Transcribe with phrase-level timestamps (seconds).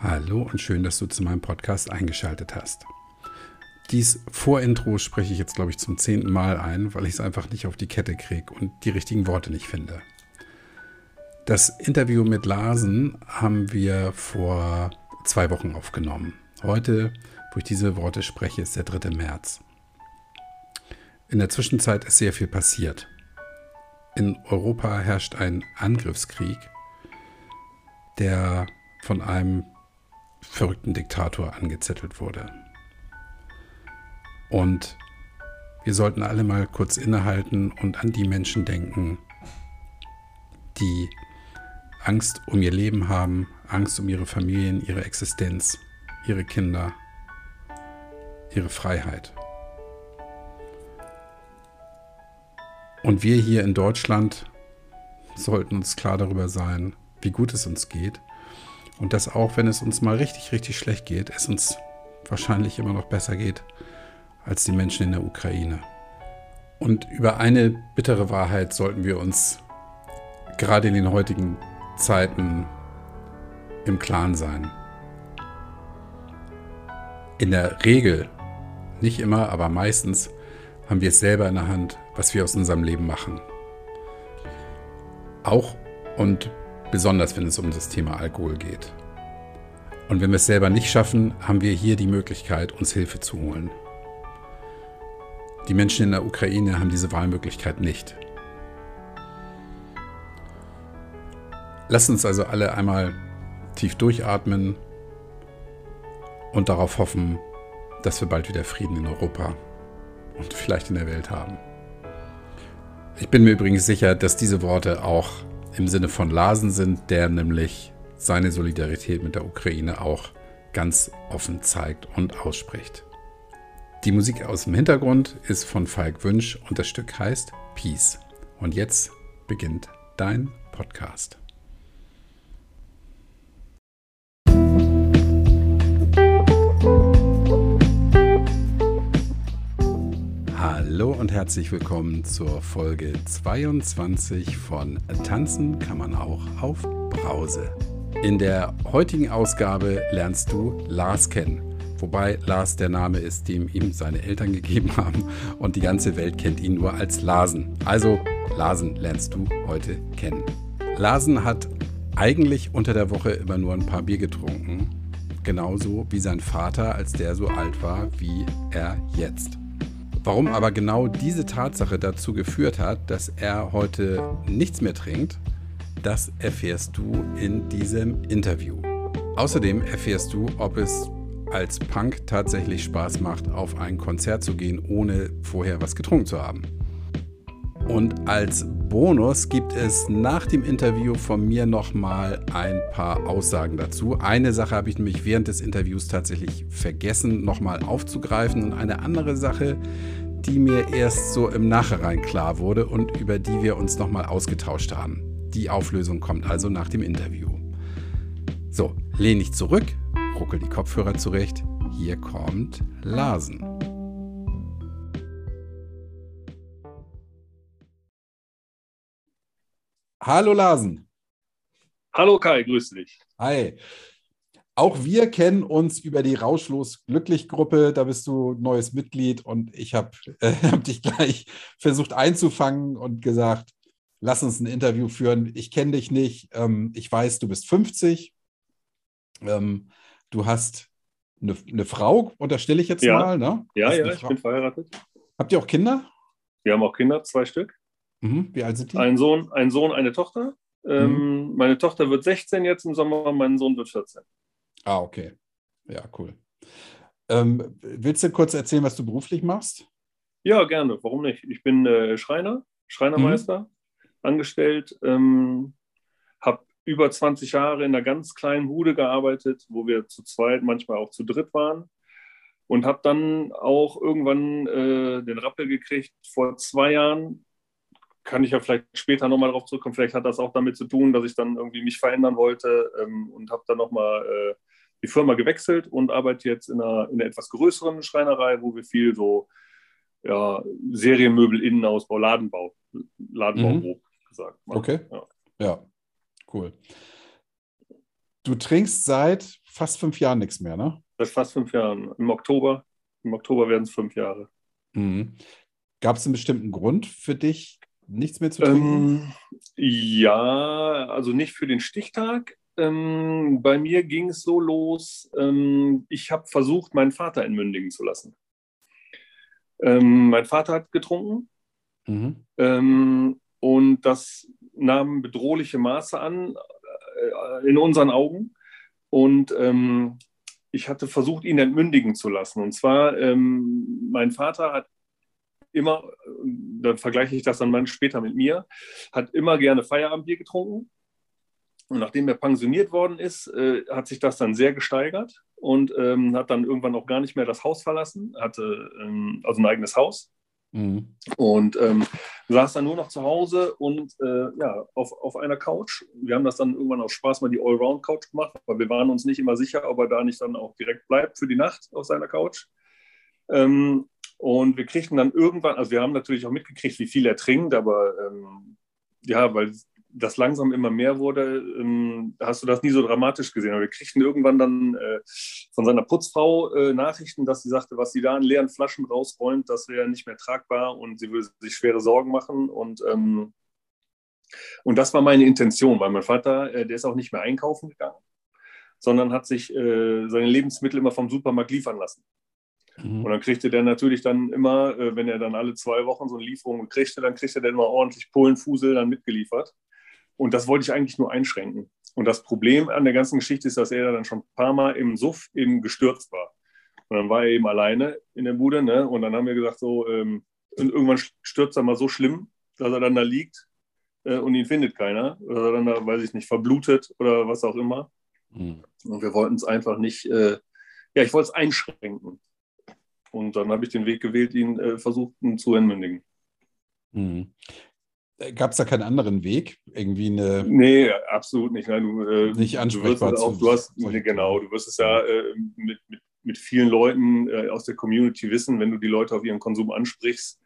[0.00, 2.84] Hallo und schön, dass du zu meinem Podcast eingeschaltet hast.
[3.90, 7.50] Dies Vorintro spreche ich jetzt, glaube ich, zum zehnten Mal ein, weil ich es einfach
[7.50, 10.00] nicht auf die Kette kriege und die richtigen Worte nicht finde.
[11.46, 14.90] Das Interview mit Larsen haben wir vor
[15.24, 16.34] zwei Wochen aufgenommen.
[16.62, 17.12] Heute,
[17.52, 19.10] wo ich diese Worte spreche, ist der 3.
[19.10, 19.64] März.
[21.28, 23.08] In der Zwischenzeit ist sehr viel passiert.
[24.14, 26.58] In Europa herrscht ein Angriffskrieg,
[28.20, 28.68] der
[29.02, 29.64] von einem
[30.40, 32.52] verrückten Diktator angezettelt wurde.
[34.50, 34.96] Und
[35.84, 39.18] wir sollten alle mal kurz innehalten und an die Menschen denken,
[40.78, 41.08] die
[42.04, 45.78] Angst um ihr Leben haben, Angst um ihre Familien, ihre Existenz,
[46.26, 46.92] ihre Kinder,
[48.54, 49.32] ihre Freiheit.
[53.02, 54.46] Und wir hier in Deutschland
[55.36, 58.20] sollten uns klar darüber sein, wie gut es uns geht.
[58.98, 61.76] Und dass auch, wenn es uns mal richtig, richtig schlecht geht, es uns
[62.28, 63.62] wahrscheinlich immer noch besser geht
[64.44, 65.80] als die Menschen in der Ukraine.
[66.78, 69.58] Und über eine bittere Wahrheit sollten wir uns
[70.58, 71.56] gerade in den heutigen
[71.96, 72.66] Zeiten
[73.84, 74.70] im Klaren sein.
[77.38, 78.28] In der Regel,
[79.00, 80.30] nicht immer, aber meistens,
[80.88, 83.40] haben wir es selber in der Hand, was wir aus unserem Leben machen.
[85.42, 85.76] Auch
[86.16, 86.50] und
[86.90, 88.92] besonders wenn es um das Thema Alkohol geht.
[90.08, 93.38] Und wenn wir es selber nicht schaffen, haben wir hier die Möglichkeit, uns Hilfe zu
[93.38, 93.70] holen.
[95.68, 98.16] Die Menschen in der Ukraine haben diese Wahlmöglichkeit nicht.
[101.90, 103.14] Lass uns also alle einmal
[103.74, 104.76] tief durchatmen
[106.52, 107.38] und darauf hoffen,
[108.02, 109.54] dass wir bald wieder Frieden in Europa
[110.38, 111.58] und vielleicht in der Welt haben.
[113.18, 115.30] Ich bin mir übrigens sicher, dass diese Worte auch
[115.78, 120.30] im Sinne von Larsen sind, der nämlich seine Solidarität mit der Ukraine auch
[120.72, 123.04] ganz offen zeigt und ausspricht.
[124.04, 128.18] Die Musik aus dem Hintergrund ist von Falk Wünsch und das Stück heißt Peace.
[128.60, 129.10] Und jetzt
[129.46, 131.38] beginnt dein Podcast.
[140.98, 147.70] Hallo und herzlich willkommen zur Folge 22 von Tanzen kann man auch auf Brause.
[148.24, 151.62] In der heutigen Ausgabe lernst du Lars kennen.
[151.98, 155.22] Wobei Lars der Name ist, den ihm seine Eltern gegeben haben
[155.60, 157.76] und die ganze Welt kennt ihn nur als Larsen.
[157.84, 158.18] Also
[158.56, 160.42] Larsen lernst du heute kennen.
[160.96, 161.68] Larsen hat
[162.16, 164.90] eigentlich unter der Woche immer nur ein paar Bier getrunken.
[165.44, 169.57] Genauso wie sein Vater, als der so alt war wie er jetzt.
[170.28, 175.38] Warum aber genau diese Tatsache dazu geführt hat, dass er heute nichts mehr trinkt,
[176.02, 178.76] das erfährst du in diesem Interview.
[179.36, 181.08] Außerdem erfährst du, ob es
[181.50, 186.42] als Punk tatsächlich Spaß macht, auf ein Konzert zu gehen, ohne vorher was getrunken zu
[186.42, 186.60] haben.
[187.88, 194.18] Und als Bonus gibt es nach dem Interview von mir nochmal ein paar Aussagen dazu.
[194.18, 198.64] Eine Sache habe ich nämlich während des Interviews tatsächlich vergessen, nochmal aufzugreifen.
[198.64, 199.76] Und eine andere Sache,
[200.40, 204.92] die mir erst so im Nachhinein klar wurde und über die wir uns nochmal ausgetauscht
[204.92, 205.22] haben.
[205.54, 207.48] Die Auflösung kommt also nach dem Interview.
[208.70, 209.86] So, lehn dich zurück,
[210.38, 211.64] ruckel die Kopfhörer zurecht.
[211.98, 213.64] Hier kommt Larsen.
[220.20, 221.08] Hallo Larsen.
[222.12, 223.20] Hallo Kai, grüß dich.
[223.38, 223.78] Hi.
[224.74, 227.92] Auch wir kennen uns über die Rauschlos Glücklich Gruppe.
[227.92, 231.46] Da bist du neues Mitglied und ich habe äh, hab dich gleich
[231.78, 233.70] versucht einzufangen und gesagt,
[234.20, 235.52] lass uns ein Interview führen.
[235.54, 236.48] Ich kenne dich nicht.
[236.52, 238.34] Ähm, ich weiß, du bist 50.
[239.42, 239.88] Ähm,
[240.30, 240.88] du hast
[241.40, 243.14] eine, eine, Frau, unterstelle ich jetzt ja.
[243.14, 243.38] mal.
[243.38, 243.66] Ne?
[243.76, 244.88] Ja, ja, ich bin verheiratet.
[245.38, 246.10] Habt ihr auch Kinder?
[246.64, 247.77] Wir haben auch Kinder, zwei Stück.
[248.20, 248.50] Mhm.
[248.52, 248.98] Wie alt sind die?
[248.98, 250.54] Ein Sohn, ein Sohn eine Tochter.
[250.84, 251.56] Ähm, mhm.
[251.56, 254.22] Meine Tochter wird 16 jetzt im Sommer, mein Sohn wird 14.
[254.84, 255.32] Ah, okay.
[255.84, 256.34] Ja, cool.
[257.28, 259.86] Ähm, willst du kurz erzählen, was du beruflich machst?
[260.44, 260.98] Ja, gerne.
[261.02, 261.44] Warum nicht?
[261.44, 263.66] Ich bin äh, Schreiner, Schreinermeister, mhm.
[264.22, 265.74] angestellt, ähm,
[266.40, 270.98] habe über 20 Jahre in einer ganz kleinen Bude gearbeitet, wo wir zu zweit, manchmal
[270.98, 271.90] auch zu dritt waren.
[272.66, 277.46] Und habe dann auch irgendwann äh, den Rappel gekriegt, vor zwei Jahren
[278.28, 279.94] kann ich ja vielleicht später nochmal darauf zurückkommen.
[279.94, 283.30] Vielleicht hat das auch damit zu tun, dass ich dann irgendwie mich verändern wollte ähm,
[283.30, 284.54] und habe dann nochmal äh,
[285.02, 288.84] die Firma gewechselt und arbeite jetzt in einer, in einer etwas größeren Schreinerei, wo wir
[288.84, 289.48] viel so
[290.22, 292.74] ja, Serienmöbel, Innenausbau, Ladenbau,
[293.32, 293.80] Ladenbau mhm.
[293.80, 294.58] grob gesagt.
[294.66, 294.78] Machen.
[294.78, 295.00] Okay.
[295.10, 295.26] Ja.
[295.58, 295.86] ja,
[296.52, 296.72] cool.
[298.42, 301.02] Du trinkst seit fast fünf Jahren nichts mehr, ne?
[301.16, 302.12] Seit fast fünf Jahren.
[302.18, 302.84] Im Oktober,
[303.22, 304.50] im Oktober werden es fünf Jahre.
[304.92, 305.36] Mhm.
[306.00, 307.78] Gab es einen bestimmten Grund für dich,
[308.08, 308.82] nichts mehr zu trinken?
[308.82, 309.32] Ähm,
[309.76, 312.56] ja, also nicht für den Stichtag.
[312.76, 318.04] Ähm, bei mir ging es so los, ähm, ich habe versucht, meinen Vater entmündigen zu
[318.04, 318.36] lassen.
[319.82, 321.48] Ähm, mein Vater hat getrunken
[322.06, 322.44] mhm.
[322.56, 328.54] Ähm, und das nahm bedrohliche Maße an äh, in unseren Augen.
[329.10, 330.18] Und ähm,
[330.70, 332.62] ich hatte versucht, ihn entmündigen zu lassen.
[332.62, 334.86] Und zwar, mein Vater hat
[335.72, 336.10] immer,
[336.44, 338.66] dann vergleiche ich das dann später mit mir,
[339.12, 340.90] hat immer gerne Feierabendbier getrunken.
[341.88, 346.36] Und nachdem er pensioniert worden ist, äh, hat sich das dann sehr gesteigert und ähm,
[346.36, 349.96] hat dann irgendwann auch gar nicht mehr das Haus verlassen, hatte ähm, also ein eigenes
[349.96, 350.30] Haus.
[350.72, 351.16] Mhm.
[351.38, 352.04] Und ähm,
[352.48, 356.04] saß dann nur noch zu Hause und äh, ja, auf, auf einer Couch.
[356.14, 359.24] Wir haben das dann irgendwann aus Spaß mal die Allround-Couch gemacht, weil wir waren uns
[359.24, 362.04] nicht immer sicher, ob er da nicht dann auch direkt bleibt für die Nacht auf
[362.04, 362.66] seiner Couch.
[363.50, 367.36] Ähm, und wir kriegten dann irgendwann, also wir haben natürlich auch mitgekriegt, wie viel er
[367.36, 368.76] trinkt, aber ähm,
[369.22, 369.72] ja, weil
[370.10, 373.72] das langsam immer mehr wurde, ähm, hast du das nie so dramatisch gesehen.
[373.72, 375.20] Aber wir kriegten irgendwann dann äh,
[375.74, 379.68] von seiner Putzfrau äh, Nachrichten, dass sie sagte, was sie da an leeren Flaschen rausräumt,
[379.68, 382.68] das wäre nicht mehr tragbar und sie würde sich schwere Sorgen machen.
[382.70, 383.52] Und, ähm,
[384.84, 387.90] und das war meine Intention, weil mein Vater, äh, der ist auch nicht mehr einkaufen
[387.90, 388.16] gegangen,
[388.98, 392.22] sondern hat sich äh, seine Lebensmittel immer vom Supermarkt liefern lassen.
[393.02, 393.24] Mhm.
[393.24, 396.36] Und dann kriegte der natürlich dann immer, äh, wenn er dann alle zwei Wochen so
[396.36, 399.74] eine Lieferung kriegte, dann kriegte der immer ordentlich Polenfusel dann mitgeliefert.
[400.36, 401.90] Und das wollte ich eigentlich nur einschränken.
[402.14, 404.96] Und das Problem an der ganzen Geschichte ist, dass er dann schon ein paar Mal
[404.96, 406.52] im Suff eben gestürzt war.
[407.08, 408.82] Und dann war er eben alleine in der Bude.
[408.82, 409.08] Ne?
[409.08, 410.44] Und dann haben wir gesagt, so, ähm,
[410.76, 413.66] und irgendwann stürzt er mal so schlimm, dass er dann da liegt
[414.24, 415.38] äh, und ihn findet keiner.
[415.40, 418.10] Oder er dann da, weiß ich nicht, verblutet oder was auch immer.
[418.50, 418.84] Mhm.
[419.04, 420.58] Und wir wollten es einfach nicht, äh,
[421.14, 422.40] ja, ich wollte es einschränken.
[423.30, 426.22] Und dann habe ich den Weg gewählt, ihn äh, versucht zu entmündigen.
[427.12, 427.52] Mhm.
[428.54, 429.78] Gab es da keinen anderen Weg?
[429.86, 430.64] Irgendwie eine.
[430.64, 431.88] Nee, absolut nicht.
[431.88, 433.30] Nein, du, äh, nicht ansprechbar.
[433.30, 436.58] Du, wirst auch, du hast, nee, genau, du wirst es ja äh, mit, mit, mit
[436.58, 440.60] vielen Leuten äh, aus der Community wissen, wenn du die Leute auf ihren Konsum ansprichst,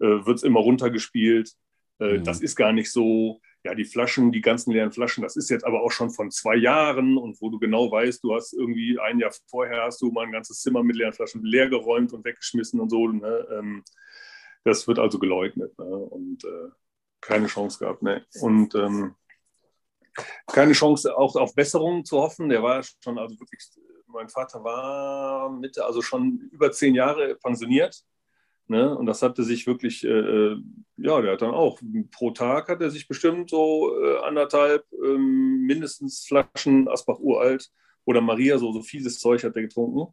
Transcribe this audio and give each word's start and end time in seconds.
äh, 0.00 0.04
wird 0.04 0.36
es 0.36 0.42
immer 0.42 0.60
runtergespielt. 0.60 1.50
Äh, 1.98 2.18
mhm. 2.18 2.24
Das 2.24 2.42
ist 2.42 2.56
gar 2.56 2.72
nicht 2.72 2.92
so, 2.92 3.40
ja, 3.64 3.74
die 3.74 3.86
Flaschen, 3.86 4.30
die 4.30 4.42
ganzen 4.42 4.72
leeren 4.72 4.92
Flaschen, 4.92 5.22
das 5.22 5.36
ist 5.36 5.48
jetzt 5.48 5.64
aber 5.64 5.82
auch 5.82 5.90
schon 5.90 6.10
von 6.10 6.30
zwei 6.30 6.54
Jahren 6.54 7.16
und 7.16 7.40
wo 7.40 7.48
du 7.48 7.58
genau 7.58 7.90
weißt, 7.90 8.22
du 8.22 8.34
hast 8.34 8.52
irgendwie 8.52 8.98
ein 9.00 9.18
Jahr 9.18 9.32
vorher 9.46 9.84
hast 9.84 10.02
du 10.02 10.10
mal 10.10 10.26
ein 10.26 10.32
ganzes 10.32 10.60
Zimmer 10.60 10.82
mit 10.82 10.96
leeren 10.96 11.14
Flaschen 11.14 11.42
leergeräumt 11.42 12.12
und 12.12 12.26
weggeschmissen 12.26 12.78
und 12.78 12.90
so. 12.90 13.08
Ne? 13.08 13.48
Ähm, 13.50 13.82
das 14.64 14.86
wird 14.86 14.98
also 14.98 15.18
geleugnet. 15.18 15.78
Ne? 15.78 15.86
Und 15.86 16.44
äh, 16.44 16.68
keine 17.22 17.46
Chance 17.46 17.78
gehabt. 17.78 18.02
Ne? 18.02 18.26
Und 18.42 18.74
ähm, 18.74 19.14
keine 20.46 20.72
Chance 20.72 21.16
auch 21.16 21.34
auf 21.36 21.54
Besserungen 21.54 22.04
zu 22.04 22.18
hoffen. 22.18 22.50
Der 22.50 22.62
war 22.62 22.82
schon, 22.82 23.18
also 23.18 23.40
wirklich, 23.40 23.66
mein 24.08 24.28
Vater 24.28 24.62
war 24.62 25.50
Mitte, 25.50 25.86
also 25.86 26.02
schon 26.02 26.50
über 26.52 26.70
zehn 26.70 26.94
Jahre 26.94 27.36
pensioniert. 27.36 28.04
Ne? 28.66 28.96
Und 28.96 29.06
das 29.06 29.22
hatte 29.22 29.42
sich 29.42 29.66
wirklich, 29.66 30.04
äh, 30.04 30.08
äh 30.08 30.56
ja, 30.96 31.20
der 31.20 31.32
hat 31.32 31.42
dann 31.42 31.50
auch 31.50 31.80
pro 32.12 32.30
Tag 32.30 32.68
hat 32.68 32.80
er 32.80 32.90
sich 32.90 33.08
bestimmt 33.08 33.50
so 33.50 33.94
äh, 34.02 34.18
anderthalb 34.20 34.86
äh, 34.92 35.18
mindestens 35.18 36.24
Flaschen 36.26 36.88
Asbach 36.88 37.18
uralt 37.18 37.70
oder 38.04 38.20
Maria, 38.20 38.58
so, 38.58 38.72
so 38.72 38.82
fieses 38.82 39.18
Zeug 39.18 39.44
hat 39.44 39.56
er 39.56 39.62
getrunken. 39.62 40.12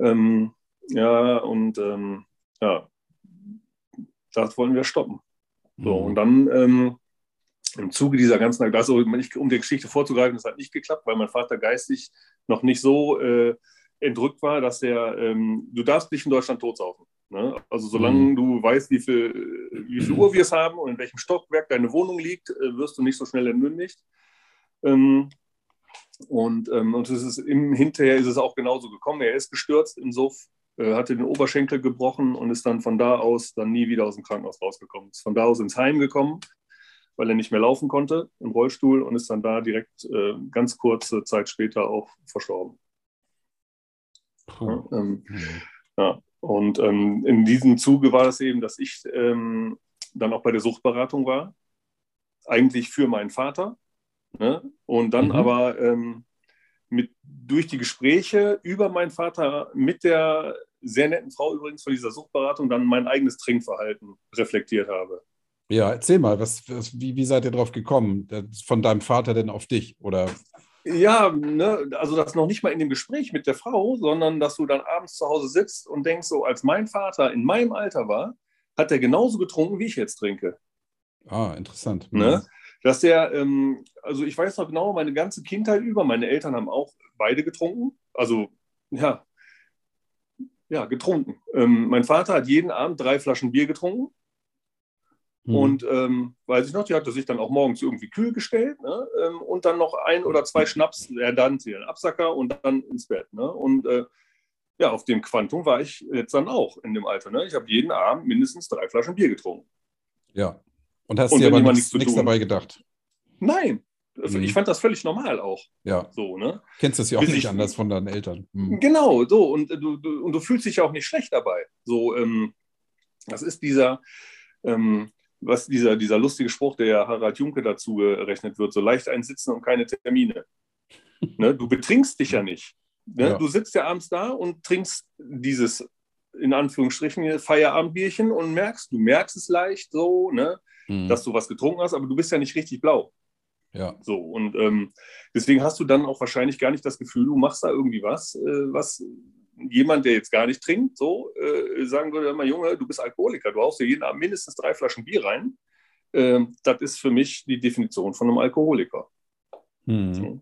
Ähm, 0.00 0.52
ja, 0.88 1.36
und 1.38 1.78
ähm, 1.78 2.24
ja, 2.60 2.88
das 4.34 4.56
wollen 4.58 4.74
wir 4.74 4.84
stoppen. 4.84 5.20
So, 5.76 6.00
mhm. 6.00 6.06
und 6.06 6.14
dann 6.16 6.48
ähm, 6.48 6.96
im 7.78 7.90
Zuge 7.92 8.16
dieser 8.16 8.38
ganzen, 8.38 8.74
also, 8.74 8.96
um 8.96 9.48
die 9.48 9.58
Geschichte 9.58 9.88
vorzugreifen, 9.88 10.34
das 10.34 10.44
hat 10.44 10.58
nicht 10.58 10.72
geklappt, 10.72 11.06
weil 11.06 11.16
mein 11.16 11.28
Vater 11.28 11.56
geistig 11.56 12.10
noch 12.48 12.62
nicht 12.62 12.80
so 12.80 13.20
äh, 13.20 13.54
entrückt 14.00 14.42
war, 14.42 14.60
dass 14.60 14.82
er, 14.82 15.16
ähm, 15.18 15.68
du 15.72 15.82
darfst 15.82 16.10
nicht 16.10 16.26
in 16.26 16.30
Deutschland 16.30 16.60
totsaufen. 16.60 17.06
Ne? 17.30 17.54
Also 17.70 17.86
solange 17.88 18.18
mhm. 18.18 18.36
du 18.36 18.62
weißt, 18.62 18.90
wie 18.90 18.98
viel, 18.98 19.32
wie 19.86 20.00
viel 20.00 20.12
Uhr 20.12 20.32
wir 20.32 20.42
es 20.42 20.50
haben 20.50 20.78
und 20.78 20.90
in 20.90 20.98
welchem 20.98 21.16
Stockwerk 21.16 21.68
deine 21.68 21.92
Wohnung 21.92 22.18
liegt, 22.18 22.50
äh, 22.50 22.76
wirst 22.76 22.98
du 22.98 23.02
nicht 23.02 23.16
so 23.16 23.24
schnell 23.24 23.46
entmündigt. 23.46 24.02
Ähm, 24.82 25.30
und, 26.28 26.68
ähm, 26.70 26.94
und 26.94 27.08
es 27.08 27.22
ist 27.22 27.38
im 27.38 27.72
Hinterher 27.72 28.16
ist 28.16 28.26
es 28.26 28.36
auch 28.36 28.54
genauso 28.56 28.90
gekommen. 28.90 29.22
Er 29.22 29.34
ist 29.34 29.50
gestürzt 29.50 29.96
im 29.96 30.10
Suff, 30.10 30.48
äh, 30.76 30.94
hatte 30.94 31.16
den 31.16 31.24
Oberschenkel 31.24 31.80
gebrochen 31.80 32.34
und 32.34 32.50
ist 32.50 32.66
dann 32.66 32.80
von 32.80 32.98
da 32.98 33.16
aus 33.16 33.54
dann 33.54 33.70
nie 33.70 33.88
wieder 33.88 34.06
aus 34.06 34.16
dem 34.16 34.24
Krankenhaus 34.24 34.60
rausgekommen. 34.60 35.10
Ist 35.10 35.22
von 35.22 35.34
da 35.34 35.44
aus 35.44 35.60
ins 35.60 35.76
Heim 35.76 36.00
gekommen, 36.00 36.40
weil 37.16 37.28
er 37.28 37.36
nicht 37.36 37.52
mehr 37.52 37.60
laufen 37.60 37.88
konnte 37.88 38.28
im 38.40 38.50
Rollstuhl 38.50 39.02
und 39.02 39.14
ist 39.14 39.30
dann 39.30 39.42
da 39.42 39.60
direkt 39.60 40.04
äh, 40.06 40.34
ganz 40.50 40.76
kurze 40.76 41.22
Zeit 41.22 41.48
später 41.48 41.88
auch 41.88 42.08
verstorben. 42.26 42.78
Ja, 44.60 44.84
ähm, 44.92 45.24
mhm. 45.28 45.62
ja. 45.96 46.22
Und 46.40 46.78
ähm, 46.78 47.24
in 47.26 47.44
diesem 47.44 47.78
Zuge 47.78 48.12
war 48.12 48.26
es 48.26 48.40
eben, 48.40 48.60
dass 48.60 48.78
ich 48.78 49.02
ähm, 49.12 49.78
dann 50.14 50.32
auch 50.32 50.42
bei 50.42 50.52
der 50.52 50.60
Suchtberatung 50.60 51.26
war, 51.26 51.54
eigentlich 52.46 52.88
für 52.88 53.06
meinen 53.06 53.30
Vater. 53.30 53.76
Ne? 54.38 54.62
Und 54.86 55.12
dann 55.12 55.26
mhm. 55.26 55.32
aber 55.32 55.78
ähm, 55.78 56.24
mit, 56.88 57.12
durch 57.22 57.66
die 57.66 57.78
Gespräche 57.78 58.58
über 58.62 58.88
meinen 58.88 59.10
Vater 59.10 59.70
mit 59.74 60.02
der 60.04 60.56
sehr 60.82 61.08
netten 61.08 61.30
Frau 61.30 61.54
übrigens 61.54 61.82
von 61.82 61.92
dieser 61.92 62.10
Suchtberatung 62.10 62.68
dann 62.68 62.86
mein 62.86 63.06
eigenes 63.06 63.36
Trinkverhalten 63.36 64.14
reflektiert 64.34 64.88
habe. 64.88 65.22
Ja, 65.68 65.92
erzähl 65.92 66.18
mal, 66.18 66.40
was, 66.40 66.68
was, 66.68 66.98
wie, 66.98 67.14
wie 67.14 67.24
seid 67.24 67.44
ihr 67.44 67.52
drauf 67.52 67.70
gekommen? 67.70 68.26
Von 68.66 68.82
deinem 68.82 69.00
Vater 69.00 69.34
denn 69.34 69.50
auf 69.50 69.66
dich? 69.66 69.94
Oder? 70.00 70.28
Ja, 70.84 71.30
ne, 71.30 71.90
also 71.98 72.16
das 72.16 72.34
noch 72.34 72.46
nicht 72.46 72.62
mal 72.62 72.72
in 72.72 72.78
dem 72.78 72.88
Gespräch 72.88 73.32
mit 73.32 73.46
der 73.46 73.54
Frau, 73.54 73.96
sondern 73.96 74.40
dass 74.40 74.56
du 74.56 74.66
dann 74.66 74.80
abends 74.80 75.14
zu 75.16 75.26
Hause 75.26 75.48
sitzt 75.48 75.86
und 75.86 76.04
denkst, 76.04 76.28
so 76.28 76.44
als 76.44 76.62
mein 76.62 76.86
Vater 76.86 77.32
in 77.32 77.44
meinem 77.44 77.72
Alter 77.72 78.08
war, 78.08 78.34
hat 78.76 78.90
er 78.90 78.98
genauso 78.98 79.38
getrunken, 79.38 79.78
wie 79.78 79.86
ich 79.86 79.96
jetzt 79.96 80.16
trinke. 80.16 80.58
Ah, 81.26 81.54
interessant. 81.56 82.10
Ne? 82.12 82.42
Mhm. 82.42 82.48
Dass 82.82 83.00
der, 83.00 83.32
ähm, 83.34 83.84
also 84.02 84.24
ich 84.24 84.36
weiß 84.36 84.56
noch 84.56 84.68
genau, 84.68 84.92
meine 84.94 85.12
ganze 85.12 85.42
Kindheit 85.42 85.82
über, 85.82 86.02
meine 86.04 86.28
Eltern 86.28 86.56
haben 86.56 86.70
auch 86.70 86.92
beide 87.18 87.44
getrunken. 87.44 87.98
Also 88.14 88.48
ja, 88.90 89.24
ja, 90.70 90.86
getrunken. 90.86 91.40
Ähm, 91.52 91.88
mein 91.88 92.04
Vater 92.04 92.34
hat 92.34 92.46
jeden 92.46 92.70
Abend 92.70 93.00
drei 93.00 93.18
Flaschen 93.18 93.52
Bier 93.52 93.66
getrunken. 93.66 94.14
Mhm. 95.50 95.56
Und 95.56 95.86
ähm, 95.90 96.36
weiß 96.46 96.66
ich 96.66 96.72
noch, 96.72 96.84
die 96.84 96.94
hatte 96.94 97.12
sich 97.12 97.26
dann 97.26 97.38
auch 97.38 97.50
morgens 97.50 97.82
irgendwie 97.82 98.08
kühl 98.08 98.32
gestellt 98.32 98.80
ne? 98.80 99.08
ähm, 99.22 99.40
und 99.42 99.64
dann 99.64 99.78
noch 99.78 99.94
ein 99.94 100.24
oder 100.24 100.44
zwei 100.44 100.66
Schnaps, 100.66 101.10
er 101.10 101.32
dann 101.32 101.58
den 101.58 101.82
Absacker 101.82 102.34
und 102.34 102.56
dann 102.62 102.82
ins 102.82 103.06
Bett. 103.06 103.32
Ne? 103.32 103.50
Und 103.50 103.86
äh, 103.86 104.04
ja, 104.78 104.90
auf 104.90 105.04
dem 105.04 105.20
Quantum 105.20 105.66
war 105.66 105.80
ich 105.80 106.00
jetzt 106.12 106.32
dann 106.32 106.48
auch 106.48 106.78
in 106.78 106.94
dem 106.94 107.06
Alter. 107.06 107.30
Ne? 107.30 107.44
Ich 107.46 107.54
habe 107.54 107.68
jeden 107.68 107.90
Abend 107.90 108.26
mindestens 108.26 108.68
drei 108.68 108.88
Flaschen 108.88 109.14
Bier 109.14 109.28
getrunken. 109.28 109.68
Ja. 110.32 110.60
Und 111.06 111.20
hast 111.20 111.32
und 111.32 111.40
dir 111.40 111.48
aber 111.48 111.60
nichts, 111.60 111.92
nichts 111.92 112.14
dabei 112.14 112.38
gedacht? 112.38 112.82
Nein, 113.40 113.82
Mhm. 114.16 114.42
Ich 114.42 114.52
fand 114.52 114.68
das 114.68 114.80
völlig 114.80 115.04
normal 115.04 115.40
auch. 115.40 115.64
Ja. 115.84 116.08
So, 116.12 116.36
ne? 116.36 116.62
Kennst 116.78 116.98
das 116.98 117.10
ja 117.10 117.18
auch 117.18 117.22
Bis 117.22 117.30
nicht 117.30 117.44
ich, 117.44 117.48
anders 117.48 117.74
von 117.74 117.88
deinen 117.88 118.08
Eltern. 118.08 118.46
Mhm. 118.52 118.80
Genau, 118.80 119.24
so. 119.24 119.52
Und 119.52 119.70
du, 119.70 119.96
du, 119.96 120.24
und 120.24 120.32
du 120.32 120.40
fühlst 120.40 120.66
dich 120.66 120.76
ja 120.76 120.84
auch 120.84 120.92
nicht 120.92 121.06
schlecht 121.06 121.32
dabei. 121.32 121.66
So, 121.84 122.16
ähm, 122.16 122.54
das 123.26 123.42
ist 123.42 123.62
dieser, 123.62 124.00
ähm, 124.64 125.12
was 125.40 125.66
dieser, 125.66 125.96
dieser 125.96 126.18
lustige 126.18 126.48
Spruch, 126.48 126.76
der 126.76 127.06
Harald 127.06 127.38
Junke 127.38 127.62
dazu 127.62 127.96
gerechnet 127.96 128.58
wird, 128.58 128.72
so 128.72 128.80
leicht 128.80 129.08
einsitzen 129.08 129.54
und 129.54 129.62
keine 129.62 129.86
Termine. 129.86 130.44
ne? 131.38 131.54
Du 131.54 131.68
betrinkst 131.68 132.18
dich 132.20 132.32
ja 132.32 132.42
nicht. 132.42 132.74
Ne? 133.06 133.30
Ja. 133.30 133.38
Du 133.38 133.48
sitzt 133.48 133.74
ja 133.74 133.84
abends 133.84 134.08
da 134.08 134.30
und 134.30 134.62
trinkst 134.62 135.06
dieses, 135.18 135.88
in 136.38 136.52
Anführungsstrichen, 136.52 137.38
Feierabendbierchen 137.38 138.30
und 138.30 138.52
merkst, 138.54 138.92
du 138.92 138.98
merkst 138.98 139.36
es 139.36 139.48
leicht 139.48 139.92
so, 139.92 140.30
ne? 140.30 140.58
Mhm. 140.88 141.08
dass 141.08 141.22
du 141.22 141.32
was 141.32 141.48
getrunken 141.48 141.80
hast, 141.80 141.94
aber 141.94 142.06
du 142.06 142.16
bist 142.16 142.32
ja 142.32 142.38
nicht 142.38 142.54
richtig 142.56 142.80
blau. 142.80 143.12
Ja. 143.72 143.96
So, 144.02 144.16
und 144.16 144.56
ähm, 144.56 144.92
deswegen 145.34 145.62
hast 145.62 145.78
du 145.78 145.84
dann 145.84 146.04
auch 146.04 146.18
wahrscheinlich 146.18 146.58
gar 146.58 146.72
nicht 146.72 146.84
das 146.84 146.98
Gefühl, 146.98 147.26
du 147.26 147.36
machst 147.36 147.62
da 147.62 147.68
irgendwie 147.68 148.02
was, 148.02 148.34
äh, 148.34 148.72
was 148.72 149.04
jemand, 149.68 150.04
der 150.04 150.12
jetzt 150.12 150.30
gar 150.30 150.46
nicht 150.46 150.62
trinkt, 150.62 150.96
so 150.96 151.32
äh, 151.34 151.84
sagen 151.84 152.12
würde, 152.12 152.30
immer 152.30 152.44
Junge, 152.44 152.76
du 152.76 152.86
bist 152.86 153.00
Alkoholiker, 153.00 153.52
du 153.52 153.60
haust 153.60 153.80
dir 153.80 153.86
jeden 153.86 154.02
Abend 154.02 154.20
mindestens 154.20 154.54
drei 154.54 154.74
Flaschen 154.74 155.04
Bier 155.04 155.24
rein. 155.24 155.58
Äh, 156.12 156.40
das 156.62 156.80
ist 156.80 156.98
für 156.98 157.10
mich 157.10 157.44
die 157.44 157.60
Definition 157.60 158.14
von 158.14 158.28
einem 158.28 158.38
Alkoholiker. 158.38 159.08
Mhm. 159.86 160.14
So. 160.14 160.40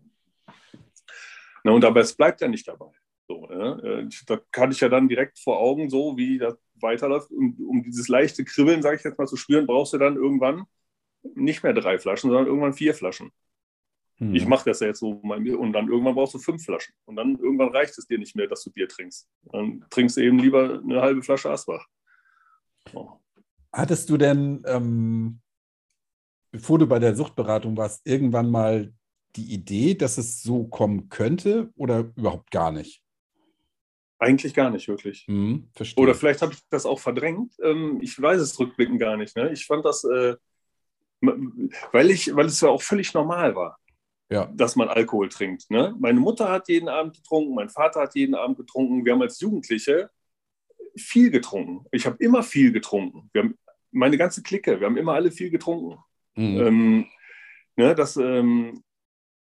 Na, 1.63 1.71
und 1.71 1.83
aber 1.83 2.01
es 2.01 2.13
bleibt 2.13 2.41
ja 2.41 2.47
nicht 2.47 2.67
dabei. 2.67 2.91
So? 3.27 3.49
Äh, 3.49 4.07
da 4.25 4.39
kann 4.51 4.71
ich 4.71 4.79
ja 4.79 4.89
dann 4.89 5.07
direkt 5.07 5.39
vor 5.39 5.59
Augen, 5.59 5.89
so 5.89 6.17
wie 6.17 6.37
das 6.37 6.57
weiterläuft. 6.81 7.31
Und 7.31 7.59
um 7.59 7.83
dieses 7.83 8.07
leichte 8.07 8.45
Kribbeln, 8.45 8.81
sage 8.81 8.97
ich 8.97 9.03
jetzt 9.03 9.17
mal, 9.17 9.27
zu 9.27 9.35
spüren, 9.35 9.67
brauchst 9.67 9.93
du 9.93 9.97
dann 9.97 10.15
irgendwann 10.15 10.65
nicht 11.35 11.63
mehr 11.63 11.73
drei 11.73 11.99
Flaschen, 11.99 12.29
sondern 12.29 12.47
irgendwann 12.47 12.73
vier 12.73 12.93
Flaschen. 12.93 13.31
Hm. 14.19 14.35
Ich 14.35 14.45
mache 14.45 14.69
das 14.69 14.81
ja 14.81 14.87
jetzt 14.87 14.99
so 14.99 15.11
und 15.11 15.73
dann 15.73 15.87
irgendwann 15.87 16.15
brauchst 16.15 16.33
du 16.33 16.39
fünf 16.39 16.63
Flaschen. 16.63 16.93
Und 17.05 17.15
dann 17.15 17.37
irgendwann 17.37 17.69
reicht 17.69 17.97
es 17.97 18.05
dir 18.05 18.19
nicht 18.19 18.35
mehr, 18.35 18.47
dass 18.47 18.63
du 18.63 18.71
Bier 18.71 18.87
trinkst. 18.87 19.27
Dann 19.51 19.85
trinkst 19.89 20.17
du 20.17 20.21
eben 20.21 20.39
lieber 20.39 20.81
eine 20.83 21.01
halbe 21.01 21.23
Flasche 21.23 21.49
Asbach. 21.49 21.85
Oh. 22.93 23.11
Hattest 23.71 24.09
du 24.09 24.17
denn, 24.17 24.61
ähm, 24.65 25.39
bevor 26.51 26.79
du 26.79 26.87
bei 26.87 26.99
der 26.99 27.15
Suchtberatung 27.15 27.77
warst, 27.77 28.05
irgendwann 28.05 28.51
mal 28.51 28.93
die 29.35 29.53
Idee, 29.53 29.93
dass 29.95 30.17
es 30.17 30.41
so 30.41 30.67
kommen 30.67 31.07
könnte 31.09 31.71
oder 31.75 32.11
überhaupt 32.17 32.51
gar 32.51 32.71
nicht? 32.71 33.01
Eigentlich 34.17 34.53
gar 34.53 34.69
nicht, 34.69 34.89
wirklich. 34.89 35.25
Hm, 35.27 35.69
Oder 35.95 36.13
vielleicht 36.13 36.41
habe 36.41 36.51
ich 36.51 36.59
das 36.69 36.85
auch 36.85 36.99
verdrängt. 36.99 37.53
Ähm, 37.63 37.99
ich 38.01 38.21
weiß 38.21 38.41
es 38.41 38.59
rückblickend 38.59 38.99
gar 38.99 39.15
nicht. 39.15 39.33
Ne? 39.37 39.53
Ich 39.53 39.65
fand 39.65 39.85
das, 39.85 40.03
äh, 40.03 40.35
weil, 41.21 42.09
ich, 42.09 42.35
weil 42.35 42.47
es 42.47 42.59
ja 42.59 42.67
auch 42.67 42.81
völlig 42.81 43.13
normal 43.13 43.55
war 43.55 43.79
ja. 44.29 44.45
dass 44.53 44.75
man 44.75 44.87
Alkohol 44.87 45.29
trinkt. 45.29 45.69
Ne? 45.71 45.95
Meine 45.99 46.19
Mutter 46.19 46.49
hat 46.49 46.69
jeden 46.69 46.87
Abend 46.87 47.15
getrunken, 47.15 47.55
mein 47.55 47.69
Vater 47.69 48.01
hat 48.01 48.15
jeden 48.15 48.35
Abend 48.35 48.57
getrunken. 48.57 49.05
Wir 49.05 49.13
haben 49.13 49.21
als 49.21 49.39
Jugendliche 49.39 50.09
viel 50.95 51.31
getrunken. 51.31 51.85
Ich 51.91 52.05
habe 52.05 52.17
immer 52.19 52.43
viel 52.43 52.71
getrunken. 52.71 53.29
Wir 53.33 53.43
haben 53.43 53.57
meine 53.91 54.17
ganze 54.17 54.43
Clique, 54.43 54.79
wir 54.79 54.85
haben 54.85 54.97
immer 54.97 55.13
alle 55.13 55.31
viel 55.31 55.49
getrunken. 55.49 55.97
Mhm. 56.35 56.59
Ähm, 56.59 57.05
ne, 57.75 57.95
das, 57.95 58.17
ähm, 58.17 58.83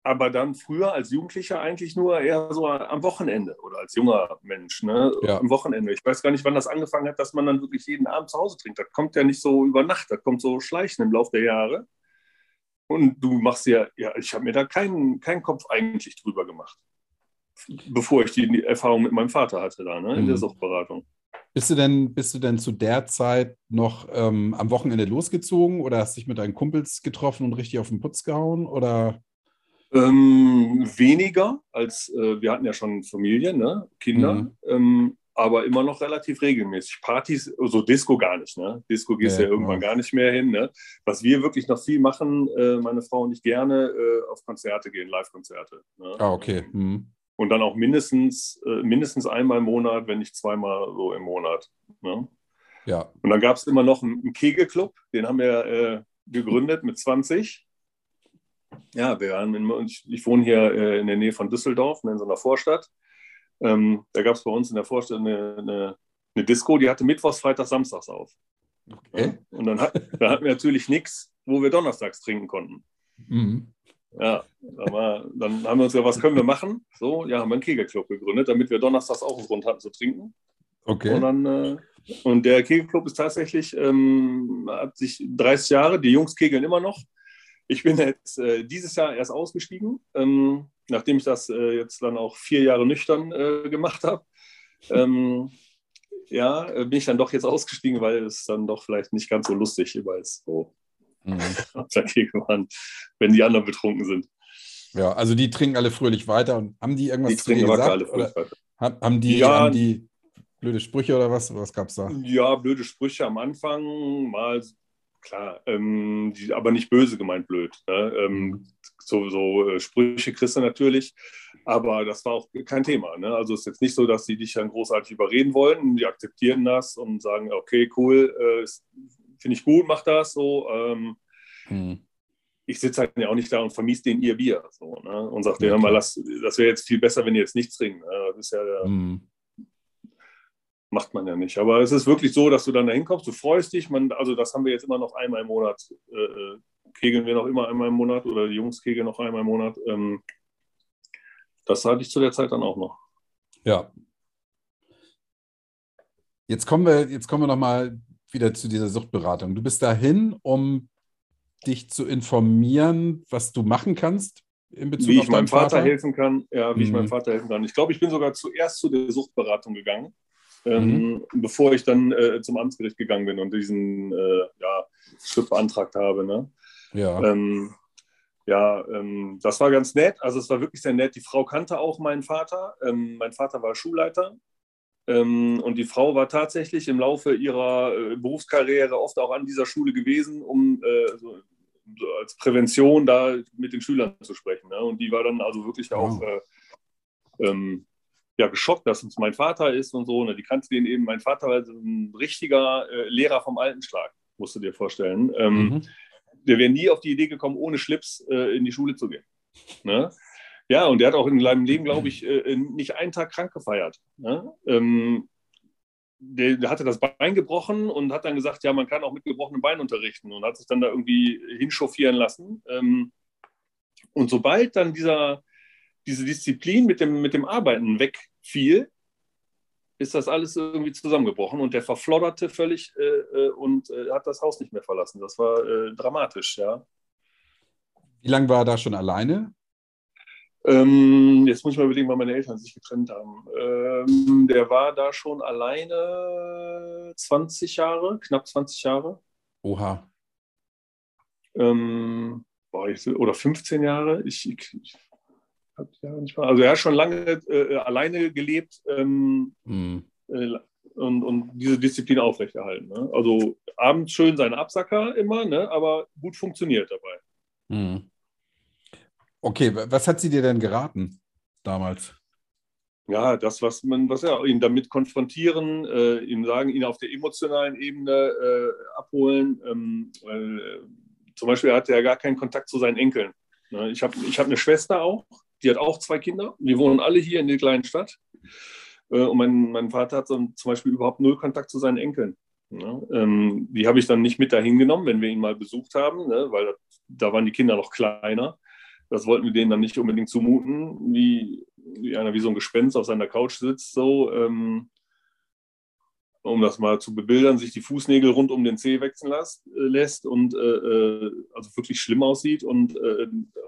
aber 0.02 0.30
dann 0.30 0.54
früher 0.54 0.94
als 0.94 1.10
Jugendlicher 1.10 1.60
eigentlich 1.60 1.94
nur 1.94 2.18
eher 2.20 2.48
so 2.52 2.66
am 2.66 3.02
Wochenende 3.02 3.56
oder 3.62 3.78
als 3.78 3.94
junger 3.94 4.38
Mensch, 4.42 4.82
ne? 4.82 5.12
Ja. 5.22 5.38
am 5.38 5.50
Wochenende. 5.50 5.92
Ich 5.92 6.02
weiß 6.02 6.22
gar 6.22 6.30
nicht, 6.30 6.44
wann 6.46 6.54
das 6.54 6.66
angefangen 6.66 7.08
hat, 7.08 7.18
dass 7.18 7.34
man 7.34 7.44
dann 7.44 7.60
wirklich 7.60 7.84
jeden 7.86 8.06
Abend 8.06 8.30
zu 8.30 8.38
Hause 8.38 8.56
trinkt. 8.56 8.78
Das 8.78 8.90
kommt 8.90 9.16
ja 9.16 9.24
nicht 9.24 9.42
so 9.42 9.66
über 9.66 9.82
Nacht, 9.82 10.10
das 10.10 10.22
kommt 10.22 10.40
so 10.40 10.60
schleichend 10.60 11.06
im 11.06 11.12
Laufe 11.12 11.32
der 11.34 11.42
Jahre. 11.42 11.86
Und 12.88 13.22
du 13.22 13.34
machst 13.34 13.66
ja, 13.66 13.86
ja, 13.96 14.16
ich 14.16 14.32
habe 14.34 14.44
mir 14.44 14.52
da 14.52 14.64
keinen, 14.64 15.20
keinen 15.20 15.42
Kopf 15.42 15.64
eigentlich 15.68 16.16
drüber 16.16 16.46
gemacht, 16.46 16.78
bevor 17.90 18.24
ich 18.24 18.32
die 18.32 18.64
Erfahrung 18.64 19.02
mit 19.02 19.12
meinem 19.12 19.28
Vater 19.28 19.60
hatte 19.60 19.84
da, 19.84 20.00
ne, 20.00 20.16
in 20.16 20.26
der 20.26 20.36
mhm. 20.36 20.40
Suchtberatung. 20.40 21.06
Bist 21.52 21.70
du 21.70 21.74
denn, 21.74 22.14
bist 22.14 22.34
du 22.34 22.38
denn 22.38 22.58
zu 22.58 22.72
der 22.72 23.06
Zeit 23.06 23.56
noch 23.68 24.08
ähm, 24.12 24.54
am 24.54 24.70
Wochenende 24.70 25.04
losgezogen 25.04 25.82
oder 25.82 25.98
hast 25.98 26.16
dich 26.16 26.26
mit 26.26 26.38
deinen 26.38 26.54
Kumpels 26.54 27.02
getroffen 27.02 27.44
und 27.44 27.54
richtig 27.54 27.78
auf 27.78 27.88
den 27.88 28.00
Putz 28.00 28.24
gehauen? 28.24 28.66
Oder? 28.66 29.22
Ähm, 29.92 30.88
weniger, 30.96 31.60
als 31.72 32.10
äh, 32.10 32.40
wir 32.40 32.52
hatten 32.52 32.64
ja 32.64 32.72
schon 32.72 33.02
Familie, 33.02 33.54
ne? 33.54 33.88
Kinder. 34.00 34.34
Mhm. 34.34 34.56
Ähm, 34.66 35.18
aber 35.38 35.64
immer 35.64 35.84
noch 35.84 36.00
relativ 36.00 36.42
regelmäßig. 36.42 37.00
Partys, 37.00 37.54
also 37.58 37.80
Disco 37.82 38.18
gar 38.18 38.36
nicht, 38.38 38.58
ne? 38.58 38.82
Disco 38.90 39.16
gehst 39.16 39.38
ja, 39.38 39.44
ja 39.44 39.50
irgendwann 39.50 39.78
gar 39.78 39.94
nicht 39.94 40.12
mehr 40.12 40.32
hin, 40.32 40.50
ne? 40.50 40.70
Was 41.04 41.22
wir 41.22 41.40
wirklich 41.42 41.68
noch 41.68 41.80
viel 41.80 42.00
machen, 42.00 42.48
äh, 42.56 42.76
meine 42.78 43.02
Frau 43.02 43.22
und 43.22 43.32
ich 43.32 43.42
gerne, 43.42 43.86
äh, 43.86 44.32
auf 44.32 44.44
Konzerte 44.44 44.90
gehen, 44.90 45.08
Live-Konzerte. 45.08 45.82
Ne? 45.96 46.16
Ah, 46.18 46.32
okay. 46.32 46.64
Mhm. 46.72 47.12
Und 47.36 47.50
dann 47.50 47.62
auch 47.62 47.76
mindestens, 47.76 48.60
äh, 48.66 48.82
mindestens 48.82 49.26
einmal 49.26 49.58
im 49.58 49.64
Monat, 49.64 50.08
wenn 50.08 50.18
nicht 50.18 50.34
zweimal 50.34 50.92
so 50.96 51.12
im 51.12 51.22
Monat. 51.22 51.70
Ne? 52.00 52.26
Ja. 52.86 53.12
Und 53.22 53.30
dann 53.30 53.40
gab 53.40 53.56
es 53.56 53.68
immer 53.68 53.84
noch 53.84 54.02
einen, 54.02 54.20
einen 54.20 54.32
Kegelclub, 54.32 54.96
den 55.12 55.28
haben 55.28 55.38
wir 55.38 55.66
äh, 55.66 56.02
gegründet 56.26 56.82
mit 56.82 56.98
20. 56.98 57.64
Ja, 58.94 59.20
wir 59.20 59.34
waren 59.34 59.54
in, 59.54 59.70
ich, 59.86 60.04
ich 60.08 60.26
wohne 60.26 60.42
hier 60.42 60.72
äh, 60.72 60.98
in 60.98 61.06
der 61.06 61.16
Nähe 61.16 61.32
von 61.32 61.48
Düsseldorf, 61.48 62.00
in 62.02 62.18
so 62.18 62.24
einer 62.24 62.36
Vorstadt. 62.36 62.90
Ähm, 63.60 64.04
da 64.12 64.22
gab 64.22 64.36
es 64.36 64.44
bei 64.44 64.50
uns 64.50 64.70
in 64.70 64.76
der 64.76 64.84
Vorstellung 64.84 65.26
eine, 65.26 65.56
eine, 65.58 65.96
eine, 66.34 66.44
Disco, 66.44 66.78
die 66.78 66.88
hatte 66.88 67.04
Mittwochs, 67.04 67.40
Freitags, 67.40 67.70
Samstags 67.70 68.08
auf. 68.08 68.32
Okay. 68.90 69.38
Und 69.50 69.66
dann 69.66 69.80
hat, 69.80 69.94
da 70.18 70.30
hatten 70.30 70.44
wir 70.44 70.52
natürlich 70.52 70.88
nichts, 70.88 71.32
wo 71.44 71.62
wir 71.62 71.70
donnerstags 71.70 72.20
trinken 72.20 72.46
konnten. 72.46 72.84
Mhm. 73.26 73.68
Ja, 74.18 74.44
dann, 74.60 75.30
dann 75.34 75.64
haben 75.64 75.78
wir 75.78 75.84
uns 75.84 75.92
gesagt, 75.92 76.06
was 76.06 76.20
können 76.20 76.36
wir 76.36 76.44
machen? 76.44 76.84
So, 76.98 77.26
ja, 77.26 77.40
haben 77.40 77.50
wir 77.50 77.54
einen 77.54 77.62
Kegelclub 77.62 78.08
gegründet, 78.08 78.48
damit 78.48 78.70
wir 78.70 78.78
donnerstags 78.78 79.22
auch 79.22 79.36
einen 79.36 79.46
Grund 79.46 79.66
hatten 79.66 79.80
zu 79.80 79.90
trinken. 79.90 80.34
Okay. 80.84 81.14
Und, 81.14 81.20
dann, 81.20 81.46
äh, 81.46 81.76
und 82.24 82.46
der 82.46 82.62
Kegelclub 82.62 83.06
ist 83.06 83.14
tatsächlich, 83.14 83.76
ähm, 83.76 84.68
hat 84.70 84.96
sich 84.96 85.22
30 85.28 85.70
Jahre, 85.70 86.00
die 86.00 86.10
Jungs 86.10 86.34
kegeln 86.34 86.64
immer 86.64 86.80
noch. 86.80 86.98
Ich 87.66 87.82
bin 87.82 87.98
jetzt 87.98 88.38
äh, 88.38 88.64
dieses 88.64 88.96
Jahr 88.96 89.14
erst 89.14 89.30
ausgestiegen. 89.30 90.00
Ähm, 90.14 90.66
nachdem 90.90 91.18
ich 91.18 91.24
das 91.24 91.48
äh, 91.48 91.76
jetzt 91.76 92.02
dann 92.02 92.16
auch 92.16 92.36
vier 92.36 92.62
Jahre 92.62 92.86
nüchtern 92.86 93.32
äh, 93.32 93.68
gemacht 93.68 94.04
habe, 94.04 94.24
ähm, 94.90 95.50
ja, 96.28 96.68
äh, 96.68 96.84
bin 96.84 96.98
ich 96.98 97.04
dann 97.04 97.18
doch 97.18 97.32
jetzt 97.32 97.44
ausgestiegen, 97.44 98.00
weil 98.00 98.24
es 98.24 98.44
dann 98.44 98.66
doch 98.66 98.84
vielleicht 98.84 99.12
nicht 99.12 99.30
ganz 99.30 99.46
so 99.48 99.54
lustig 99.54 99.94
immer 99.96 100.16
ist, 100.16 100.44
so 100.44 100.74
mhm. 101.24 101.38
dagegen 101.94 102.40
waren, 102.46 102.68
wenn 103.18 103.32
die 103.32 103.42
anderen 103.42 103.64
betrunken 103.64 104.04
sind. 104.04 104.28
Ja, 104.94 105.12
also 105.12 105.34
die 105.34 105.50
trinken 105.50 105.76
alle 105.76 105.90
fröhlich 105.90 106.26
weiter 106.28 106.56
und 106.56 106.76
haben 106.80 106.96
die 106.96 107.08
irgendwas 107.08 107.32
die 107.32 107.36
zu 107.38 107.54
dir 107.54 107.66
gesagt? 107.66 107.90
Alle 107.90 108.06
fröhlich 108.06 108.36
weiter. 108.36 108.56
Haben 108.78 109.20
die, 109.20 109.38
ja, 109.38 109.60
haben 109.60 109.72
die 109.72 110.08
blöde 110.60 110.80
Sprüche 110.80 111.16
oder 111.16 111.30
was? 111.30 111.54
Was 111.54 111.72
gab 111.72 111.88
es 111.88 111.96
da? 111.96 112.10
Ja, 112.22 112.54
blöde 112.54 112.84
Sprüche 112.84 113.26
am 113.26 113.38
Anfang, 113.38 114.30
mal 114.30 114.62
klar, 115.20 115.60
ähm, 115.66 116.32
die, 116.34 116.52
aber 116.52 116.70
nicht 116.70 116.90
böse 116.90 117.18
gemeint 117.18 117.46
blöd. 117.46 117.76
Ne? 117.88 118.12
Ähm, 118.18 118.32
mhm. 118.32 118.66
So, 119.08 119.28
so 119.28 119.68
äh, 119.68 119.80
Sprüche 119.80 120.32
kriegst 120.32 120.56
du 120.56 120.60
natürlich, 120.60 121.14
aber 121.64 122.04
das 122.04 122.24
war 122.24 122.34
auch 122.34 122.48
kein 122.64 122.82
Thema. 122.82 123.16
Ne? 123.16 123.34
Also 123.34 123.54
es 123.54 123.60
ist 123.60 123.66
jetzt 123.66 123.82
nicht 123.82 123.94
so, 123.94 124.06
dass 124.06 124.24
die 124.24 124.36
dich 124.36 124.52
dann 124.54 124.68
großartig 124.68 125.12
überreden 125.12 125.54
wollen. 125.54 125.96
Die 125.96 126.06
akzeptieren 126.06 126.64
das 126.64 126.96
und 126.96 127.22
sagen, 127.22 127.52
okay, 127.52 127.90
cool, 127.96 128.34
äh, 128.38 128.66
finde 129.38 129.56
ich 129.56 129.64
gut, 129.64 129.86
mach 129.86 130.02
das 130.02 130.32
so. 130.32 130.68
Ähm, 130.70 131.16
mhm. 131.68 132.00
Ich 132.66 132.80
sitze 132.80 133.00
halt 133.00 133.12
ja 133.16 133.28
auch 133.28 133.34
nicht 133.34 133.50
da 133.50 133.60
und 133.60 133.72
vermies 133.72 134.02
denen 134.02 134.20
ihr 134.22 134.36
Bier 134.36 134.62
so, 134.70 135.00
ne? 135.02 135.30
und 135.30 135.42
sage 135.42 135.58
denen, 135.58 135.82
ja, 135.82 135.90
das 135.90 136.16
wäre 136.58 136.68
jetzt 136.68 136.86
viel 136.86 136.98
besser, 136.98 137.24
wenn 137.24 137.34
ihr 137.34 137.40
jetzt 137.40 137.54
nichts 137.54 137.78
trinkt. 137.78 138.00
Ne? 138.00 138.12
Das 138.28 138.38
ist 138.38 138.52
ja 138.52 138.62
der, 138.62 138.86
mhm 138.86 139.22
macht 140.90 141.12
man 141.14 141.26
ja 141.26 141.36
nicht. 141.36 141.58
Aber 141.58 141.80
es 141.80 141.92
ist 141.92 142.06
wirklich 142.06 142.32
so, 142.32 142.50
dass 142.50 142.64
du 142.64 142.72
dann 142.72 142.86
da 142.86 142.92
hinkommst, 142.92 143.26
du 143.26 143.32
freust 143.32 143.72
dich. 143.72 143.90
Man, 143.90 144.10
also 144.12 144.34
das 144.34 144.54
haben 144.54 144.64
wir 144.64 144.72
jetzt 144.72 144.84
immer 144.84 144.98
noch 144.98 145.14
einmal 145.14 145.42
im 145.42 145.48
Monat. 145.48 145.82
Äh, 146.10 146.16
äh, 146.16 146.58
kegeln 146.94 147.26
wir 147.26 147.34
noch 147.34 147.46
immer 147.46 147.68
einmal 147.68 147.88
im 147.88 147.94
Monat 147.94 148.26
oder 148.26 148.48
die 148.48 148.54
Jungs 148.54 148.82
kegeln 148.82 149.06
noch 149.06 149.18
einmal 149.18 149.40
im 149.40 149.46
Monat. 149.46 149.76
Ähm, 149.86 150.22
das 151.64 151.84
hatte 151.84 152.02
ich 152.02 152.10
zu 152.10 152.20
der 152.20 152.32
Zeit 152.32 152.52
dann 152.52 152.62
auch 152.62 152.76
noch. 152.76 152.98
Ja. 153.64 153.92
Jetzt 156.46 156.66
kommen 156.66 156.86
wir, 156.86 157.08
jetzt 157.08 157.28
kommen 157.28 157.42
wir 157.42 157.46
nochmal 157.46 158.00
wieder 158.30 158.54
zu 158.54 158.68
dieser 158.68 158.88
Suchtberatung. 158.88 159.54
Du 159.54 159.62
bist 159.62 159.82
dahin, 159.82 160.36
um 160.42 160.88
dich 161.66 161.90
zu 161.90 162.06
informieren, 162.06 163.24
was 163.28 163.52
du 163.52 163.62
machen 163.62 163.94
kannst 163.94 164.42
in 164.70 164.90
Bezug 164.90 165.08
wie 165.08 165.18
auf 165.18 165.24
ich 165.24 165.30
meinem 165.30 165.48
Vater? 165.48 165.70
Vater 165.70 165.82
helfen 165.82 166.14
kann. 166.14 166.46
Ja, 166.50 166.74
wie 166.74 166.80
mhm. 166.80 166.86
ich 166.86 166.92
meinem 166.92 167.08
Vater 167.08 167.32
helfen 167.32 167.48
kann. 167.48 167.64
Ich 167.64 167.74
glaube, 167.74 167.92
ich 167.92 168.00
bin 168.00 168.10
sogar 168.10 168.32
zuerst 168.32 168.78
zu 168.78 168.88
der 168.88 169.10
Suchtberatung 169.10 169.74
gegangen 169.74 170.14
ähm, 170.64 171.12
mhm. 171.12 171.26
bevor 171.34 171.72
ich 171.72 171.84
dann 171.84 172.12
äh, 172.12 172.40
zum 172.42 172.56
Amtsgericht 172.56 172.96
gegangen 172.96 173.26
bin 173.26 173.38
und 173.38 173.52
diesen 173.52 174.12
äh, 174.12 174.40
ja, 174.60 174.86
Schritt 175.22 175.48
beantragt 175.48 175.94
habe. 175.94 176.24
Ne? 176.24 176.50
Ja. 176.92 177.22
Ähm, 177.22 177.74
ja, 178.46 178.82
ähm, 178.88 179.38
das 179.42 179.60
war 179.60 179.70
ganz 179.70 179.94
nett. 179.94 180.16
Also 180.22 180.38
es 180.38 180.48
war 180.48 180.60
wirklich 180.60 180.80
sehr 180.80 180.94
nett. 180.94 181.14
Die 181.14 181.20
Frau 181.20 181.44
kannte 181.44 181.78
auch 181.78 181.98
meinen 181.98 182.22
Vater. 182.22 182.74
Ähm, 182.82 183.16
mein 183.18 183.32
Vater 183.32 183.62
war 183.62 183.74
Schulleiter. 183.74 184.36
Ähm, 185.06 185.60
und 185.62 185.76
die 185.76 185.84
Frau 185.84 186.14
war 186.14 186.28
tatsächlich 186.28 186.88
im 186.88 186.98
Laufe 186.98 187.34
ihrer 187.34 187.94
äh, 187.94 188.16
Berufskarriere 188.16 188.98
oft 188.98 189.18
auch 189.18 189.32
an 189.32 189.46
dieser 189.46 189.66
Schule 189.66 189.92
gewesen, 189.92 190.42
um 190.42 190.82
äh, 190.82 191.16
so 191.18 191.36
als 192.20 192.36
Prävention 192.36 193.06
da 193.06 193.36
mit 193.56 193.72
den 193.72 193.80
Schülern 193.80 194.16
zu 194.22 194.34
sprechen. 194.34 194.68
Ne? 194.68 194.78
Und 194.78 194.98
die 194.98 195.10
war 195.10 195.24
dann 195.24 195.40
also 195.40 195.64
wirklich 195.64 195.92
auch 195.92 196.20
äh, 196.22 196.40
ähm, 197.40 197.86
ja, 198.38 198.46
geschockt, 198.48 198.86
dass 198.86 199.02
es 199.02 199.18
mein 199.18 199.34
Vater 199.34 199.72
ist 199.72 199.94
und 199.94 200.06
so. 200.06 200.24
Ne? 200.24 200.34
Die 200.34 200.42
kannte 200.42 200.68
den 200.68 200.86
eben, 200.86 201.04
mein 201.04 201.20
Vater 201.20 201.48
war 201.48 201.58
ein 201.58 202.14
richtiger 202.18 202.88
äh, 202.90 203.08
Lehrer 203.08 203.40
vom 203.40 203.58
alten 203.58 203.82
Schlag, 203.82 204.12
musst 204.36 204.56
du 204.56 204.60
dir 204.60 204.72
vorstellen. 204.72 205.32
Ähm, 205.36 205.54
mhm. 205.54 205.82
Der 206.48 206.58
wäre 206.58 206.70
nie 206.70 206.90
auf 206.90 207.00
die 207.00 207.12
Idee 207.12 207.28
gekommen, 207.28 207.56
ohne 207.56 207.78
Schlips 207.78 208.26
äh, 208.30 208.56
in 208.56 208.64
die 208.64 208.72
Schule 208.72 208.96
zu 208.96 209.08
gehen. 209.08 209.24
Ne? 209.84 210.10
Ja, 210.68 210.86
und 210.86 210.98
der 210.98 211.08
hat 211.08 211.14
auch 211.14 211.26
in 211.26 211.40
seinem 211.40 211.64
Leben, 211.64 211.84
glaube 211.84 212.08
ich, 212.08 212.24
äh, 212.24 212.56
nicht 212.56 212.96
einen 212.96 213.12
Tag 213.12 213.32
krank 213.32 213.52
gefeiert. 213.52 213.98
Ne? 214.16 214.52
Ähm, 214.66 215.28
der, 216.18 216.56
der, 216.56 216.70
hatte 216.70 216.84
das 216.84 216.98
Bein 216.98 217.34
gebrochen 217.34 217.88
und 217.88 218.12
hat 218.12 218.24
dann 218.24 218.34
gesagt, 218.34 218.64
ja, 218.64 218.72
man 218.72 218.86
kann 218.86 219.04
auch 219.04 219.12
mit 219.12 219.24
gebrochenem 219.24 219.60
Bein 219.60 219.80
unterrichten 219.80 220.32
und 220.32 220.44
hat 220.44 220.56
sich 220.56 220.66
dann 220.66 220.80
da 220.80 220.88
irgendwie 220.88 221.40
hinchauffieren 221.58 222.16
lassen. 222.16 222.62
Ähm, 222.68 223.12
und 224.12 224.30
sobald 224.30 224.74
dann 224.74 224.92
dieser, 224.92 225.42
diese 226.06 226.24
Disziplin 226.24 226.86
mit 226.86 227.00
dem, 227.00 227.22
mit 227.22 227.34
dem 227.34 227.44
Arbeiten 227.44 227.98
wegfiel, 227.98 228.90
ist 229.98 230.14
das 230.14 230.28
alles 230.28 230.56
irgendwie 230.56 230.92
zusammengebrochen 230.92 231.60
und 231.60 231.74
der 231.74 231.82
verflodderte 231.82 232.48
völlig 232.48 232.92
äh, 232.96 233.02
äh, 233.02 233.50
und 233.50 233.90
äh, 233.90 234.10
hat 234.12 234.26
das 234.26 234.40
Haus 234.40 234.60
nicht 234.60 234.72
mehr 234.72 234.82
verlassen. 234.82 235.20
Das 235.20 235.38
war 235.38 235.64
äh, 235.64 235.94
dramatisch, 235.94 236.58
ja. 236.58 236.86
Wie 238.22 238.28
lange 238.28 238.48
war 238.48 238.60
er 238.60 238.64
da 238.64 238.78
schon 238.78 238.94
alleine? 238.94 239.52
Ähm, 240.64 241.46
jetzt 241.46 241.64
muss 241.64 241.74
ich 241.74 241.78
mal 241.78 241.86
überlegen, 241.86 242.08
wann 242.08 242.18
meine 242.18 242.34
Eltern 242.34 242.58
sich 242.58 242.74
getrennt 242.74 243.10
haben. 243.10 243.46
Ähm, 243.58 244.46
der 244.48 244.68
war 244.68 244.94
da 244.94 245.12
schon 245.12 245.40
alleine 245.40 247.12
20 247.16 247.76
Jahre, 247.76 248.18
knapp 248.20 248.46
20 248.46 248.82
Jahre. 248.82 249.20
Oha. 249.62 250.08
Ähm, 251.54 252.44
boah, 252.70 252.88
ich, 252.88 253.06
oder 253.08 253.34
15 253.34 253.82
Jahre. 253.82 254.22
Ich, 254.24 254.48
ich, 254.48 254.96
ich 255.92 256.02
ja 256.02 256.10
nicht 256.10 256.36
mal, 256.36 256.48
also 256.48 256.62
er 256.62 256.70
hat 256.70 256.78
schon 256.78 256.94
lange 256.94 257.40
äh, 257.48 257.76
alleine 257.76 258.32
gelebt 258.32 258.80
ähm, 258.88 259.54
mhm. 259.64 260.04
äh, 260.28 260.58
und, 260.94 261.22
und, 261.22 261.50
diese 261.54 261.78
Disziplin 261.78 262.18
aufrechterhalten. 262.18 262.88
Ne? 262.88 263.10
Also 263.12 263.56
abends 263.76 264.12
schön 264.12 264.36
seine 264.36 264.58
Absacker 264.58 265.16
immer, 265.16 265.44
ne? 265.44 265.70
aber 265.70 266.08
gut 266.20 266.36
funktioniert 266.36 266.90
dabei. 266.90 267.20
Mhm. 267.68 268.10
Okay, 269.40 269.72
was 269.74 270.08
hat 270.08 270.20
sie 270.20 270.30
dir 270.30 270.42
denn 270.42 270.58
geraten 270.58 271.20
damals? 271.62 272.14
Ja, 273.06 273.38
das, 273.38 273.62
was 273.62 273.84
man, 273.84 274.08
was 274.08 274.22
ja, 274.22 274.44
ihn 274.44 274.60
damit 274.60 274.90
konfrontieren, 274.90 275.86
äh, 275.86 276.18
ihm 276.18 276.44
sagen, 276.44 276.68
ihn 276.68 276.84
auf 276.84 276.98
der 276.98 277.10
emotionalen 277.10 277.76
Ebene 277.76 278.12
äh, 278.12 278.98
abholen. 278.98 279.62
Ähm, 279.64 280.12
äh, 280.26 280.80
zum 281.34 281.48
Beispiel 281.48 281.72
hat 281.72 281.88
er 281.88 282.02
gar 282.02 282.16
keinen 282.16 282.36
Kontakt 282.36 282.68
zu 282.68 282.78
seinen 282.78 282.98
Enkeln. 282.98 283.32
Ne? 283.70 283.90
Ich 283.90 284.02
habe 284.02 284.14
ich 284.28 284.38
hab 284.38 284.46
eine 284.46 284.58
Schwester 284.58 285.00
auch, 285.00 285.24
die 285.62 285.70
hat 285.70 285.76
auch 285.76 285.98
zwei 285.98 286.18
Kinder. 286.18 286.54
Die 286.58 286.78
wohnen 286.78 287.00
alle 287.00 287.18
hier 287.18 287.40
in 287.40 287.48
der 287.48 287.58
kleinen 287.58 287.84
Stadt. 287.84 288.18
Äh, 289.10 289.20
und 289.20 289.38
mein, 289.38 289.70
mein 289.72 289.90
Vater 289.90 290.18
hat 290.18 290.28
so, 290.28 290.36
zum 290.54 290.72
Beispiel 290.72 290.92
überhaupt 290.92 291.20
null 291.20 291.36
Kontakt 291.36 291.70
zu 291.70 291.78
seinen 291.78 291.98
Enkeln. 291.98 292.36
Ähm, 292.70 293.68
die 293.70 293.86
habe 293.86 293.98
ich 293.98 294.06
dann 294.06 294.20
nicht 294.20 294.38
mit 294.38 294.52
dahin 294.52 294.78
genommen, 294.78 295.06
wenn 295.06 295.22
wir 295.22 295.30
ihn 295.30 295.40
mal 295.40 295.56
besucht 295.56 295.94
haben, 295.94 296.28
ne? 296.28 296.48
weil 296.50 296.74
da 297.08 297.32
waren 297.32 297.46
die 297.46 297.52
Kinder 297.52 297.76
noch 297.76 297.90
kleiner 297.90 298.58
das 299.10 299.26
wollten 299.26 299.44
wir 299.44 299.52
denen 299.52 299.70
dann 299.70 299.80
nicht 299.80 299.98
unbedingt 299.98 300.28
zumuten, 300.28 301.14
wie, 301.14 301.66
wie 301.76 302.16
einer 302.16 302.34
wie 302.34 302.40
so 302.40 302.48
ein 302.48 302.54
Gespenst 302.54 302.96
auf 302.96 303.06
seiner 303.06 303.26
Couch 303.26 303.54
sitzt, 303.54 303.92
so, 303.92 304.32
ähm, 304.32 304.90
um 306.42 306.60
das 306.62 306.78
mal 306.78 307.00
zu 307.00 307.14
bebildern, 307.14 307.58
sich 307.58 307.72
die 307.72 307.80
Fußnägel 307.80 308.30
rund 308.30 308.50
um 308.50 308.64
den 308.64 308.78
Zeh 308.78 309.00
wechseln 309.00 309.30
lässt, 309.30 309.66
äh, 309.66 309.80
lässt 309.80 310.26
und 310.26 310.54
äh, 310.54 310.58
äh, 310.58 311.32
also 311.54 311.70
wirklich 311.76 312.00
schlimm 312.00 312.22
aussieht 312.22 312.64
und 312.64 312.96
äh, 312.96 313.26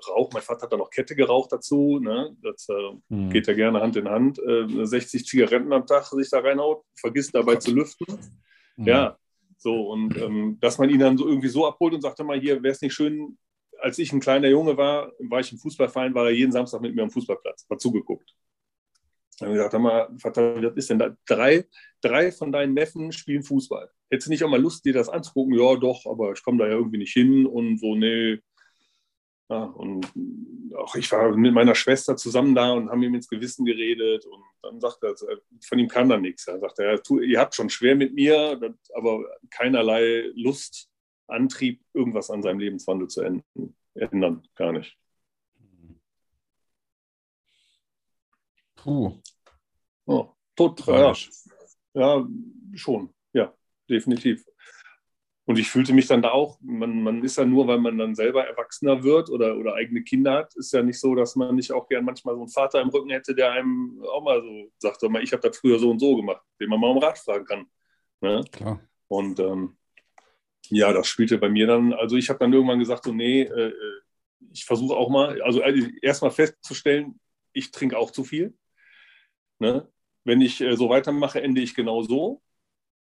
Rauch, 0.09 0.33
mein 0.33 0.43
Vater 0.43 0.63
hat 0.63 0.73
da 0.73 0.77
noch 0.77 0.91
Kette 0.91 1.15
geraucht 1.15 1.53
dazu, 1.53 1.99
ne? 2.01 2.37
das 2.43 2.69
mhm. 3.09 3.31
geht 3.31 3.47
ja 3.47 3.55
gerne 3.55 3.81
Hand 3.81 3.97
in 3.97 4.09
Hand, 4.09 4.39
60 4.39 5.21
äh, 5.21 5.25
Zigaretten 5.25 5.73
am 5.73 5.87
Tag 5.87 6.07
sich 6.07 6.31
da 6.31 6.41
reinhaut, 6.41 6.83
vergisst 6.95 7.35
dabei 7.35 7.57
zu 7.57 7.73
lüften. 7.73 8.07
Mhm. 8.77 8.87
Ja, 8.87 9.19
so 9.59 9.91
und 9.91 10.17
ähm, 10.17 10.59
dass 10.61 10.79
man 10.79 10.89
ihn 10.89 11.01
dann 11.01 11.19
so 11.19 11.29
irgendwie 11.29 11.49
so 11.49 11.67
abholt 11.67 11.93
und 11.95 12.01
sagt 12.01 12.19
mal, 12.21 12.41
hier 12.41 12.63
wäre 12.63 12.73
es 12.73 12.81
nicht 12.81 12.95
schön, 12.95 13.37
als 13.79 13.99
ich 13.99 14.13
ein 14.13 14.21
kleiner 14.21 14.49
Junge 14.49 14.77
war, 14.77 15.13
war 15.19 15.41
ich 15.41 15.53
im 15.53 15.59
Fußballverein, 15.59 16.15
war 16.15 16.27
er 16.27 16.33
jeden 16.33 16.53
Samstag 16.53 16.81
mit 16.81 16.95
mir 16.95 17.03
am 17.03 17.11
Fußballplatz, 17.11 17.67
war 17.69 17.79
zugeguckt. 17.79 18.35
Dann 19.39 19.49
habe 19.49 19.59
ich 19.59 19.65
gesagt, 19.65 19.83
mal, 19.83 20.09
Vater, 20.19 20.63
was 20.63 20.77
ist 20.77 20.91
denn 20.91 20.99
da? 20.99 21.17
Drei, 21.27 21.65
drei 22.01 22.33
von 22.33 22.53
deinen 22.53 22.75
Neffen 22.75 23.13
spielen 23.13 23.43
Fußball. 23.43 23.91
Hättest 24.11 24.27
du 24.27 24.31
nicht 24.31 24.45
auch 24.45 24.51
mal 24.51 24.61
Lust, 24.61 24.85
dir 24.85 24.93
das 24.93 25.09
anzugucken? 25.09 25.55
Ja, 25.55 25.77
doch, 25.77 26.07
aber 26.07 26.33
ich 26.33 26.43
komme 26.43 26.59
da 26.59 26.67
ja 26.67 26.75
irgendwie 26.75 26.99
nicht 26.99 27.13
hin 27.13 27.47
und 27.47 27.79
so, 27.79 27.95
nee. 27.95 28.39
Ja, 29.49 29.65
und 29.65 30.07
auch 30.77 30.95
ich 30.95 31.11
war 31.11 31.37
mit 31.37 31.53
meiner 31.53 31.75
Schwester 31.75 32.17
zusammen 32.17 32.55
da 32.55 32.73
und 32.73 32.89
haben 32.89 33.03
ihm 33.03 33.15
ins 33.15 33.29
Gewissen 33.29 33.65
geredet 33.65 34.25
und 34.25 34.45
dann 34.63 34.81
sagt 34.81 35.03
er, 35.03 35.15
von 35.67 35.79
ihm 35.79 35.89
kann 35.89 36.09
da 36.09 36.19
nichts. 36.19 36.47
Er 36.47 36.61
sagt, 36.61 36.79
er, 36.79 37.01
ihr 37.23 37.41
habt 37.41 37.55
schon 37.57 37.69
schwer 37.69 37.97
mit 37.97 38.15
mir, 38.15 38.61
aber 38.95 39.25
keinerlei 39.51 40.31
Lust, 40.35 40.89
Antrieb, 41.27 41.83
irgendwas 41.93 42.31
an 42.31 42.43
seinem 42.43 42.61
Lebenswandel 42.61 43.09
zu 43.09 43.23
enden, 43.23 43.77
ändern. 43.95 44.47
Gar 44.55 44.73
nicht. 44.73 44.97
Puh. 48.77 49.21
Oh, 50.07 50.29
tot, 50.57 50.87
ja. 50.87 51.13
Ja, 51.95 52.27
schon. 52.75 53.13
Ja, 53.33 53.55
definitiv. 53.89 54.45
Und 55.45 55.59
ich 55.59 55.69
fühlte 55.69 55.93
mich 55.93 56.07
dann 56.07 56.23
da 56.23 56.31
auch, 56.31 56.59
man, 56.61 57.03
man 57.03 57.25
ist 57.25 57.37
ja 57.37 57.45
nur, 57.45 57.67
weil 57.67 57.79
man 57.79 57.99
dann 57.99 58.15
selber 58.15 58.47
Erwachsener 58.47 59.03
wird 59.03 59.31
oder, 59.31 59.57
oder 59.57 59.75
eigene 59.75 60.05
Kinder 60.05 60.35
hat, 60.35 60.55
ist 60.55 60.73
ja 60.73 60.81
nicht 60.83 61.01
so, 61.01 61.15
dass 61.17 61.35
man 61.35 61.57
nicht 61.57 61.73
auch 61.73 61.89
gern 61.89 62.05
manchmal 62.05 62.37
so 62.37 62.43
einen 62.43 62.51
Vater 62.51 62.81
im 62.81 62.91
Rücken 62.91 63.11
hätte, 63.11 63.35
der 63.35 63.51
einem 63.51 64.01
auch 64.05 64.23
mal 64.23 64.41
so 64.41 64.71
sagt, 64.79 65.03
ich 65.03 65.33
habe 65.33 65.49
das 65.49 65.59
früher 65.59 65.81
so 65.81 65.91
und 65.91 65.99
so 65.99 66.15
gemacht, 66.15 66.43
den 66.61 66.69
man 66.69 66.79
mal 66.79 66.91
um 66.91 66.99
Rat 66.99 67.19
fragen 67.19 67.45
kann. 67.45 67.67
Ne? 68.21 68.45
Klar. 68.53 68.81
Und 69.09 69.41
ähm, 69.41 69.77
ja, 70.69 70.93
das 70.93 71.09
spielte 71.09 71.37
bei 71.39 71.49
mir 71.49 71.67
dann, 71.67 71.95
also 71.95 72.17
ich 72.17 72.29
habe 72.29 72.39
dann 72.39 72.53
irgendwann 72.53 72.79
gesagt, 72.79 73.03
so 73.03 73.13
nee, 73.13 73.43
äh, 73.43 73.73
ich 74.53 74.65
versuche 74.65 74.95
auch 74.95 75.11
mal, 75.11 75.43
also 75.43 75.63
äh, 75.63 75.91
erstmal 76.01 76.31
festzustellen, 76.31 77.19
ich 77.53 77.73
trinke 77.73 77.99
auch 77.99 78.13
zu 78.13 78.23
viel. 78.23 78.57
Ne? 79.59 79.89
Wenn 80.25 80.41
ich 80.41 80.61
äh, 80.61 80.77
so 80.77 80.89
weitermache, 80.89 81.43
ende 81.43 81.61
ich 81.61 81.75
genau 81.75 82.03
so. 82.03 82.43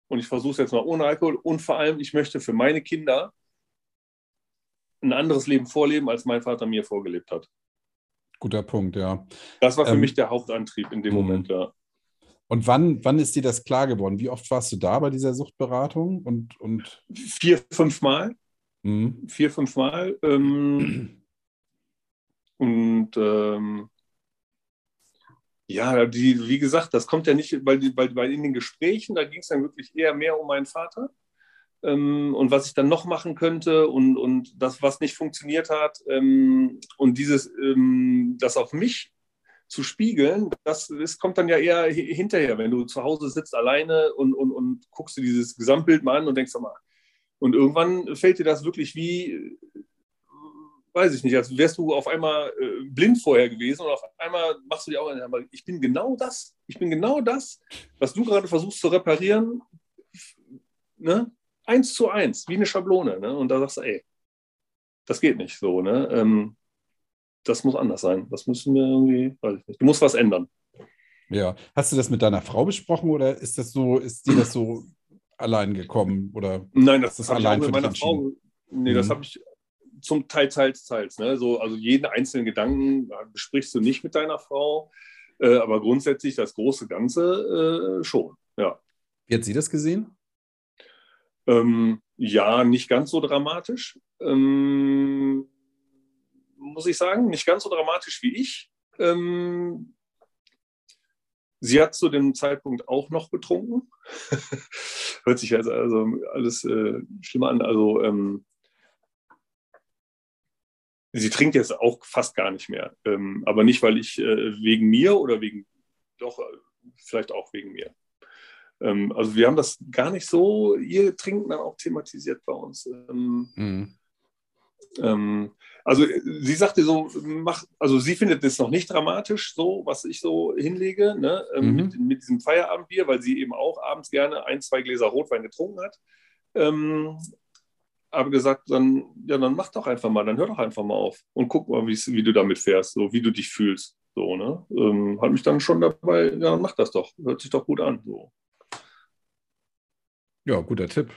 Und 0.08 0.19
ich 0.19 0.27
versuche 0.27 0.51
es 0.51 0.58
jetzt 0.58 0.71
mal 0.71 0.84
ohne 0.84 1.05
Alkohol. 1.05 1.36
Und 1.36 1.62
vor 1.62 1.77
allem, 1.77 1.99
ich 1.99 2.13
möchte 2.13 2.39
für 2.39 2.53
meine 2.53 2.82
Kinder 2.82 3.34
ein 5.01 5.13
anderes 5.13 5.47
Leben 5.47 5.65
vorleben, 5.65 6.10
als 6.10 6.25
mein 6.25 6.41
Vater 6.41 6.65
mir 6.65 6.84
vorgelebt 6.84 7.32
hat. 7.32 7.47
Guter 8.39 8.63
Punkt, 8.63 8.95
ja. 8.95 9.25
Das 9.60 9.77
war 9.77 9.86
für 9.86 9.93
ähm, 9.93 9.99
mich 9.99 10.13
der 10.13 10.29
Hauptantrieb 10.29 10.91
in 10.91 11.03
dem 11.03 11.13
mhm. 11.13 11.19
Moment, 11.21 11.47
ja. 11.49 11.71
Und 12.47 12.65
wann, 12.65 13.03
wann 13.05 13.19
ist 13.19 13.36
dir 13.36 13.43
das 13.43 13.63
klar 13.63 13.86
geworden? 13.86 14.17
Wie 14.17 14.29
oft 14.29 14.49
warst 14.49 14.71
du 14.71 14.77
da 14.77 14.97
bei 14.97 15.12
dieser 15.12 15.34
Suchtberatung? 15.34 16.23
Und, 16.23 16.60
und 16.60 17.03
Vier, 17.13 17.62
fünf 17.71 18.01
Mal. 18.01 18.36
Mhm. 18.82 19.27
Vier, 19.27 19.51
fünf 19.51 19.75
Mal. 19.75 20.17
Ähm, 20.23 21.21
und 22.58 23.12
ähm, 23.17 23.89
ja, 25.69 26.08
die, 26.08 26.47
wie 26.47 26.58
gesagt, 26.58 26.95
das 26.95 27.05
kommt 27.05 27.27
ja 27.27 27.36
nicht, 27.36 27.63
weil, 27.63 27.79
weil, 27.95 28.15
weil 28.15 28.34
in 28.34 28.41
den 28.41 28.53
Gesprächen, 28.53 29.13
da 29.15 29.23
ging 29.23 29.39
es 29.41 29.49
dann 29.49 29.62
wirklich 29.62 29.95
eher 29.95 30.15
mehr 30.15 30.39
um 30.39 30.47
meinen 30.47 30.65
Vater 30.65 31.12
ähm, 31.84 32.34
und 32.36 32.49
was 32.49 32.65
ich 32.65 32.73
dann 32.73 32.89
noch 32.89 33.05
machen 33.05 33.36
könnte 33.36 33.88
und, 33.88 34.17
und 34.17 34.51
das, 34.60 34.82
was 34.82 34.99
nicht 34.99 35.15
funktioniert 35.15 35.69
hat. 35.69 35.99
Ähm, 36.10 36.79
und 36.97 37.19
dieses, 37.19 37.51
ähm, 37.62 38.38
das 38.39 38.58
auf 38.58 38.73
mich 38.73 39.12
zu 39.67 39.84
spiegeln, 39.84 40.49
das, 40.63 40.88
das 40.88 41.19
kommt 41.19 41.38
dann 41.38 41.47
ja 41.47 41.60
eher 41.60 41.84
hinterher, 41.93 42.58
wenn 42.58 42.71
du 42.71 42.86
zu 42.86 43.03
Hause 43.03 43.29
sitzt 43.29 43.53
alleine 43.53 44.12
und, 44.15 44.34
und, 44.34 44.51
und 44.51 44.89
guckst 44.89 45.17
dir 45.17 45.21
dieses 45.21 45.55
Gesamtbild 45.55 46.01
mal 46.03 46.17
an 46.17 46.27
und 46.27 46.36
denkst, 46.36 46.53
mal, 46.60 46.73
und 47.38 47.53
irgendwann 47.53 48.15
fällt 48.15 48.39
dir 48.39 48.43
das 48.43 48.65
wirklich 48.65 48.95
wie, 48.95 49.60
weiß 50.99 51.15
ich 51.15 51.23
nicht, 51.23 51.35
als 51.35 51.55
wärst 51.57 51.77
du 51.77 51.93
auf 51.93 52.07
einmal 52.07 52.51
äh, 52.59 52.83
blind 52.89 53.21
vorher 53.21 53.49
gewesen 53.49 53.83
und 53.83 53.91
auf 53.91 54.03
einmal 54.17 54.57
machst 54.69 54.88
du 54.88 54.91
dir 54.91 55.01
auch, 55.01 55.09
aber 55.09 55.39
ich 55.49 55.63
bin 55.63 55.79
genau 55.79 56.15
das, 56.17 56.55
ich 56.67 56.77
bin 56.77 56.89
genau 56.89 57.21
das, 57.21 57.62
was 57.97 58.13
du 58.13 58.25
gerade 58.25 58.47
versuchst 58.47 58.79
zu 58.79 58.89
reparieren, 58.89 59.62
ne? 60.97 61.31
eins 61.65 61.93
zu 61.93 62.09
eins, 62.09 62.45
wie 62.47 62.55
eine 62.55 62.65
Schablone. 62.65 63.19
Ne? 63.19 63.35
Und 63.35 63.47
da 63.49 63.59
sagst 63.59 63.77
du, 63.77 63.81
ey, 63.81 64.03
das 65.05 65.21
geht 65.21 65.38
nicht 65.38 65.57
so. 65.57 65.81
Ne? 65.81 66.09
Ähm, 66.12 66.57
das 67.43 67.63
muss 67.63 67.75
anders 67.75 68.01
sein. 68.01 68.27
Das 68.29 68.47
müssen 68.47 68.73
wir 68.73 68.83
irgendwie, 68.83 69.38
weiß 69.39 69.59
ich 69.59 69.67
nicht. 69.67 69.81
Du 69.81 69.85
musst 69.85 70.01
was 70.01 70.15
ändern. 70.15 70.49
Ja. 71.29 71.55
Hast 71.75 71.91
du 71.91 71.95
das 71.95 72.09
mit 72.09 72.21
deiner 72.21 72.41
Frau 72.41 72.65
besprochen 72.65 73.09
oder 73.12 73.38
ist 73.38 73.57
das 73.57 73.71
so, 73.71 73.99
ist 73.99 74.27
dir 74.27 74.35
das 74.35 74.51
so 74.51 74.83
allein 75.38 75.73
gekommen? 75.73 76.31
Oder 76.33 76.67
Nein, 76.73 77.01
das 77.01 77.19
ist 77.19 77.29
allein 77.29 77.59
mit 77.59 77.71
meiner 77.71 77.93
Frau. 77.93 78.31
Nee, 78.71 78.91
mhm. 78.91 78.95
das 78.95 79.09
habe 79.09 79.21
ich 79.21 79.39
zum 80.01 80.27
Teil, 80.27 80.49
teils, 80.49 80.85
teils. 80.85 81.17
Ne? 81.19 81.38
So, 81.38 81.59
also 81.59 81.75
jeden 81.75 82.05
einzelnen 82.05 82.45
Gedanken 82.45 83.09
besprichst 83.31 83.73
du 83.75 83.79
nicht 83.79 84.03
mit 84.03 84.15
deiner 84.15 84.39
Frau, 84.39 84.91
äh, 85.39 85.57
aber 85.57 85.81
grundsätzlich 85.81 86.35
das 86.35 86.53
große 86.53 86.88
Ganze 86.88 87.99
äh, 87.99 88.03
schon, 88.03 88.35
ja. 88.57 88.79
Wie 89.27 89.35
hat 89.35 89.43
sie 89.43 89.53
das 89.53 89.69
gesehen? 89.69 90.17
Ähm, 91.47 92.01
ja, 92.17 92.63
nicht 92.63 92.89
ganz 92.89 93.12
so 93.12 93.19
dramatisch, 93.21 93.99
ähm, 94.19 95.47
muss 96.57 96.85
ich 96.85 96.97
sagen. 96.97 97.29
Nicht 97.29 97.45
ganz 97.45 97.63
so 97.63 97.69
dramatisch 97.69 98.21
wie 98.21 98.35
ich. 98.35 98.69
Ähm, 98.99 99.95
sie 101.59 101.81
hat 101.81 101.95
zu 101.95 102.09
dem 102.09 102.35
Zeitpunkt 102.35 102.88
auch 102.88 103.09
noch 103.09 103.31
getrunken. 103.31 103.89
Hört 105.23 105.39
sich 105.39 105.55
also, 105.55 105.71
also 105.71 106.07
alles 106.33 106.63
äh, 106.65 107.01
schlimmer 107.21 107.49
an. 107.49 107.62
Also 107.62 108.03
ähm, 108.03 108.45
sie 111.12 111.30
trinkt 111.30 111.56
jetzt 111.56 111.78
auch 111.78 112.04
fast 112.04 112.36
gar 112.36 112.52
nicht 112.52 112.69
mehr. 112.69 112.95
Ähm, 113.06 113.43
aber 113.45 113.63
nicht, 113.63 113.82
weil 113.82 113.98
ich 113.98 114.19
äh, 114.19 114.62
wegen 114.62 114.88
mir 114.89 115.17
oder 115.17 115.41
wegen, 115.41 115.65
doch, 116.17 116.39
äh, 116.39 116.43
vielleicht 116.98 117.32
auch 117.32 117.52
wegen 117.54 117.72
mir. 117.72 117.93
Ähm, 118.82 119.12
also 119.12 119.36
wir 119.36 119.48
haben 119.48 119.56
das 119.56 119.78
gar 119.91 120.12
nicht 120.12 120.28
so, 120.28 120.76
ihr 120.76 121.15
Trinken 121.15 121.50
dann 121.50 121.60
auch 121.60 121.76
thematisiert 121.76 122.41
bei 122.45 122.54
uns. 122.54 122.86
Ähm, 122.86 123.50
mhm. 123.56 123.95
Ähm, 124.98 125.52
also 125.84 126.06
sie 126.06 126.54
sagte 126.54 126.84
so, 126.84 127.10
mach, 127.24 127.63
also 127.78 128.00
sie 128.00 128.15
findet 128.15 128.43
es 128.43 128.60
noch 128.60 128.69
nicht 128.69 128.89
dramatisch, 128.89 129.54
so 129.54 129.84
was 129.86 130.06
ich 130.06 130.19
so 130.19 130.56
hinlege, 130.56 131.15
ne, 131.19 131.45
ähm, 131.56 131.72
mhm. 131.72 131.76
mit, 131.76 132.00
mit, 132.00 132.22
diesem 132.22 132.41
Feierabendbier, 132.41 133.08
weil 133.08 133.22
sie 133.22 133.39
eben 133.39 133.54
auch 133.54 133.82
abends 133.82 134.10
gerne 134.10 134.45
ein, 134.45 134.62
zwei 134.62 134.82
Gläser 134.82 135.08
Rotwein 135.08 135.43
getrunken 135.43 135.82
hat. 135.82 135.98
Ähm, 136.56 137.17
aber 138.12 138.30
gesagt, 138.30 138.69
dann, 138.69 139.06
ja, 139.26 139.38
dann 139.38 139.56
mach 139.56 139.69
doch 139.69 139.88
einfach 139.88 140.10
mal, 140.10 140.26
dann 140.26 140.38
hör 140.38 140.48
doch 140.48 140.58
einfach 140.58 140.84
mal 140.84 140.95
auf 140.95 141.19
und 141.34 141.48
guck 141.48 141.67
mal, 141.67 141.86
wie 141.86 142.24
du 142.24 142.34
damit 142.34 142.60
fährst, 142.60 142.93
so 142.93 143.12
wie 143.12 143.22
du 143.22 143.32
dich 143.32 143.50
fühlst. 143.50 143.95
So, 144.15 144.36
ne? 144.36 144.65
Ähm, 144.72 145.19
hat 145.22 145.32
mich 145.32 145.43
dann 145.43 145.60
schon 145.60 145.82
dabei, 145.82 146.26
ja, 146.26 146.38
dann 146.52 146.62
mach 146.62 146.76
das 146.76 146.91
doch, 146.91 147.12
hört 147.24 147.41
sich 147.41 147.52
doch 147.52 147.65
gut 147.65 147.80
an. 147.80 148.02
So. 148.06 148.32
Ja, 150.45 150.60
guter 150.62 150.88
Tipp. 150.88 151.12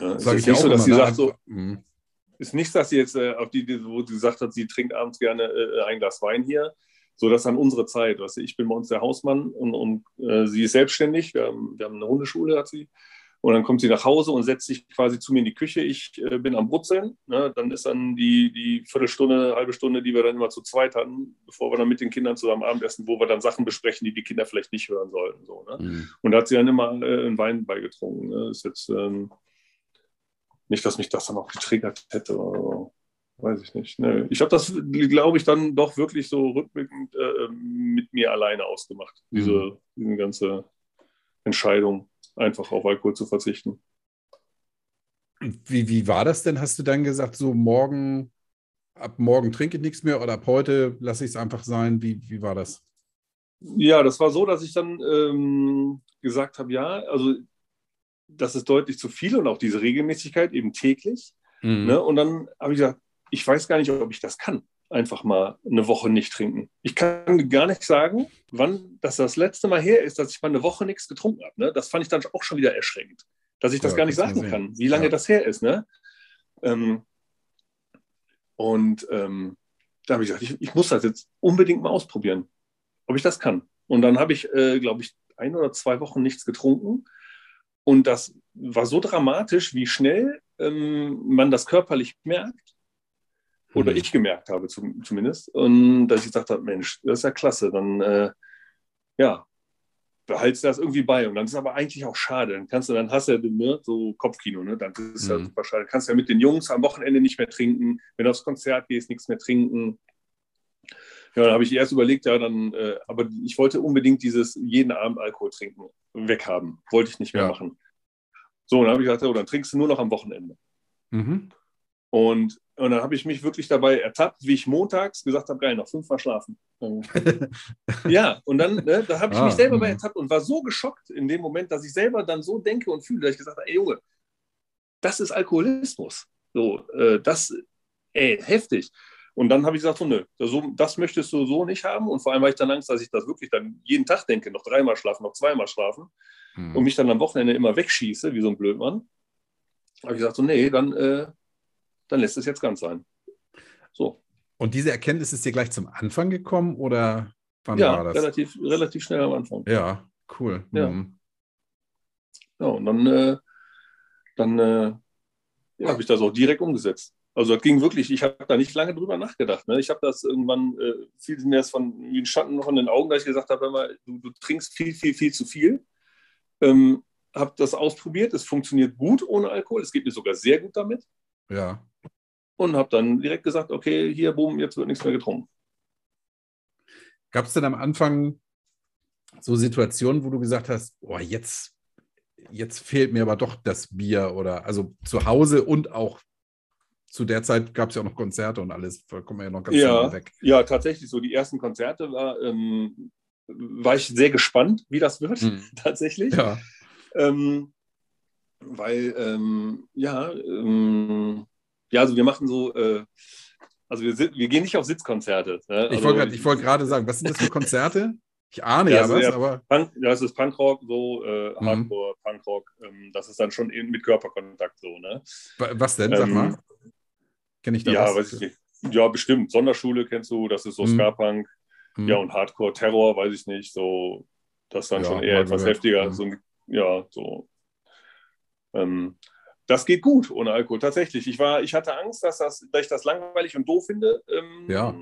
Ja, 0.00 0.18
Sag 0.18 0.38
ich 0.38 0.46
nicht 0.46 0.58
so, 0.58 0.68
dass 0.68 0.84
sie 0.84 0.94
sagt, 0.94 1.16
so, 1.16 1.34
mhm. 1.46 1.84
ist 2.38 2.54
nichts, 2.54 2.72
dass 2.72 2.90
sie 2.90 2.98
jetzt 2.98 3.16
äh, 3.16 3.34
auf 3.34 3.50
die, 3.50 3.66
wo 3.84 4.02
sie 4.04 4.14
gesagt 4.14 4.40
hat, 4.40 4.52
sie 4.52 4.66
trinkt 4.66 4.94
abends 4.94 5.18
gerne 5.18 5.44
äh, 5.44 5.82
ein 5.84 5.98
Glas 5.98 6.22
Wein 6.22 6.44
hier. 6.44 6.74
So, 7.16 7.30
das 7.30 7.40
ist 7.40 7.46
dann 7.46 7.56
unsere 7.56 7.86
Zeit. 7.86 8.18
Weißt 8.18 8.36
du, 8.36 8.42
ich 8.42 8.56
bin 8.56 8.68
bei 8.68 8.74
uns 8.74 8.88
der 8.88 9.00
Hausmann 9.00 9.50
und, 9.50 9.74
und 9.74 10.04
äh, 10.18 10.46
sie 10.46 10.64
ist 10.64 10.72
selbstständig. 10.72 11.32
Wir 11.32 11.46
haben, 11.46 11.78
wir 11.78 11.86
haben 11.86 11.96
eine 11.96 12.06
Hundeschule, 12.06 12.58
hat 12.58 12.68
sie. 12.68 12.88
Und 13.40 13.54
dann 13.54 13.62
kommt 13.62 13.80
sie 13.80 13.88
nach 13.88 14.04
Hause 14.04 14.32
und 14.32 14.42
setzt 14.42 14.66
sich 14.66 14.88
quasi 14.88 15.18
zu 15.18 15.32
mir 15.32 15.40
in 15.40 15.44
die 15.44 15.54
Küche. 15.54 15.80
Ich 15.80 16.20
äh, 16.20 16.38
bin 16.38 16.56
am 16.56 16.68
Brutzeln. 16.68 17.16
Ne? 17.26 17.52
Dann 17.54 17.70
ist 17.70 17.86
dann 17.86 18.16
die, 18.16 18.50
die 18.52 18.84
Viertelstunde, 18.86 19.54
halbe 19.54 19.72
Stunde, 19.72 20.02
die 20.02 20.14
wir 20.14 20.22
dann 20.22 20.36
immer 20.36 20.48
zu 20.48 20.62
zweit 20.62 20.94
hatten, 20.96 21.36
bevor 21.46 21.70
wir 21.70 21.78
dann 21.78 21.88
mit 21.88 22.00
den 22.00 22.10
Kindern 22.10 22.36
zusammen 22.36 22.64
Abendessen, 22.64 23.06
wo 23.06 23.20
wir 23.20 23.26
dann 23.26 23.40
Sachen 23.40 23.64
besprechen, 23.64 24.04
die 24.04 24.14
die 24.14 24.24
Kinder 24.24 24.46
vielleicht 24.46 24.72
nicht 24.72 24.88
hören 24.88 25.10
sollten. 25.10 25.44
So, 25.44 25.64
ne? 25.68 25.78
mhm. 25.78 26.08
Und 26.22 26.32
da 26.32 26.38
hat 26.38 26.48
sie 26.48 26.56
dann 26.56 26.66
immer 26.66 26.90
äh, 27.02 27.26
einen 27.26 27.38
Wein 27.38 27.64
beigetrunken. 27.64 28.30
Ne? 28.30 28.50
Ist 28.50 28.64
jetzt 28.64 28.88
ähm, 28.88 29.30
nicht, 30.68 30.84
dass 30.84 30.98
mich 30.98 31.08
das 31.08 31.26
dann 31.26 31.36
auch 31.36 31.48
getriggert 31.48 32.04
hätte. 32.10 32.36
Oder 32.36 32.90
weiß 33.38 33.62
ich 33.62 33.74
nicht. 33.74 33.98
Ne? 33.98 34.26
Ich 34.30 34.40
habe 34.40 34.50
das, 34.50 34.72
glaube 34.90 35.38
ich, 35.38 35.44
dann 35.44 35.74
doch 35.74 35.96
wirklich 35.96 36.28
so 36.28 36.50
rückblickend 36.50 37.14
äh, 37.14 37.48
mit 37.52 38.12
mir 38.12 38.32
alleine 38.32 38.64
ausgemacht. 38.64 39.22
Diese, 39.30 39.52
mhm. 39.52 39.78
diese 39.94 40.16
ganze 40.16 40.64
Entscheidung 41.44 42.08
einfach 42.36 42.70
auf 42.70 42.84
Alkohol 42.84 43.14
zu 43.14 43.26
verzichten. 43.26 43.80
Wie, 45.40 45.88
wie 45.88 46.06
war 46.06 46.24
das 46.24 46.42
denn? 46.42 46.60
Hast 46.60 46.78
du 46.78 46.82
dann 46.82 47.04
gesagt, 47.04 47.36
so 47.36 47.52
morgen, 47.52 48.32
ab 48.94 49.18
morgen 49.18 49.52
trinke 49.52 49.76
ich 49.76 49.82
nichts 49.82 50.02
mehr 50.02 50.22
oder 50.22 50.34
ab 50.34 50.46
heute 50.46 50.96
lasse 51.00 51.24
ich 51.24 51.30
es 51.30 51.36
einfach 51.36 51.64
sein? 51.64 52.00
Wie, 52.02 52.20
wie 52.28 52.40
war 52.40 52.54
das? 52.54 52.82
Ja, 53.60 54.02
das 54.02 54.20
war 54.20 54.30
so, 54.30 54.46
dass 54.46 54.62
ich 54.62 54.72
dann 54.72 55.00
ähm, 55.00 56.00
gesagt 56.22 56.58
habe, 56.58 56.72
ja, 56.72 57.00
also 57.00 57.34
das 58.28 58.56
ist 58.56 58.68
deutlich 58.68 58.98
zu 58.98 59.08
viel 59.08 59.36
und 59.36 59.46
auch 59.46 59.58
diese 59.58 59.80
Regelmäßigkeit 59.80 60.52
eben 60.52 60.72
täglich. 60.72 61.32
Mhm. 61.62 61.86
Ne? 61.86 62.02
Und 62.02 62.16
dann 62.16 62.48
habe 62.58 62.72
ich 62.72 62.78
gesagt, 62.78 63.00
ich 63.30 63.46
weiß 63.46 63.68
gar 63.68 63.78
nicht, 63.78 63.90
ob 63.90 64.10
ich 64.10 64.20
das 64.20 64.38
kann 64.38 64.62
einfach 64.88 65.24
mal 65.24 65.58
eine 65.64 65.86
Woche 65.88 66.08
nicht 66.08 66.32
trinken. 66.32 66.70
Ich 66.82 66.94
kann 66.94 67.48
gar 67.48 67.66
nicht 67.66 67.82
sagen, 67.82 68.28
wann 68.52 68.98
das 69.00 69.16
das 69.16 69.36
letzte 69.36 69.68
Mal 69.68 69.80
her 69.80 70.02
ist, 70.02 70.18
dass 70.18 70.30
ich 70.30 70.42
mal 70.42 70.48
eine 70.48 70.62
Woche 70.62 70.86
nichts 70.86 71.08
getrunken 71.08 71.44
habe. 71.44 71.54
Ne? 71.56 71.72
Das 71.72 71.88
fand 71.88 72.02
ich 72.02 72.08
dann 72.08 72.22
auch 72.32 72.42
schon 72.42 72.58
wieder 72.58 72.74
erschreckend, 72.74 73.24
dass 73.60 73.72
ich 73.72 73.80
das 73.80 73.92
ja, 73.92 73.96
gar 73.98 74.06
nicht 74.06 74.16
sagen 74.16 74.48
kann, 74.48 74.76
wie 74.78 74.88
lange 74.88 75.04
ja. 75.04 75.10
das 75.10 75.28
her 75.28 75.44
ist. 75.44 75.62
Ne? 75.62 75.86
Ähm, 76.62 77.02
und 78.56 79.06
ähm, 79.10 79.56
da 80.06 80.14
habe 80.14 80.24
ich 80.24 80.28
gesagt, 80.28 80.42
ich, 80.42 80.60
ich, 80.60 80.74
muss 80.74 80.88
das 80.88 81.02
jetzt 81.02 81.28
unbedingt 81.40 81.82
mal 81.82 81.90
ausprobieren, 81.90 82.48
ob 83.06 83.16
ich 83.16 83.22
das 83.22 83.40
kann. 83.40 83.68
Und 83.88 84.02
dann 84.02 84.18
habe 84.18 84.32
ich, 84.32 84.52
äh, 84.54 84.78
glaube 84.78 85.02
ich, 85.02 85.16
ein 85.36 85.56
oder 85.56 85.72
zwei 85.72 86.00
Wochen 86.00 86.22
nichts 86.22 86.44
getrunken. 86.44 87.04
Und 87.84 88.06
das 88.06 88.34
war 88.54 88.86
so 88.86 89.00
dramatisch, 89.00 89.74
wie 89.74 89.86
schnell 89.86 90.40
ähm, 90.58 91.22
man 91.26 91.50
das 91.50 91.66
körperlich 91.66 92.16
merkt 92.22 92.75
oder 93.76 93.92
mhm. 93.92 93.98
ich 93.98 94.10
gemerkt 94.10 94.48
habe 94.48 94.68
zum, 94.68 95.04
zumindest. 95.04 95.50
Und 95.50 96.08
dass 96.08 96.20
ich 96.20 96.26
gesagt 96.32 96.48
habe, 96.48 96.62
Mensch, 96.62 96.98
das 97.02 97.18
ist 97.18 97.24
ja 97.24 97.30
klasse, 97.30 97.70
dann 97.70 98.00
äh, 98.00 98.30
ja, 99.18 99.46
behaltst 100.24 100.64
du 100.64 100.68
das 100.68 100.78
irgendwie 100.78 101.02
bei. 101.02 101.28
Und 101.28 101.34
dann 101.34 101.44
ist 101.44 101.54
aber 101.54 101.74
eigentlich 101.74 102.04
auch 102.06 102.16
schade. 102.16 102.54
Dann 102.54 102.68
kannst 102.68 102.88
du, 102.88 102.94
dann 102.94 103.10
hast 103.10 103.28
du 103.28 103.32
ja 103.32 103.38
ne, 103.38 103.78
so 103.82 104.14
Kopfkino, 104.14 104.64
ne? 104.64 104.78
Dann 104.78 104.92
ist 104.92 105.22
es 105.22 105.28
mhm. 105.28 105.30
ja 105.30 105.44
super 105.44 105.64
schade. 105.64 105.84
Kannst 105.84 106.08
ja 106.08 106.14
mit 106.14 106.30
den 106.30 106.40
Jungs 106.40 106.70
am 106.70 106.82
Wochenende 106.82 107.20
nicht 107.20 107.38
mehr 107.38 107.50
trinken, 107.50 108.00
wenn 108.16 108.24
du 108.24 108.30
aufs 108.30 108.44
Konzert 108.44 108.88
gehst, 108.88 109.10
nichts 109.10 109.28
mehr 109.28 109.38
trinken. 109.38 109.98
Ja, 111.34 111.44
dann 111.44 111.52
habe 111.52 111.64
ich 111.64 111.72
erst 111.72 111.92
überlegt, 111.92 112.24
ja, 112.24 112.38
dann, 112.38 112.72
äh, 112.72 112.96
aber 113.06 113.28
ich 113.44 113.58
wollte 113.58 113.82
unbedingt 113.82 114.22
dieses 114.22 114.54
jeden 114.54 114.90
Abend 114.90 115.18
Alkohol 115.18 115.50
trinken 115.50 115.82
weghaben. 116.14 116.78
Wollte 116.90 117.10
ich 117.10 117.18
nicht 117.18 117.34
mehr 117.34 117.42
ja. 117.42 117.50
machen. 117.50 117.78
So, 118.64 118.82
dann 118.82 118.92
habe 118.92 119.02
ich 119.02 119.06
gesagt, 119.06 119.22
oh, 119.22 119.34
dann 119.34 119.44
trinkst 119.44 119.74
du 119.74 119.78
nur 119.78 119.88
noch 119.88 119.98
am 119.98 120.10
Wochenende. 120.10 120.56
Mhm. 121.10 121.50
Und 122.16 122.58
und 122.78 122.90
dann 122.90 123.02
habe 123.02 123.14
ich 123.14 123.24
mich 123.24 123.42
wirklich 123.42 123.68
dabei 123.68 124.00
ertappt, 124.00 124.42
wie 124.42 124.52
ich 124.52 124.66
montags 124.66 125.24
gesagt 125.24 125.48
habe, 125.48 125.58
geil, 125.58 125.76
noch 125.76 125.88
fünfmal 125.88 126.18
schlafen. 126.18 126.58
ja, 128.06 128.40
und 128.44 128.58
dann 128.58 128.76
ne, 128.84 129.02
da 129.02 129.18
habe 129.18 129.32
ich 129.32 129.40
ah, 129.40 129.46
mich 129.46 129.54
selber 129.54 129.78
bei 129.78 129.86
mhm. 129.86 129.92
ertappt 129.92 130.16
und 130.16 130.28
war 130.28 130.42
so 130.42 130.60
geschockt 130.60 131.08
in 131.08 131.26
dem 131.26 131.40
Moment, 131.40 131.72
dass 131.72 131.86
ich 131.86 131.92
selber 131.94 132.22
dann 132.22 132.42
so 132.42 132.58
denke 132.58 132.90
und 132.90 133.00
fühle, 133.00 133.20
dass 133.20 133.30
ich 133.30 133.38
gesagt 133.38 133.56
habe, 133.56 133.66
ey 133.66 133.76
Junge, 133.76 133.98
das 135.00 135.20
ist 135.20 135.30
Alkoholismus. 135.30 136.26
So, 136.52 136.86
äh, 136.90 137.18
das, 137.18 137.54
ey, 138.12 138.38
heftig. 138.42 138.92
Und 139.32 139.48
dann 139.48 139.64
habe 139.64 139.76
ich 139.76 139.82
gesagt, 139.82 139.98
so, 139.98 140.04
nö, 140.04 140.24
das, 140.38 140.50
das 140.74 140.98
möchtest 140.98 141.32
du 141.32 141.46
so 141.46 141.64
nicht 141.64 141.84
haben. 141.84 142.08
Und 142.08 142.20
vor 142.20 142.32
allem 142.32 142.42
habe 142.42 142.50
ich 142.50 142.56
dann 142.56 142.70
Angst, 142.70 142.90
dass 142.90 143.00
ich 143.00 143.10
das 143.10 143.26
wirklich 143.26 143.48
dann 143.48 143.80
jeden 143.84 144.04
Tag 144.04 144.26
denke, 144.26 144.50
noch 144.50 144.62
dreimal 144.62 144.96
schlafen, 144.96 145.22
noch 145.22 145.32
zweimal 145.32 145.66
schlafen 145.66 146.10
hm. 146.54 146.76
und 146.76 146.84
mich 146.84 146.94
dann 146.94 147.08
am 147.08 147.20
Wochenende 147.20 147.54
immer 147.54 147.74
wegschieße, 147.74 148.34
wie 148.34 148.42
so 148.42 148.48
ein 148.48 148.58
Blödmann. 148.58 149.08
habe 150.02 150.12
ich 150.12 150.18
gesagt, 150.18 150.36
so, 150.36 150.42
nee, 150.42 150.68
dann 150.68 150.92
äh, 150.92 151.26
dann 152.08 152.20
lässt 152.20 152.36
es 152.36 152.46
jetzt 152.46 152.60
ganz 152.60 152.80
sein. 152.80 153.04
So. 153.92 154.22
Und 154.58 154.74
diese 154.74 154.90
Erkenntnis 154.90 155.32
ist 155.32 155.44
dir 155.44 155.52
gleich 155.52 155.70
zum 155.70 155.88
Anfang 155.88 156.30
gekommen 156.30 156.76
oder 156.76 157.32
wann 157.64 157.78
ja, 157.78 157.96
war 157.96 158.04
das? 158.04 158.16
Relativ, 158.16 158.56
relativ 158.60 159.02
schnell 159.02 159.20
am 159.20 159.32
Anfang. 159.32 159.64
Ja, 159.66 160.08
cool. 160.38 160.64
Ja, 160.72 160.88
mhm. 160.88 161.18
ja 162.58 162.66
und 162.66 162.84
dann, 162.84 163.06
äh, 163.06 163.36
dann 164.36 164.58
äh, 164.58 164.92
ja, 165.78 165.88
habe 165.88 166.00
ich 166.00 166.06
das 166.06 166.20
auch 166.20 166.30
direkt 166.30 166.60
umgesetzt. 166.60 167.14
Also 167.34 167.54
das 167.54 167.62
ging 167.62 167.82
wirklich, 167.82 168.10
ich 168.10 168.22
habe 168.22 168.46
da 168.48 168.56
nicht 168.56 168.72
lange 168.74 168.94
drüber 168.94 169.18
nachgedacht. 169.18 169.68
Ne? 169.68 169.78
Ich 169.78 169.90
habe 169.90 170.00
das 170.00 170.24
irgendwann, 170.24 170.74
äh, 170.80 171.06
fiel 171.18 171.38
mir 171.44 171.58
das 171.58 171.70
von 171.70 171.92
wie 172.10 172.20
ein 172.20 172.26
Schatten 172.26 172.56
noch 172.56 172.68
in 172.68 172.76
den 172.76 172.88
Augen, 172.88 173.10
da 173.10 173.16
ich 173.16 173.26
gesagt 173.26 173.50
habe, 173.50 173.98
du, 174.06 174.18
du, 174.18 174.30
trinkst 174.40 174.74
viel, 174.74 174.94
viel, 174.94 175.12
viel 175.12 175.32
zu 175.34 175.44
viel. 175.44 175.84
Ähm, 176.62 177.04
habe 177.34 177.52
das 177.58 177.74
ausprobiert, 177.74 178.32
es 178.32 178.44
funktioniert 178.44 178.96
gut 178.96 179.22
ohne 179.22 179.50
Alkohol, 179.50 179.82
es 179.82 179.92
geht 179.92 180.06
mir 180.06 180.10
sogar 180.10 180.32
sehr 180.32 180.58
gut 180.58 180.74
damit. 180.74 181.04
Ja 181.50 181.84
und 182.56 182.76
habe 182.76 182.88
dann 182.90 183.20
direkt 183.20 183.44
gesagt, 183.44 183.70
okay, 183.70 184.12
hier, 184.14 184.32
boom, 184.32 184.58
jetzt 184.58 184.76
wird 184.76 184.88
nichts 184.88 185.04
mehr 185.04 185.12
getrunken. 185.12 185.48
Gab 187.30 187.46
es 187.46 187.52
denn 187.52 187.64
am 187.64 187.74
Anfang 187.74 188.40
so 189.40 189.56
Situationen, 189.56 190.24
wo 190.24 190.30
du 190.30 190.38
gesagt 190.38 190.68
hast, 190.68 190.96
oh, 191.00 191.18
jetzt, 191.18 191.74
jetzt 192.50 192.80
fehlt 192.80 193.12
mir 193.12 193.22
aber 193.22 193.36
doch 193.36 193.56
das 193.56 193.88
Bier 193.88 194.32
oder 194.34 194.64
also 194.64 194.94
zu 195.04 195.24
Hause 195.26 195.64
und 195.64 195.92
auch 195.92 196.20
zu 197.06 197.24
der 197.24 197.42
Zeit 197.42 197.72
gab 197.72 197.90
es 197.90 197.94
ja 197.94 198.02
auch 198.02 198.06
noch 198.06 198.14
Konzerte 198.14 198.60
und 198.60 198.70
alles, 198.70 199.06
da 199.06 199.20
kommen 199.20 199.40
wir 199.40 199.44
ja 199.44 199.50
noch 199.50 199.62
ganz 199.62 199.76
ja, 199.76 200.12
weg. 200.12 200.32
Ja, 200.42 200.62
tatsächlich, 200.62 201.08
so 201.08 201.20
die 201.20 201.32
ersten 201.32 201.58
Konzerte 201.58 202.10
war, 202.12 202.40
ähm, 202.42 203.10
war 203.48 203.94
ich 203.94 204.08
sehr 204.08 204.30
gespannt, 204.30 204.84
wie 204.88 204.98
das 204.98 205.20
wird, 205.20 205.38
hm. 205.38 205.62
tatsächlich. 205.76 206.34
Ja. 206.34 206.58
Ähm, 207.14 207.72
weil, 208.60 209.14
ähm, 209.16 209.88
ja, 209.94 210.32
ähm, 210.32 211.46
ja, 211.90 212.00
also 212.00 212.16
wir 212.16 212.24
machen 212.24 212.46
so, 212.46 212.74
äh, 212.74 213.04
also 213.88 214.02
wir, 214.02 214.18
wir 214.18 214.48
gehen 214.48 214.62
nicht 214.62 214.76
auf 214.76 214.84
Sitzkonzerte. 214.84 215.60
Ne? 215.68 215.88
ich 215.92 216.02
wollte 216.02 216.20
also, 216.20 216.44
wollt 216.44 216.60
gerade 216.60 216.86
sagen, 216.86 217.06
was 217.06 217.20
sind 217.20 217.30
das 217.30 217.38
für 217.38 217.50
Konzerte? 217.50 218.14
Ich 218.50 218.64
ahne 218.64 218.90
ja, 218.90 219.02
ja 219.02 219.08
was, 219.08 219.34
aber. 219.34 219.62
Punk, 219.68 219.92
ja, 220.00 220.10
es 220.10 220.22
ist 220.22 220.34
Punkrock, 220.34 220.80
so 220.86 221.24
äh, 221.24 221.50
mhm. 221.50 221.66
Hardcore, 221.66 222.14
mhm. 222.14 222.30
Punkrock. 222.30 222.72
Ähm, 222.82 223.10
das 223.12 223.28
ist 223.28 223.38
dann 223.38 223.50
schon 223.50 223.68
mit 223.68 224.02
Körperkontakt 224.04 224.78
so, 224.78 224.98
ne? 224.98 225.22
Was 225.58 225.96
denn? 225.96 226.16
Sag 226.16 226.28
ähm, 226.28 226.34
mal. 226.34 226.58
Kenne 227.62 227.76
ich 227.76 227.84
da 227.84 227.92
ja, 227.92 228.04
was? 228.04 228.16
Weiß 228.16 228.32
ich 228.34 228.40
nicht. 228.40 228.58
Ja, 228.94 229.08
bestimmt. 229.08 229.50
Sonderschule 229.50 230.06
kennst 230.06 230.30
du, 230.30 230.48
das 230.48 230.64
ist 230.66 230.76
so 230.76 230.84
mhm. 230.84 230.94
Ska-Punk. 230.94 231.48
Mhm. 231.96 232.08
Ja, 232.08 232.16
und 232.16 232.32
Hardcore, 232.32 232.72
Terror, 232.72 233.16
weiß 233.16 233.34
ich 233.34 233.46
nicht. 233.46 233.72
So, 233.72 234.26
das 234.68 234.86
ist 234.86 234.92
dann 234.92 235.02
ja, 235.02 235.08
schon 235.08 235.22
eher 235.22 235.40
etwas 235.40 235.64
heftiger. 235.64 236.06
Mhm. 236.06 236.12
So, 236.12 236.32
ja, 236.68 237.06
so 237.10 237.48
Ähm, 238.74 239.18
das 239.66 239.84
geht 239.84 240.02
gut 240.02 240.30
ohne 240.30 240.52
Alkohol, 240.52 240.78
tatsächlich. 240.78 241.26
Ich, 241.26 241.38
war, 241.38 241.62
ich 241.62 241.74
hatte 241.74 241.98
Angst, 241.98 242.22
dass, 242.22 242.38
das, 242.38 242.66
dass 242.70 242.82
ich 242.82 242.88
das 242.88 243.04
langweilig 243.04 243.56
und 243.56 243.68
doof 243.68 243.86
finde. 243.86 244.22
Ähm, 244.28 244.66
ja. 244.68 244.94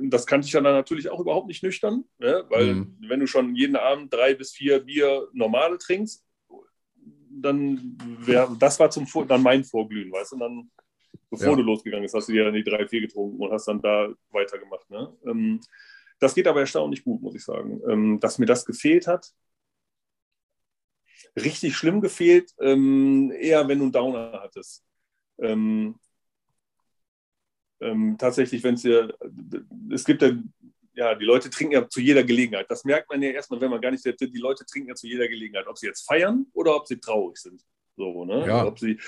Das 0.00 0.26
kannte 0.26 0.46
ich 0.46 0.52
ja 0.52 0.60
dann 0.60 0.74
natürlich 0.74 1.08
auch 1.08 1.20
überhaupt 1.20 1.46
nicht 1.46 1.62
nüchtern, 1.62 2.04
ne? 2.18 2.44
weil 2.50 2.74
mhm. 2.74 2.96
wenn 3.08 3.20
du 3.20 3.26
schon 3.26 3.54
jeden 3.54 3.76
Abend 3.76 4.12
drei 4.12 4.34
bis 4.34 4.52
vier 4.52 4.80
Bier 4.80 5.28
normale 5.32 5.78
trinkst, 5.78 6.22
dann 7.30 7.96
wäre 8.20 8.54
das 8.58 8.78
war 8.78 8.90
zum 8.90 9.06
dann 9.26 9.42
mein 9.42 9.64
Vorglühen, 9.64 10.12
weißt 10.12 10.32
du, 10.32 10.36
und 10.36 10.40
dann 10.40 10.70
bevor 11.30 11.50
ja. 11.50 11.56
du 11.56 11.62
losgegangen 11.62 12.04
bist, 12.04 12.14
hast 12.14 12.28
du 12.28 12.32
dir 12.32 12.44
dann 12.44 12.54
die 12.54 12.64
drei, 12.64 12.86
vier 12.86 13.00
getrunken 13.00 13.42
und 13.42 13.52
hast 13.52 13.68
dann 13.68 13.80
da 13.80 14.08
weitergemacht. 14.30 14.88
Ne? 14.90 15.12
Ähm, 15.26 15.60
das 16.18 16.34
geht 16.34 16.46
aber 16.46 16.60
erstaunlich 16.60 17.04
gut, 17.04 17.22
muss 17.22 17.34
ich 17.34 17.44
sagen. 17.44 17.80
Ähm, 17.88 18.20
dass 18.20 18.38
mir 18.38 18.46
das 18.46 18.64
gefehlt 18.64 19.06
hat, 19.06 19.32
richtig 21.36 21.76
schlimm 21.76 22.00
gefehlt, 22.00 22.52
ähm, 22.60 23.30
eher 23.30 23.68
wenn 23.68 23.78
du 23.78 23.84
einen 23.84 23.92
Downer 23.92 24.40
hattest. 24.42 24.84
Ähm, 25.38 25.96
ähm, 27.80 28.16
tatsächlich, 28.18 28.62
wenn 28.64 28.74
es 28.74 28.82
dir, 28.82 29.14
es 29.90 30.04
gibt 30.04 30.22
ja, 30.22 30.30
ja, 30.94 31.14
die 31.14 31.26
Leute 31.26 31.50
trinken 31.50 31.74
ja 31.74 31.88
zu 31.88 32.00
jeder 32.00 32.24
Gelegenheit. 32.24 32.70
Das 32.70 32.84
merkt 32.84 33.10
man 33.10 33.20
ja 33.22 33.30
erstmal, 33.30 33.60
wenn 33.60 33.70
man 33.70 33.80
gar 33.80 33.90
nicht 33.90 34.02
selbst 34.02 34.20
Die 34.20 34.38
Leute 34.38 34.64
trinken 34.64 34.88
ja 34.88 34.94
zu 34.94 35.06
jeder 35.06 35.28
Gelegenheit, 35.28 35.66
ob 35.66 35.76
sie 35.76 35.86
jetzt 35.86 36.06
feiern 36.06 36.46
oder 36.54 36.74
ob 36.74 36.86
sie 36.86 36.98
traurig 36.98 37.36
sind. 37.36 37.62
So, 37.96 38.24
ne? 38.24 38.46
Ja. 38.46 38.66
Ob 38.66 38.78
sie, 38.78 38.98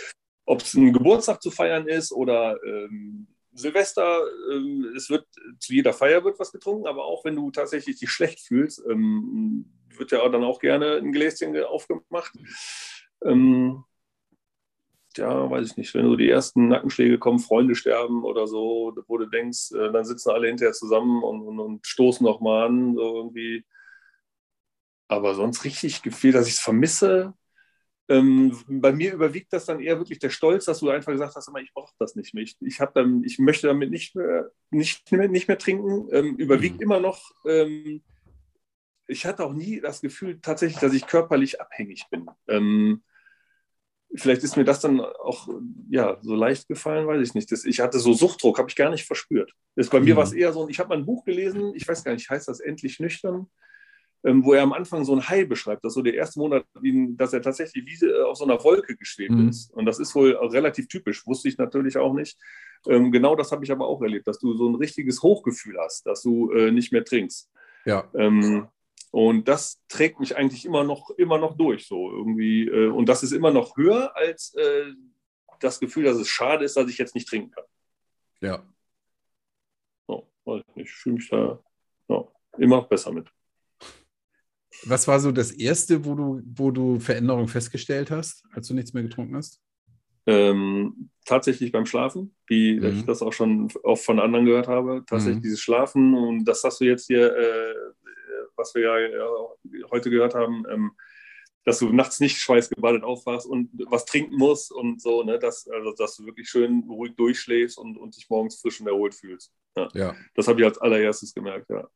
ob 0.45 0.61
es 0.61 0.75
ein 0.75 0.93
Geburtstag 0.93 1.43
zu 1.43 1.51
feiern 1.51 1.89
ist 1.89 2.13
oder 2.13 2.59
ähm, 2.63 3.27
Silvester, 3.53 4.21
ähm, 4.53 4.93
es 4.95 5.09
wird 5.09 5.27
zu 5.59 5.73
jeder 5.73 5.95
Feier 5.95 6.23
wird 6.25 6.39
was 6.39 6.53
getrunken, 6.53 6.87
aber 6.87 7.05
auch 7.05 7.25
wenn 7.25 7.37
du 7.37 7.51
tatsächlich 7.51 7.99
dich 7.99 8.11
schlecht 8.11 8.41
fühlst, 8.41 8.83
ähm, 8.89 9.67
wird 9.99 10.13
ja 10.13 10.29
dann 10.29 10.45
auch 10.45 10.61
gerne 10.61 10.97
ein 10.97 11.13
Gläschen 11.13 11.57
aufgemacht. 11.63 12.33
Ähm, 13.25 13.85
ja, 15.17 15.51
weiß 15.51 15.71
ich 15.71 15.77
nicht, 15.77 15.95
wenn 15.95 16.07
so 16.07 16.17
die 16.17 16.29
ersten 16.29 16.69
Nackenschläge 16.69 17.19
kommen, 17.19 17.41
Freunde 17.41 17.75
sterben 17.75 18.25
oder 18.25 18.47
so, 18.47 18.95
wo 19.09 19.19
du 19.19 19.27
denkst, 19.27 19.73
äh, 19.73 19.93
dann 19.93 20.05
sitzen 20.05 20.31
alle 20.31 20.49
hinterher 20.49 20.73
zusammen 20.73 21.23
und, 21.23 21.43
und, 21.43 21.59
und 21.59 21.87
stoßen 21.87 22.25
nochmal 22.25 22.67
an, 22.67 22.95
so 22.95 23.17
irgendwie. 23.17 23.65
Aber 25.09 25.35
sonst 25.35 25.65
richtig 25.65 26.03
gefehlt, 26.03 26.35
dass 26.35 26.47
ich 26.47 26.55
es 26.55 26.61
vermisse, 26.61 27.35
ähm, 28.11 28.57
bei 28.67 28.93
mir 28.93 29.13
überwiegt 29.13 29.53
das 29.53 29.67
dann 29.67 29.81
eher 29.81 29.99
wirklich 29.99 30.19
der 30.19 30.31
Stolz, 30.31 30.65
dass 30.65 30.81
du 30.81 30.89
einfach 30.89 31.13
gesagt 31.13 31.35
hast, 31.37 31.51
ich 31.63 31.75
brauche 31.75 31.93
das 31.99 32.17
nicht 32.17 32.33
mehr. 32.33 32.43
Ich, 32.43 32.57
ich, 32.61 32.79
dann, 32.95 33.23
ich 33.23 33.39
möchte 33.39 33.67
damit 33.67 33.91
nicht 33.91 34.17
mehr, 34.17 34.51
nicht 34.71 35.13
mehr, 35.13 35.29
nicht 35.29 35.47
mehr 35.47 35.59
trinken. 35.59 36.09
Ähm, 36.13 36.37
überwiegt 36.37 36.77
mhm. 36.77 36.83
immer 36.83 37.01
noch. 37.01 37.33
Ähm, 37.47 38.03
ich 39.09 39.27
hatte 39.27 39.45
auch 39.45 39.53
nie 39.53 39.81
das 39.81 40.01
Gefühl 40.01 40.41
tatsächlich, 40.41 40.81
dass 40.81 40.93
ich 40.93 41.07
körperlich 41.07 41.61
abhängig 41.61 42.07
bin. 42.11 42.27
Ähm, 42.47 43.03
vielleicht 44.15 44.43
ist 44.45 44.57
mir 44.57 44.65
das 44.65 44.81
dann 44.81 45.01
auch 45.01 45.49
ja, 45.89 46.19
so 46.23 46.35
leicht 46.35 46.69
gefallen, 46.69 47.07
weiß 47.07 47.27
ich 47.27 47.35
nicht. 47.35 47.51
Das, 47.51 47.65
ich 47.65 47.81
hatte 47.81 47.99
so 47.99 48.13
Suchtdruck, 48.13 48.59
habe 48.59 48.69
ich 48.69 48.77
gar 48.77 48.91
nicht 48.91 49.07
verspürt. 49.07 49.53
Das, 49.75 49.89
bei 49.89 49.99
mhm. 49.99 50.07
mir 50.07 50.17
war 50.17 50.25
es 50.25 50.33
eher 50.33 50.53
so, 50.53 50.69
ich 50.69 50.79
habe 50.79 50.91
mal 50.91 50.99
ein 50.99 51.07
Buch 51.07 51.25
gelesen, 51.25 51.73
ich 51.75 51.87
weiß 51.87 52.05
gar 52.05 52.13
nicht, 52.13 52.31
heißt 52.31 52.49
das 52.49 52.61
Endlich 52.61 53.01
nüchtern? 53.01 53.49
ähm, 54.25 54.45
wo 54.45 54.53
er 54.53 54.63
am 54.63 54.73
Anfang 54.73 55.05
so 55.05 55.15
ein 55.15 55.29
Hai 55.29 55.45
beschreibt, 55.45 55.85
dass 55.85 55.95
so 55.95 56.03
der 56.03 56.15
erste 56.15 56.41
Monat, 56.41 56.65
dass 57.17 57.33
er 57.33 57.43
tatsächlich 57.43 57.87
wie 57.87 58.07
äh, 58.07 58.23
auf 58.23 58.37
so 58.37 58.45
einer 58.45 58.63
Wolke 58.63 58.97
geschwebt 58.97 59.33
mhm. 59.33 59.49
ist. 59.49 59.73
Und 59.73 59.87
das 59.87 59.99
ist 59.99 60.15
wohl 60.15 60.33
relativ 60.33 60.89
typisch, 60.89 61.27
wusste 61.27 61.49
ich 61.49 61.59
natürlich 61.59 61.97
auch 61.99 62.13
nicht. 62.13 62.39
Ähm, 62.89 63.13
genau 63.13 63.37
das 63.37 63.53
habe 63.53 63.65
ich 63.65 63.71
aber 63.71 63.87
auch 63.87 64.03
erlebt, 64.03 64.27
dass 64.27 64.39
du 64.39 64.55
so 64.55 64.69
ein 64.69 64.75
richtiges 64.75 65.23
Hochgefühl 65.23 65.79
hast, 65.79 66.07
dass 66.07 66.23
du 66.23 66.51
äh, 66.53 66.71
nicht 66.71 66.93
mehr 66.93 67.05
trinkst. 67.05 67.51
Ja. 67.85 68.09
Ähm, 68.15 68.67
und 69.11 69.49
das 69.49 69.83
trägt 69.89 70.21
mich 70.21 70.37
eigentlich 70.37 70.65
immer 70.65 70.85
noch, 70.85 71.11
immer 71.11 71.39
noch 71.39 71.57
durch, 71.57 71.87
so 71.87 72.11
irgendwie. 72.11 72.69
Äh, 72.69 72.89
und 72.89 73.09
das 73.09 73.23
ist 73.23 73.33
immer 73.33 73.51
noch 73.51 73.77
höher 73.77 74.15
als 74.17 74.55
äh, 74.55 74.93
das 75.61 75.81
Gefühl, 75.81 76.05
dass 76.05 76.19
es 76.19 76.29
schade 76.29 76.65
ist, 76.65 76.77
dass 76.77 76.91
ich 76.91 76.99
jetzt 76.99 77.15
nicht 77.15 77.29
trinken 77.29 77.51
kann. 77.51 77.65
Ja. 78.41 78.63
Oh, 80.49 80.63
ich 80.77 80.91
fühle 80.91 81.17
mich 81.17 81.29
da 81.29 81.63
ja, 82.09 82.25
immer 82.57 82.77
noch 82.77 82.89
besser 82.89 83.13
mit. 83.13 83.29
Was 84.85 85.09
war 85.09 85.19
so 85.21 85.33
das 85.33 85.51
Erste, 85.51 86.05
wo 86.05 86.15
du, 86.15 86.43
wo 86.55 86.71
du 86.71 87.01
Veränderungen 87.01 87.49
festgestellt 87.49 88.11
hast, 88.11 88.45
als 88.53 88.69
du 88.69 88.75
nichts 88.75 88.93
mehr 88.95 89.03
getrunken 89.03 89.37
hast? 89.37 89.61
Ähm, 90.27 91.11
tatsächlich 91.25 91.73
beim 91.73 91.87
Schlafen, 91.87 92.35
wie 92.47 92.79
mhm. 92.79 92.87
ich 92.87 93.05
das 93.05 93.23
auch 93.23 93.33
schon 93.33 93.71
oft 93.83 94.05
von 94.05 94.21
anderen 94.21 94.45
gehört 94.45 94.69
habe. 94.69 95.03
Tatsächlich 95.07 95.39
mhm. 95.39 95.43
dieses 95.43 95.61
Schlafen 95.61 96.15
und 96.15 96.45
das 96.45 96.63
hast 96.65 96.81
du 96.81 96.85
jetzt 96.85 97.07
hier, 97.07 97.35
äh, 97.35 97.75
was 98.59 98.75
wir 98.75 98.83
ja, 98.83 99.89
heute 99.91 100.11
gehört 100.11 100.35
haben, 100.35 100.65
ähm, 100.71 100.93
dass 101.65 101.79
du 101.81 101.93
nachts 101.93 102.19
nicht 102.19 102.39
schweißgebadet 102.39 103.05
aufwachst 103.05 103.47
und 103.47 103.71
was 103.91 104.07
trinken 104.07 104.37
musst 104.37 104.73
und 104.73 105.03
so, 105.03 105.23
ne, 105.23 105.39
dass, 105.39 105.69
also, 105.69 105.93
dass 105.93 106.17
du 106.17 106.25
wirklich 106.25 106.49
schön 106.49 106.85
ruhig 106.89 107.15
durchschläfst 107.15 107.79
und, 107.79 107.99
und 107.99 108.17
dich 108.17 108.29
morgens 108.31 108.61
frisch 108.61 108.81
und 108.81 108.87
erholt 108.87 109.15
fühlst. 109.15 109.53
Ja. 109.77 109.89
ja. 109.93 110.17
Das 110.35 110.49
habe 110.49 110.61
ich 110.61 110.67
als 110.67 110.79
allererstes 110.79 111.35
gemerkt, 111.35 111.69
ja. 111.69 111.89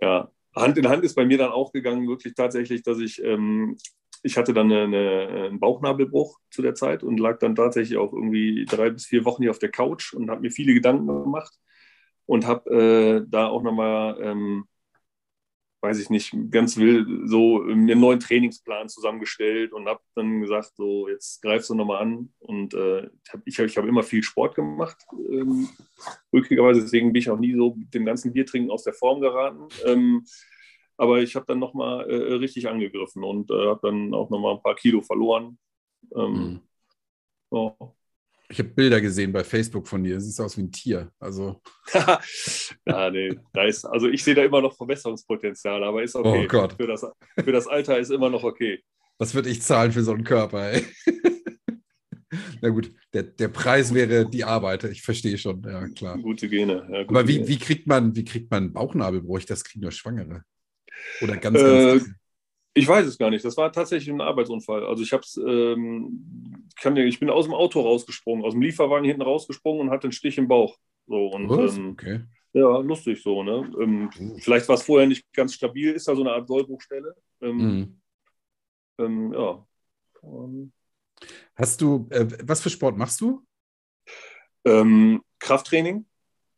Ja, 0.00 0.30
Hand 0.54 0.76
in 0.76 0.88
Hand 0.88 1.04
ist 1.04 1.14
bei 1.14 1.24
mir 1.24 1.38
dann 1.38 1.50
auch 1.50 1.72
gegangen, 1.72 2.08
wirklich 2.08 2.34
tatsächlich, 2.34 2.82
dass 2.82 2.98
ich, 2.98 3.22
ähm, 3.22 3.78
ich 4.22 4.36
hatte 4.36 4.52
dann 4.52 4.70
eine, 4.70 4.82
eine, 4.82 5.28
einen 5.46 5.60
Bauchnabelbruch 5.60 6.38
zu 6.50 6.62
der 6.62 6.74
Zeit 6.74 7.02
und 7.02 7.18
lag 7.18 7.38
dann 7.38 7.54
tatsächlich 7.54 7.96
auch 7.96 8.12
irgendwie 8.12 8.66
drei 8.66 8.90
bis 8.90 9.06
vier 9.06 9.24
Wochen 9.24 9.42
hier 9.42 9.50
auf 9.50 9.58
der 9.58 9.70
Couch 9.70 10.12
und 10.12 10.30
habe 10.30 10.42
mir 10.42 10.50
viele 10.50 10.74
Gedanken 10.74 11.06
gemacht 11.06 11.54
und 12.26 12.46
habe 12.46 12.70
äh, 12.70 13.26
da 13.28 13.48
auch 13.48 13.62
nochmal, 13.62 14.18
ähm, 14.20 14.66
weiß 15.86 16.00
ich 16.00 16.10
nicht, 16.10 16.34
ganz 16.50 16.76
wild 16.76 17.06
so 17.28 17.60
mir 17.60 17.92
einen 17.92 18.00
neuen 18.00 18.20
Trainingsplan 18.20 18.88
zusammengestellt 18.88 19.72
und 19.72 19.86
habe 19.86 20.00
dann 20.14 20.40
gesagt, 20.40 20.72
so 20.76 21.08
jetzt 21.08 21.40
greifst 21.42 21.70
du 21.70 21.74
nochmal 21.74 22.02
an 22.02 22.32
und 22.40 22.74
äh, 22.74 23.08
ich 23.44 23.58
habe 23.58 23.68
ich 23.68 23.78
hab 23.78 23.84
immer 23.86 24.02
viel 24.02 24.22
Sport 24.22 24.56
gemacht, 24.56 24.96
ähm, 25.30 25.68
rückigerweise, 26.32 26.80
deswegen 26.80 27.12
bin 27.12 27.20
ich 27.20 27.30
auch 27.30 27.38
nie 27.38 27.54
so 27.54 27.74
mit 27.76 27.94
dem 27.94 28.04
ganzen 28.04 28.32
Biertrinken 28.32 28.70
aus 28.70 28.84
der 28.84 28.94
Form 28.94 29.20
geraten. 29.20 29.68
Ähm, 29.84 30.24
aber 30.96 31.20
ich 31.20 31.36
habe 31.36 31.46
dann 31.46 31.58
nochmal 31.58 32.10
äh, 32.10 32.34
richtig 32.34 32.68
angegriffen 32.68 33.22
und 33.22 33.50
äh, 33.50 33.66
habe 33.68 33.80
dann 33.82 34.14
auch 34.14 34.30
nochmal 34.30 34.54
ein 34.54 34.62
paar 34.62 34.74
Kilo 34.74 35.02
verloren. 35.02 35.58
Ähm, 36.14 36.32
mhm. 36.32 36.60
oh. 37.50 37.92
Ich 38.48 38.58
habe 38.58 38.68
Bilder 38.68 39.00
gesehen 39.00 39.32
bei 39.32 39.42
Facebook 39.42 39.88
von 39.88 40.04
dir. 40.04 40.20
Siehst 40.20 40.40
aus 40.40 40.56
wie 40.56 40.62
ein 40.62 40.72
Tier. 40.72 41.10
Also. 41.18 41.60
ja, 42.86 43.10
nee, 43.10 43.36
da 43.52 43.64
ist, 43.64 43.84
also 43.84 44.08
ich 44.08 44.22
sehe 44.22 44.34
da 44.34 44.44
immer 44.44 44.60
noch 44.60 44.76
Verbesserungspotenzial, 44.76 45.82
aber 45.82 46.02
ist 46.02 46.14
okay. 46.14 46.44
Oh 46.44 46.48
Gott. 46.48 46.74
Für 46.74 46.86
das, 46.86 47.04
für 47.42 47.52
das 47.52 47.66
Alter 47.66 47.98
ist 47.98 48.10
immer 48.10 48.30
noch 48.30 48.44
okay. 48.44 48.82
Was 49.18 49.34
würde 49.34 49.48
ich 49.48 49.62
zahlen 49.62 49.92
für 49.92 50.02
so 50.02 50.12
einen 50.12 50.24
Körper, 50.24 50.72
ey? 50.72 50.84
Na 52.60 52.68
gut, 52.68 52.92
der, 53.12 53.22
der 53.22 53.48
Preis 53.48 53.94
wäre 53.94 54.28
die 54.28 54.44
Arbeit, 54.44 54.84
ich 54.84 55.02
verstehe 55.02 55.38
schon, 55.38 55.62
ja 55.62 55.88
klar. 55.88 56.18
Gute 56.18 56.48
Gene. 56.48 56.86
Ja, 56.90 57.02
gute 57.04 57.18
Aber 57.18 57.28
wie, 57.28 57.36
Gene. 57.36 57.48
wie, 57.48 57.58
kriegt 57.58 57.86
man, 57.86 58.14
wie 58.14 58.24
kriegt 58.24 58.50
man 58.50 58.72
Bauchnabelbruch? 58.72 59.40
Das 59.44 59.64
kriegen 59.64 59.82
nur 59.82 59.92
Schwangere. 59.92 60.42
Oder 61.20 61.36
ganz, 61.36 61.58
ganz. 61.58 62.02
Äh, 62.02 62.10
ich 62.76 62.86
weiß 62.86 63.06
es 63.06 63.16
gar 63.16 63.30
nicht. 63.30 63.44
Das 63.44 63.56
war 63.56 63.72
tatsächlich 63.72 64.12
ein 64.12 64.20
Arbeitsunfall. 64.20 64.84
Also 64.84 65.02
ich 65.02 65.12
habe 65.12 65.24
ähm, 65.48 66.68
ich 67.06 67.18
bin 67.18 67.30
aus 67.30 67.46
dem 67.46 67.54
Auto 67.54 67.80
rausgesprungen, 67.80 68.44
aus 68.44 68.52
dem 68.52 68.60
Lieferwagen 68.60 69.06
hinten 69.06 69.22
rausgesprungen 69.22 69.80
und 69.80 69.90
hatte 69.90 70.04
einen 70.04 70.12
Stich 70.12 70.36
im 70.36 70.46
Bauch. 70.46 70.76
So 71.06 71.28
und 71.28 71.50
ähm, 71.50 71.90
okay. 71.92 72.20
ja, 72.52 72.78
lustig 72.78 73.22
so. 73.22 73.42
Ne? 73.42 73.72
Ähm, 73.80 74.10
uh. 74.20 74.38
Vielleicht 74.40 74.68
war 74.68 74.74
es 74.74 74.82
vorher 74.82 75.08
nicht 75.08 75.32
ganz 75.32 75.54
stabil. 75.54 75.92
Ist 75.92 76.06
da 76.06 76.14
so 76.14 76.20
eine 76.20 76.32
Art 76.32 76.46
Sollbruchstelle. 76.46 77.14
Ähm, 77.40 77.56
mhm. 77.56 78.00
Ähm, 78.98 79.32
ja. 79.32 79.66
Hast 81.54 81.80
du, 81.80 82.06
äh, 82.10 82.26
was 82.42 82.60
für 82.60 82.70
Sport 82.70 82.98
machst 82.98 83.22
du? 83.22 83.42
Ähm, 84.66 85.22
Krafttraining. 85.38 86.04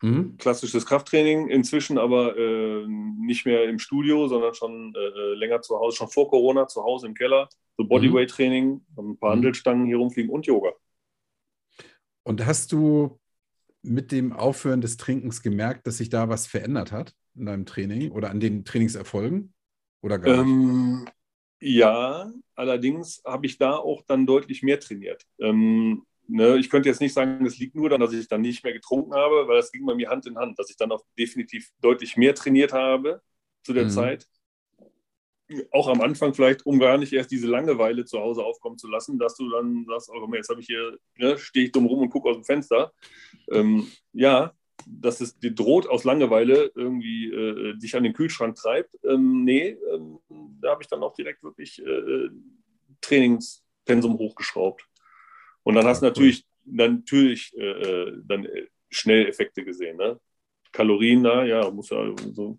Mhm. 0.01 0.37
Klassisches 0.39 0.87
Krafttraining, 0.87 1.49
inzwischen 1.49 1.99
aber 1.99 2.37
äh, 2.37 2.87
nicht 2.87 3.47
mehr 3.47 3.69
im 3.69 3.79
Studio, 3.79 4.29
sondern 4.29 4.55
schon 4.55 4.95
äh, 4.95 4.99
äh, 4.99 5.35
länger 5.35 5.61
zu 5.61 5.79
Hause, 5.79 5.97
schon 5.97 6.09
vor 6.09 6.29
Corona 6.31 6.69
zu 6.69 6.83
Hause 6.83 7.09
im 7.09 7.15
Keller. 7.15 7.49
So 7.77 7.85
Bodyweight-Training, 7.85 8.81
ein 8.97 9.19
paar 9.19 9.31
mhm. 9.31 9.37
Handelstangen 9.37 9.87
hier 9.87 9.97
rumfliegen 9.97 10.31
und 10.31 10.47
Yoga. 10.47 10.73
Und 12.25 12.45
hast 12.45 12.73
du 12.73 13.19
mit 13.83 14.13
dem 14.13 14.33
Aufhören 14.33 14.81
des 14.81 14.97
Trinkens 14.97 15.43
gemerkt, 15.43 15.87
dass 15.87 15.99
sich 15.99 16.11
da 16.11 16.29
was 16.29 16.47
verändert 16.47 16.93
hat 16.93 17.15
in 17.35 17.47
deinem 17.47 17.67
Training 17.67 18.11
oder 18.11 18.31
an 18.31 18.41
den 18.41 18.65
Trainingserfolgen? 18.65 19.55
Oder 20.03 20.19
gar 20.19 20.39
ähm, 20.39 21.07
ja, 21.61 22.31
allerdings 22.55 23.23
habe 23.25 23.47
ich 23.47 23.59
da 23.59 23.77
auch 23.77 24.03
dann 24.03 24.27
deutlich 24.27 24.63
mehr 24.63 24.79
trainiert. 24.79 25.25
Ähm, 25.41 26.05
Ne, 26.31 26.59
ich 26.59 26.69
könnte 26.69 26.91
jetzt 26.91 27.01
nicht 27.01 27.15
sagen, 27.15 27.45
es 27.47 27.59
liegt 27.59 27.75
nur 27.75 27.89
daran, 27.89 28.03
dass 28.03 28.13
ich 28.13 28.29
dann 28.29 28.43
nicht 28.43 28.63
mehr 28.63 28.75
getrunken 28.75 29.15
habe, 29.15 29.49
weil 29.49 29.57
das 29.57 29.73
ging 29.73 29.87
bei 29.87 29.95
mir 29.95 30.11
Hand 30.11 30.27
in 30.27 30.37
Hand, 30.37 30.59
dass 30.59 30.69
ich 30.69 30.77
dann 30.77 30.93
auch 30.93 31.03
definitiv 31.19 31.71
deutlich 31.81 32.19
mehr 32.19 32.35
trainiert 32.35 32.75
habe 32.75 33.23
zu 33.63 33.73
der 33.73 33.85
mhm. 33.85 33.91
Zeit. 33.91 34.27
Auch 35.71 35.89
am 35.89 36.03
Anfang 36.03 36.35
vielleicht, 36.35 36.67
um 36.67 36.79
gar 36.79 36.99
nicht 36.99 37.15
erst 37.15 37.31
diese 37.31 37.47
Langeweile 37.47 38.05
zu 38.05 38.21
Hause 38.21 38.45
aufkommen 38.45 38.77
zu 38.77 38.89
lassen, 38.89 39.19
dass 39.19 39.37
du 39.37 39.49
dann 39.49 39.87
sagst, 39.89 40.11
oh, 40.11 40.35
jetzt 40.35 40.51
habe 40.51 40.61
ich 40.61 40.67
hier, 40.67 40.99
ne, 41.17 41.39
stehe 41.39 41.65
ich 41.65 41.73
dumm 41.73 41.87
rum 41.87 42.01
und 42.01 42.11
gucke 42.11 42.29
aus 42.29 42.37
dem 42.37 42.45
Fenster. 42.45 42.93
Ähm, 43.51 43.91
ja, 44.13 44.53
dass 44.87 45.23
es 45.23 45.39
dir 45.39 45.55
droht 45.55 45.89
aus 45.89 46.05
Langeweile 46.05 46.71
irgendwie 46.75 47.33
äh, 47.33 47.79
dich 47.79 47.97
an 47.97 48.03
den 48.03 48.13
Kühlschrank 48.13 48.55
treibt. 48.57 48.95
Ähm, 49.03 49.45
nee, 49.45 49.79
ähm, 49.95 50.19
da 50.61 50.73
habe 50.73 50.83
ich 50.83 50.89
dann 50.89 51.03
auch 51.03 51.15
direkt 51.15 51.43
wirklich 51.43 51.83
äh, 51.83 52.29
Trainings 53.01 53.65
Pensum 53.87 54.19
hochgeschraubt. 54.19 54.88
Und 55.69 55.75
dann 55.75 55.85
hast 55.85 56.01
du 56.01 56.07
natürlich, 56.07 56.47
natürlich 56.65 57.55
äh, 57.59 57.63
äh, 57.63 58.23
dann 58.25 58.49
schnell 58.89 59.27
Effekte 59.27 59.63
gesehen. 59.63 59.99
Ne? 59.99 60.19
Kalorien, 60.73 61.21
na, 61.21 61.45
ja, 61.45 61.71
muss 61.71 61.91
ja 61.91 62.11
so 62.33 62.59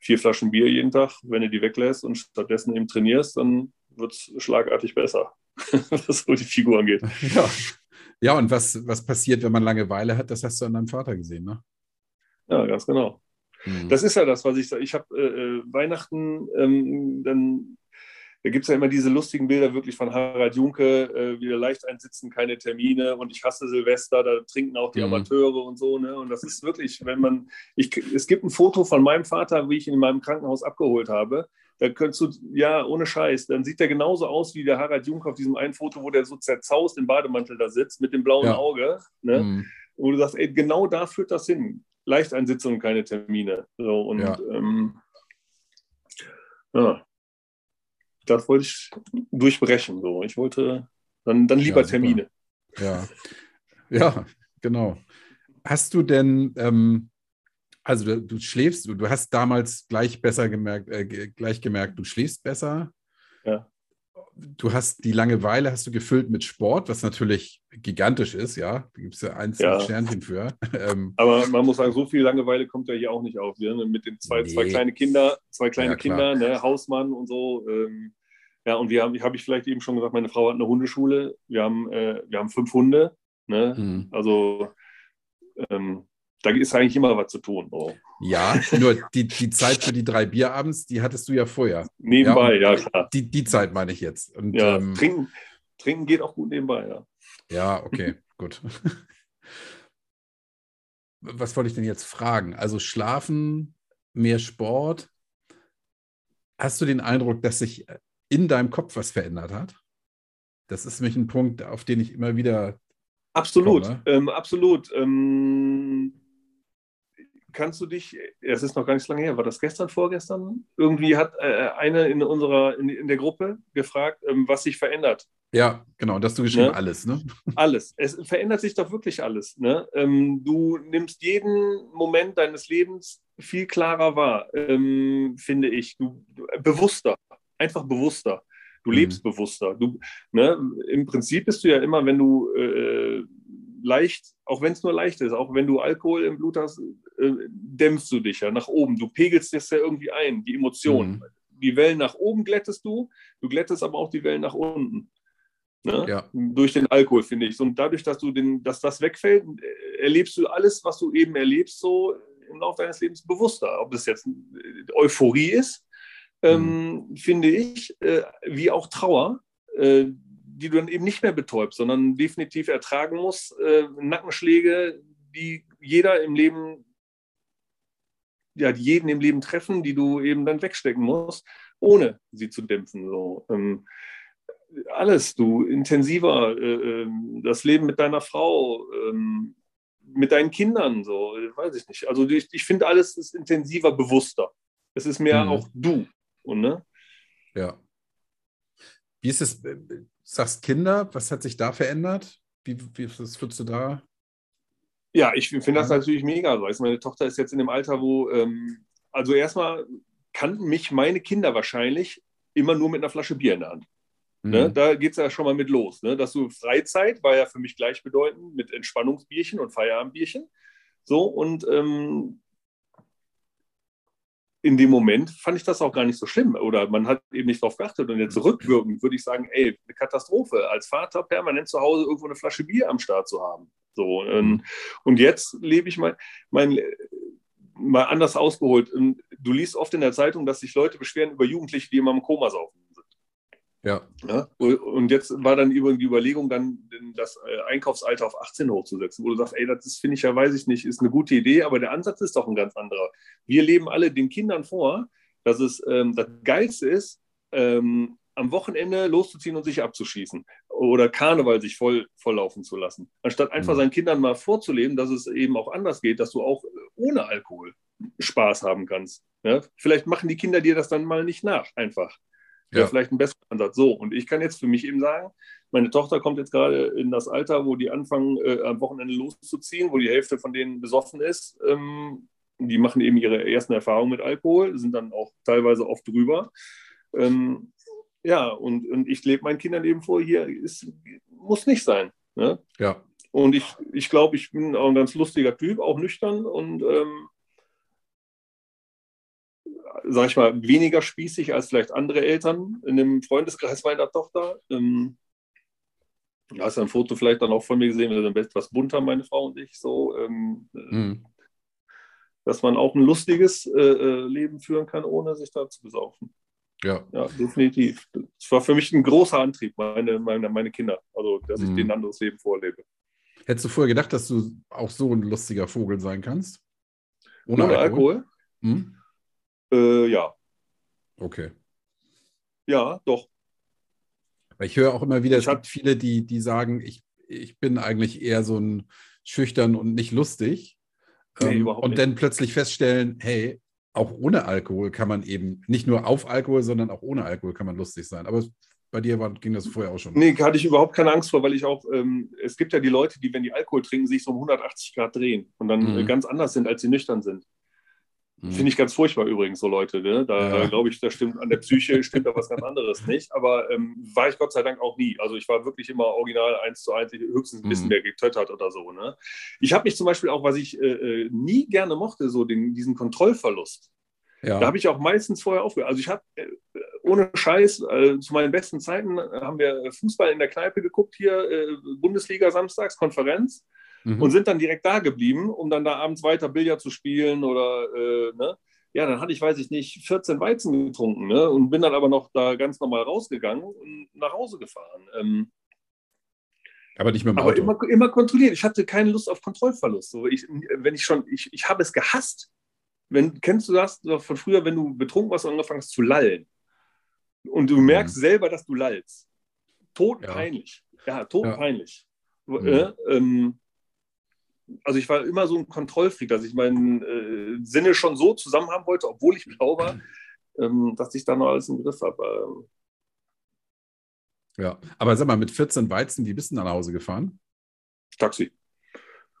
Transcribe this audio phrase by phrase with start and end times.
[0.00, 4.12] vier Flaschen Bier jeden Tag, wenn du die weglässt und stattdessen eben trainierst, dann wird
[4.12, 5.34] es schlagartig besser,
[6.06, 7.02] was so die Figur angeht.
[7.34, 7.50] Ja.
[8.22, 11.14] ja, und was, was passiert, wenn man Langeweile hat, das hast du an deinem Vater
[11.14, 11.62] gesehen, ne?
[12.48, 13.20] Ja, ganz genau.
[13.66, 13.90] Mhm.
[13.90, 14.82] Das ist ja das, was ich sage.
[14.82, 17.76] Ich habe äh, äh, Weihnachten, ähm, dann
[18.42, 21.86] da gibt es ja immer diese lustigen Bilder wirklich von Harald Junke, äh, wieder leicht
[21.88, 25.06] einsitzen, keine Termine und ich hasse Silvester, da trinken auch die mhm.
[25.06, 25.98] Amateure und so.
[25.98, 26.14] Ne?
[26.14, 29.78] Und das ist wirklich, wenn man, ich, es gibt ein Foto von meinem Vater, wie
[29.78, 31.48] ich ihn in meinem Krankenhaus abgeholt habe.
[31.78, 35.28] Da könntest du, ja, ohne Scheiß, dann sieht der genauso aus wie der Harald Junke
[35.28, 38.46] auf diesem einen Foto, wo der so zerzaust im Bademantel da sitzt mit dem blauen
[38.46, 38.56] ja.
[38.56, 39.00] Auge.
[39.22, 39.42] Ne?
[39.42, 39.66] Mhm.
[39.96, 41.84] Wo du sagst, ey, genau da führt das hin.
[42.04, 43.66] Leicht einsitzen und keine Termine.
[43.76, 44.38] So, und ja.
[44.50, 44.98] Ähm,
[46.72, 47.05] ja
[48.26, 48.90] das wollte ich
[49.30, 50.00] durchbrechen.
[50.00, 50.22] So.
[50.22, 50.88] Ich wollte
[51.24, 52.30] dann, dann lieber ja, Termine.
[52.78, 53.08] Ja.
[53.90, 54.26] ja,
[54.60, 54.98] genau.
[55.64, 57.10] Hast du denn, ähm,
[57.82, 62.04] also du, du, schläfst, du, du hast damals gleich besser gemerkt, äh, gleich gemerkt, du
[62.04, 62.92] schläfst besser.
[63.44, 63.68] Ja.
[64.38, 68.90] Du hast die Langeweile hast du gefüllt mit Sport, was natürlich gigantisch ist, ja.
[68.94, 69.80] Da gibt es ja ein ja.
[69.80, 70.52] Sternchen für.
[70.78, 73.58] Ähm, Aber man muss sagen, so viel Langeweile kommt ja hier auch nicht auf.
[73.58, 73.74] Ne?
[73.86, 74.48] Mit den zwei, nee.
[74.48, 76.60] zwei kleine Kinder, zwei kleine ja, Kinder, ne?
[76.60, 77.66] Hausmann und so.
[77.68, 78.12] Ähm,
[78.66, 81.36] ja, und wir haben, habe ich vielleicht eben schon gesagt, meine Frau hat eine Hundeschule.
[81.48, 83.16] Wir haben, äh, wir haben fünf Hunde.
[83.46, 83.74] Ne?
[83.78, 84.08] Mhm.
[84.10, 84.68] Also
[85.70, 86.06] ähm,
[86.42, 87.68] da ist eigentlich immer was zu tun.
[87.70, 87.92] Oh.
[88.20, 91.86] Ja, nur die, die Zeit für die drei Bier abends, die hattest du ja vorher.
[91.98, 93.08] Nebenbei, ja, ja klar.
[93.12, 94.34] Die, die Zeit meine ich jetzt.
[94.36, 95.32] Und, ja, ähm, trinken,
[95.78, 97.06] trinken geht auch gut nebenbei, ja.
[97.50, 98.62] Ja, okay, gut.
[101.20, 102.54] Was wollte ich denn jetzt fragen?
[102.54, 103.74] Also schlafen,
[104.12, 105.10] mehr Sport.
[106.58, 107.86] Hast du den Eindruck, dass sich
[108.28, 109.74] in deinem Kopf was verändert hat?
[110.68, 112.80] Das ist nämlich ein Punkt, auf den ich immer wieder.
[113.34, 114.90] Absolut, ähm, absolut.
[114.94, 116.12] Ähm,
[117.52, 120.64] kannst du dich, es ist noch gar nicht so lange her, war das gestern, vorgestern?
[120.76, 125.26] Irgendwie hat äh, eine in unserer, in, in der Gruppe gefragt, ähm, was sich verändert.
[125.52, 126.74] Ja, genau, dass du geschrieben, ne?
[126.74, 127.22] alles, ne?
[127.54, 127.94] Alles.
[127.96, 129.56] Es verändert sich doch wirklich alles.
[129.56, 129.88] Ne?
[129.94, 135.96] Ähm, du nimmst jeden Moment deines Lebens viel klarer wahr, ähm, finde ich.
[135.96, 136.24] Du,
[136.60, 137.16] bewusster
[137.58, 138.42] einfach bewusster.
[138.84, 138.96] Du mhm.
[138.96, 139.74] lebst bewusster.
[139.74, 139.98] Du,
[140.32, 143.24] ne, Im Prinzip bist du ja immer, wenn du äh,
[143.82, 146.80] leicht, auch wenn es nur leicht ist, auch wenn du Alkohol im Blut hast,
[147.18, 148.96] äh, dämpfst du dich ja nach oben.
[148.96, 151.12] Du pegelst das ja irgendwie ein, die Emotionen.
[151.12, 151.24] Mhm.
[151.50, 153.08] Die Wellen nach oben glättest du,
[153.40, 155.10] du glättest aber auch die Wellen nach unten.
[155.84, 156.04] Ne?
[156.08, 156.28] Ja.
[156.32, 157.58] Durch den Alkohol, finde ich.
[157.60, 161.36] Und dadurch, dass du den, dass das wegfällt, äh, erlebst du alles, was du eben
[161.36, 162.14] erlebst, so
[162.50, 163.80] im Laufe deines Lebens bewusster.
[163.80, 164.28] Ob es jetzt
[164.94, 165.86] Euphorie ist
[166.42, 167.16] ähm, mhm.
[167.16, 169.40] finde ich, äh, wie auch Trauer,
[169.76, 173.58] äh, die du dann eben nicht mehr betäubst, sondern definitiv ertragen musst.
[173.60, 175.02] Äh, Nackenschläge,
[175.34, 176.84] die jeder im Leben,
[178.56, 181.46] ja, die jeden im Leben treffen, die du eben dann wegstecken musst,
[181.80, 183.06] ohne sie zu dämpfen.
[183.08, 183.46] So.
[183.50, 183.86] Ähm,
[184.92, 189.54] alles, du intensiver, äh, ähm, das Leben mit deiner Frau, ähm,
[190.00, 192.08] mit deinen Kindern, so, weiß ich nicht.
[192.08, 194.50] Also ich, ich finde, alles ist intensiver, bewusster.
[194.94, 195.50] Es ist mehr mhm.
[195.50, 196.06] auch du.
[196.42, 196.84] Und, ne?
[197.54, 197.78] Ja.
[199.20, 199.76] Wie ist es, äh,
[200.22, 202.40] sagst Kinder, was hat sich da verändert?
[202.64, 204.02] Wie, wie was würdest du da?
[205.16, 206.60] Ja, ich finde das natürlich mega.
[206.60, 209.86] Weißt, meine Tochter ist jetzt in dem Alter, wo, ähm, also erstmal
[210.34, 213.86] kannten mich meine Kinder wahrscheinlich immer nur mit einer Flasche Bier in der Hand.
[214.42, 214.50] Mhm.
[214.50, 214.70] Ne?
[214.70, 216.02] Da geht es ja schon mal mit los.
[216.02, 216.18] Ne?
[216.18, 220.50] Dass du Freizeit war ja für mich gleichbedeutend mit Entspannungsbierchen und Feierabendbierchen.
[221.04, 222.42] So, und ähm,
[224.66, 227.46] in dem Moment fand ich das auch gar nicht so schlimm oder man hat eben
[227.46, 228.10] nicht darauf geachtet.
[228.10, 232.26] Und jetzt rückwirkend würde ich sagen, ey, eine Katastrophe, als Vater permanent zu Hause irgendwo
[232.26, 233.70] eine Flasche Bier am Start zu haben.
[233.94, 234.24] So,
[235.04, 236.16] und jetzt lebe ich mein,
[236.50, 236.80] mein,
[237.74, 238.90] mal anders ausgeholt.
[239.38, 242.22] Du liest oft in der Zeitung, dass sich Leute beschweren über Jugendliche, die immer im
[242.22, 242.85] Koma saufen.
[243.86, 244.02] Ja.
[244.26, 244.48] ja.
[244.58, 249.36] Und jetzt war dann die Überlegung, dann das äh, Einkaufsalter auf 18 hochzusetzen, wo du
[249.36, 251.92] sagst, ey, das finde ich ja, weiß ich nicht, ist eine gute Idee, aber der
[251.92, 253.10] Ansatz ist doch ein ganz anderer.
[253.46, 255.06] Wir leben alle den Kindern vor,
[255.44, 257.20] dass es ähm, das Geilste ist,
[257.52, 263.08] ähm, am Wochenende loszuziehen und sich abzuschießen oder Karneval sich voll volllaufen zu lassen.
[263.22, 263.78] Anstatt einfach mhm.
[263.78, 267.26] seinen Kindern mal vorzuleben, dass es eben auch anders geht, dass du auch äh, ohne
[267.26, 267.72] Alkohol
[268.18, 269.22] Spaß haben kannst.
[269.44, 269.60] Ja?
[269.76, 272.18] Vielleicht machen die Kinder dir das dann mal nicht nach, einfach.
[272.70, 272.86] Wäre ja.
[272.88, 273.76] vielleicht ein besserer Ansatz.
[273.76, 275.30] So, und ich kann jetzt für mich eben sagen,
[275.70, 279.90] meine Tochter kommt jetzt gerade in das Alter, wo die anfangen, äh, am Wochenende loszuziehen,
[279.90, 281.58] wo die Hälfte von denen besoffen ist.
[281.66, 286.50] Ähm, die machen eben ihre ersten Erfahrungen mit Alkohol, sind dann auch teilweise oft drüber.
[287.14, 287.72] Ähm,
[288.22, 290.90] Ja, und, und ich lebe meinen Kindern eben vor, hier ist,
[291.30, 292.10] muss nicht sein.
[292.34, 292.58] Ne?
[292.76, 293.00] Ja.
[293.30, 297.28] Und ich, ich glaube, ich bin auch ein ganz lustiger Typ, auch nüchtern und ähm,
[300.08, 304.58] sag ich mal, weniger spießig als vielleicht andere Eltern in dem Freundeskreis meiner Tochter.
[304.70, 305.16] Ähm,
[306.50, 309.00] da hast du ein Foto vielleicht dann auch von mir gesehen, wir sind etwas bunter,
[309.00, 310.16] meine Frau und ich, so.
[310.16, 311.26] Ähm, mhm.
[312.44, 316.32] Dass man auch ein lustiges äh, äh, Leben führen kann, ohne sich da zu besaufen.
[316.84, 317.04] Ja.
[317.10, 318.06] ja, definitiv.
[318.12, 321.76] Das war für mich ein großer Antrieb, meine, meine, meine Kinder, also dass ich mhm.
[321.76, 322.84] denen ein anderes Leben vorlebe.
[323.46, 326.60] Hättest du vorher gedacht, dass du auch so ein lustiger Vogel sein kannst?
[327.46, 328.14] Ohne, Ohne Alkohol?
[328.14, 328.24] Alkohol?
[328.62, 328.96] Hm?
[329.72, 330.34] Äh, ja.
[331.18, 331.50] Okay.
[332.66, 333.28] Ja, doch.
[334.60, 338.22] Ich höre auch immer wieder, es gibt viele, die, die sagen, ich, ich bin eigentlich
[338.22, 338.88] eher so ein
[339.24, 340.78] schüchtern und nicht lustig.
[341.40, 341.98] Nee, ähm, und nicht.
[341.98, 343.60] dann plötzlich feststellen, hey,
[343.92, 347.66] auch ohne Alkohol kann man eben, nicht nur auf Alkohol, sondern auch ohne Alkohol kann
[347.66, 348.26] man lustig sein.
[348.26, 348.42] Aber
[348.90, 350.14] bei dir war, ging das vorher auch schon.
[350.14, 352.88] Nee, hatte ich überhaupt keine Angst vor, weil ich auch, ähm, es gibt ja die
[352.88, 356.06] Leute, die, wenn die Alkohol trinken, sich so um 180 Grad drehen und dann mhm.
[356.06, 357.44] ganz anders sind, als sie nüchtern sind.
[358.42, 358.52] Mhm.
[358.52, 360.00] Finde ich ganz furchtbar übrigens, so Leute.
[360.00, 360.26] Ne?
[360.26, 360.66] Da ja.
[360.66, 363.32] glaube ich, da stimmt an der Psyche stimmt da was ganz anderes nicht.
[363.32, 365.16] Aber ähm, war ich Gott sei Dank auch nie.
[365.18, 367.90] Also ich war wirklich immer original eins zu eins, höchstens ein bisschen mhm.
[367.90, 368.92] mehr getöttert oder so.
[368.92, 369.16] Ne?
[369.60, 372.74] Ich habe mich zum Beispiel auch, was ich äh, äh, nie gerne mochte, so den,
[372.74, 373.90] diesen Kontrollverlust.
[374.42, 374.60] Ja.
[374.60, 375.88] Da habe ich auch meistens vorher aufgehört.
[375.88, 376.46] Also ich habe äh,
[377.02, 381.50] ohne Scheiß, äh, zu meinen besten Zeiten haben wir Fußball in der Kneipe geguckt, hier
[381.50, 383.64] äh, Bundesliga samstags, Konferenz
[384.06, 384.22] mhm.
[384.22, 387.88] und sind dann direkt da geblieben, um dann da abends weiter Billard zu spielen oder,
[387.94, 388.56] äh, ne?
[388.92, 391.50] Ja, dann hatte ich, weiß ich nicht, 14 Weizen getrunken ne?
[391.50, 395.06] und bin dann aber noch da ganz normal rausgegangen und nach Hause gefahren.
[395.20, 395.52] Ähm,
[396.96, 397.48] aber nicht mit dem Auto.
[397.50, 398.54] Aber immer, immer kontrolliert.
[398.54, 400.12] Ich hatte keine Lust auf Kontrollverlust.
[400.12, 402.50] So, ich, wenn ich schon, ich, ich habe es gehasst.
[403.10, 406.46] Wenn, kennst du das von früher, wenn du betrunken warst und angefangen hast zu lallen?
[407.50, 408.20] Und du merkst mhm.
[408.20, 409.28] selber, dass du lallst.
[409.92, 410.82] Todpeinlich.
[411.06, 412.06] Ja, ja todpeinlich.
[412.46, 412.60] Ja.
[412.60, 412.66] Mhm.
[412.66, 413.58] Äh, ähm,
[414.84, 418.70] also ich war immer so ein Kontrollfreak, dass ich meinen äh, Sinne schon so zusammen
[418.70, 420.00] haben wollte, obwohl ich blau war,
[420.58, 422.22] ähm, dass ich da noch alles im Griff habe.
[422.24, 422.68] Ähm.
[424.58, 427.38] Ja, aber sag mal, mit 14 Weizen, wie bist du nach Hause gefahren?
[428.18, 428.52] Taxi.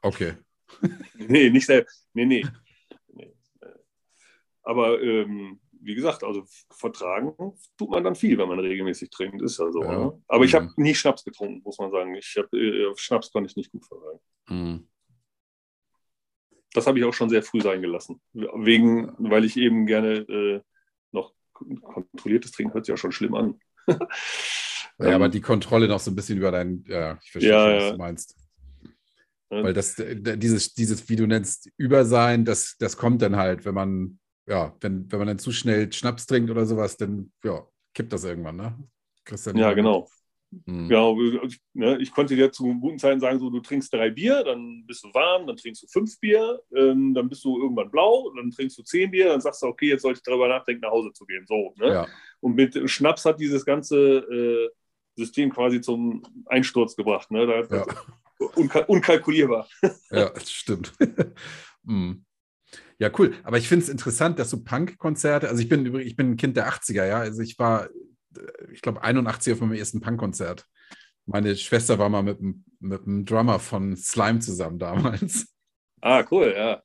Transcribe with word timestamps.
Okay. 0.02 0.34
nee, 1.14 1.50
nicht 1.50 1.66
selbst. 1.66 2.08
Nee, 2.12 2.26
nee. 2.26 2.46
nee. 3.08 3.32
Aber 4.62 5.00
ähm, 5.00 5.60
wie 5.80 5.94
gesagt, 5.94 6.22
also 6.24 6.44
vertragen 6.70 7.32
tut 7.78 7.90
man 7.90 8.04
dann 8.04 8.16
viel, 8.16 8.36
wenn 8.36 8.48
man 8.48 8.58
regelmäßig 8.58 9.10
trinkt, 9.10 9.40
ist 9.40 9.58
ja 9.58 9.70
so. 9.70 9.82
Ja. 9.82 9.98
Ne? 9.98 10.22
Aber 10.26 10.38
mhm. 10.38 10.44
ich 10.44 10.54
habe 10.54 10.72
nie 10.76 10.94
Schnaps 10.94 11.24
getrunken, 11.24 11.62
muss 11.64 11.78
man 11.78 11.90
sagen. 11.90 12.14
Ich 12.14 12.36
hab, 12.36 12.52
äh, 12.52 12.92
Schnaps 12.96 13.30
konnte 13.32 13.48
ich 13.48 13.56
nicht 13.56 13.72
gut 13.72 13.86
vertragen. 13.86 14.20
Mhm 14.48 14.88
das 16.76 16.86
habe 16.86 16.98
ich 16.98 17.04
auch 17.04 17.14
schon 17.14 17.30
sehr 17.30 17.42
früh 17.42 17.60
sein 17.60 17.82
gelassen. 17.82 18.20
Wegen, 18.32 19.12
weil 19.18 19.44
ich 19.44 19.56
eben 19.56 19.86
gerne 19.86 20.18
äh, 20.28 20.60
noch 21.12 21.32
kontrolliertes 21.52 22.52
Trinken 22.52 22.74
hört 22.74 22.86
sich 22.86 22.92
ja 22.92 22.96
schon 22.96 23.12
schlimm 23.12 23.34
an. 23.34 23.58
ja, 23.88 23.96
ähm, 25.00 25.14
aber 25.14 25.28
die 25.28 25.40
Kontrolle 25.40 25.88
noch 25.88 26.00
so 26.00 26.10
ein 26.10 26.16
bisschen 26.16 26.38
über 26.38 26.50
dein, 26.50 26.84
ja, 26.86 27.18
ich 27.22 27.30
verstehe, 27.30 27.52
ja, 27.52 27.76
was 27.76 27.82
ja. 27.82 27.90
du 27.92 27.98
meinst. 27.98 28.36
Weil 29.48 29.72
das, 29.72 29.94
dieses, 29.96 30.74
dieses, 30.74 31.08
wie 31.08 31.16
du 31.16 31.26
nennst, 31.26 31.70
Übersein, 31.76 32.44
das, 32.44 32.76
das 32.78 32.96
kommt 32.96 33.22
dann 33.22 33.36
halt, 33.36 33.64
wenn 33.64 33.74
man, 33.74 34.18
ja, 34.46 34.74
wenn, 34.80 35.10
wenn 35.10 35.18
man 35.20 35.28
dann 35.28 35.38
zu 35.38 35.52
schnell 35.52 35.92
Schnaps 35.92 36.26
trinkt 36.26 36.50
oder 36.50 36.66
sowas, 36.66 36.96
dann 36.96 37.32
ja, 37.44 37.64
kippt 37.94 38.12
das 38.12 38.24
irgendwann, 38.24 38.56
ne? 38.56 38.76
ja, 39.54 39.72
genau. 39.72 40.08
Mhm. 40.50 40.88
Genau, 40.88 41.18
ne, 41.74 41.98
ich 42.00 42.12
konnte 42.12 42.36
dir 42.36 42.52
zu 42.52 42.64
guten 42.80 42.98
Zeiten 42.98 43.20
sagen, 43.20 43.38
so, 43.38 43.50
du 43.50 43.60
trinkst 43.60 43.92
drei 43.92 44.10
Bier, 44.10 44.44
dann 44.44 44.84
bist 44.86 45.04
du 45.04 45.12
warm, 45.12 45.46
dann 45.46 45.56
trinkst 45.56 45.82
du 45.82 45.86
fünf 45.88 46.18
Bier, 46.20 46.60
ähm, 46.74 47.14
dann 47.14 47.28
bist 47.28 47.44
du 47.44 47.60
irgendwann 47.60 47.90
blau, 47.90 48.32
dann 48.36 48.50
trinkst 48.50 48.78
du 48.78 48.82
zehn 48.82 49.10
Bier, 49.10 49.28
dann 49.28 49.40
sagst 49.40 49.62
du, 49.62 49.66
okay, 49.66 49.88
jetzt 49.88 50.02
sollte 50.02 50.18
ich 50.18 50.22
darüber 50.22 50.48
nachdenken, 50.48 50.82
nach 50.82 50.90
Hause 50.90 51.12
zu 51.12 51.26
gehen. 51.26 51.44
So, 51.46 51.74
ne? 51.76 51.88
Ja. 51.88 52.06
Und 52.40 52.54
mit 52.54 52.88
Schnaps 52.88 53.24
hat 53.24 53.40
dieses 53.40 53.64
ganze 53.64 53.98
äh, 53.98 54.68
System 55.16 55.50
quasi 55.52 55.80
zum 55.80 56.22
Einsturz 56.46 56.94
gebracht. 56.94 57.30
Ne? 57.30 57.46
Da, 57.46 57.76
ja. 57.76 57.86
unkal 58.54 58.84
unkalkulierbar. 58.86 59.68
Ja, 60.10 60.30
das 60.30 60.50
stimmt. 60.50 60.92
mhm. 61.82 62.24
Ja, 62.98 63.10
cool. 63.18 63.34
Aber 63.42 63.58
ich 63.58 63.68
finde 63.68 63.84
es 63.84 63.90
interessant, 63.90 64.38
dass 64.38 64.50
so 64.50 64.62
Punk-Konzerte, 64.62 65.48
also 65.48 65.60
ich 65.60 65.68
bin 65.68 65.94
ich 66.00 66.16
bin 66.16 66.30
ein 66.30 66.36
Kind 66.36 66.56
der 66.56 66.68
80er, 66.68 67.06
ja. 67.06 67.18
Also 67.18 67.42
ich 67.42 67.58
war 67.58 67.88
ich 68.72 68.82
glaube, 68.82 69.02
81 69.02 69.52
auf 69.52 69.60
meinem 69.60 69.72
ersten 69.72 70.00
Punkkonzert. 70.00 70.66
Meine 71.26 71.56
Schwester 71.56 71.98
war 71.98 72.08
mal 72.08 72.22
mit, 72.22 72.38
mit 72.80 73.02
einem 73.02 73.24
Drummer 73.24 73.58
von 73.58 73.96
Slime 73.96 74.38
zusammen 74.38 74.78
damals. 74.78 75.48
Ah, 76.02 76.24
cool, 76.30 76.54
ja. 76.56 76.82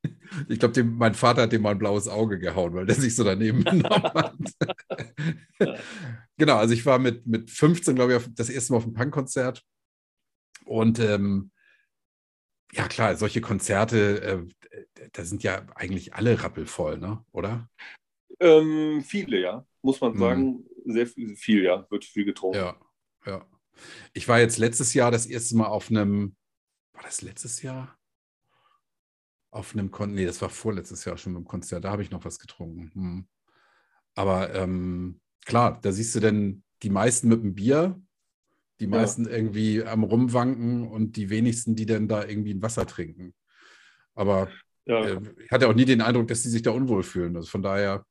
Ich 0.48 0.58
glaube, 0.58 0.84
mein 0.84 1.14
Vater 1.14 1.44
hat 1.44 1.52
dem 1.52 1.62
mal 1.62 1.72
ein 1.72 1.78
blaues 1.78 2.08
Auge 2.08 2.40
gehauen, 2.40 2.74
weil 2.74 2.86
der 2.86 2.96
sich 2.96 3.16
so 3.16 3.24
daneben 3.24 3.64
genommen 3.66 4.12
hat. 4.16 4.36
genau, 6.38 6.58
also 6.58 6.74
ich 6.74 6.86
war 6.86 6.98
mit, 6.98 7.28
mit 7.28 7.52
15, 7.52 7.96
glaube 7.96 8.16
ich, 8.16 8.34
das 8.34 8.50
erste 8.50 8.74
Mal 8.74 8.78
auf 8.78 8.86
einem 8.86 8.94
Punkkonzert. 8.94 9.64
Und 10.66 11.00
ähm, 11.00 11.52
ja, 12.72 12.88
klar, 12.88 13.16
solche 13.16 13.42
Konzerte, 13.42 14.22
äh, 14.22 15.08
da 15.12 15.26
sind 15.26 15.44
ja 15.44 15.66
eigentlich 15.76 16.14
alle 16.14 16.42
rappelvoll, 16.42 16.98
ne? 16.98 17.24
oder? 17.32 17.70
Ähm, 18.40 19.04
viele, 19.06 19.40
ja, 19.40 19.66
muss 19.82 20.02
man 20.02 20.14
mhm. 20.14 20.20
sagen 20.20 20.66
sehr 20.86 21.08
viel, 21.08 21.36
viel, 21.36 21.64
ja, 21.64 21.86
wird 21.90 22.06
viel 22.06 22.26
getrunken. 22.26 22.58
Ja, 22.58 22.76
ja. 23.26 23.46
Ich 24.14 24.28
war 24.28 24.40
jetzt 24.40 24.58
letztes 24.58 24.94
Jahr 24.94 25.12
das 25.12 25.26
erste 25.26 25.56
Mal 25.56 25.68
auf 25.68 25.90
einem, 25.90 26.36
war 26.94 27.04
das 27.04 27.22
letztes 27.22 27.62
Jahr? 27.62 27.98
Auf 29.50 29.74
einem 29.74 29.92
Konzert, 29.92 30.16
nee, 30.16 30.26
das 30.26 30.42
war 30.42 30.50
vorletztes 30.50 31.06
Jahr 31.06 31.18
schon 31.18 31.34
dem 31.34 31.46
Konzert, 31.46 31.84
da 31.84 31.92
habe 31.92 32.04
ich 32.04 32.12
noch 32.12 32.24
was 32.26 32.40
getrunken. 32.40 32.92
Hm. 32.94 33.28
Aber 34.16 34.54
ähm, 34.56 35.20
klar, 35.46 35.80
da 35.82 35.92
siehst 35.92 36.16
du 36.16 36.20
denn 36.20 36.64
die 36.84 36.90
meisten 36.90 37.28
mit 37.28 37.44
dem 37.44 37.56
Bier, 37.56 38.02
die 38.80 38.88
meisten 38.88 39.26
ja. 39.26 39.32
irgendwie 39.32 39.84
am 39.84 40.04
Rumwanken 40.04 40.88
und 40.88 41.16
die 41.16 41.30
wenigsten, 41.30 41.76
die 41.76 41.86
dann 41.86 42.08
da 42.08 42.26
irgendwie 42.26 42.54
ein 42.54 42.62
Wasser 42.62 42.88
trinken. 42.88 43.34
Aber 44.16 44.50
ja. 44.86 45.06
äh, 45.06 45.22
ich 45.44 45.52
hatte 45.52 45.68
auch 45.68 45.76
nie 45.76 45.86
den 45.86 46.02
Eindruck, 46.02 46.28
dass 46.28 46.44
sie 46.44 46.50
sich 46.50 46.64
da 46.64 46.72
unwohl 46.72 47.04
fühlen. 47.04 47.36
Also 47.36 47.50
von 47.50 47.62
daher 47.62 48.06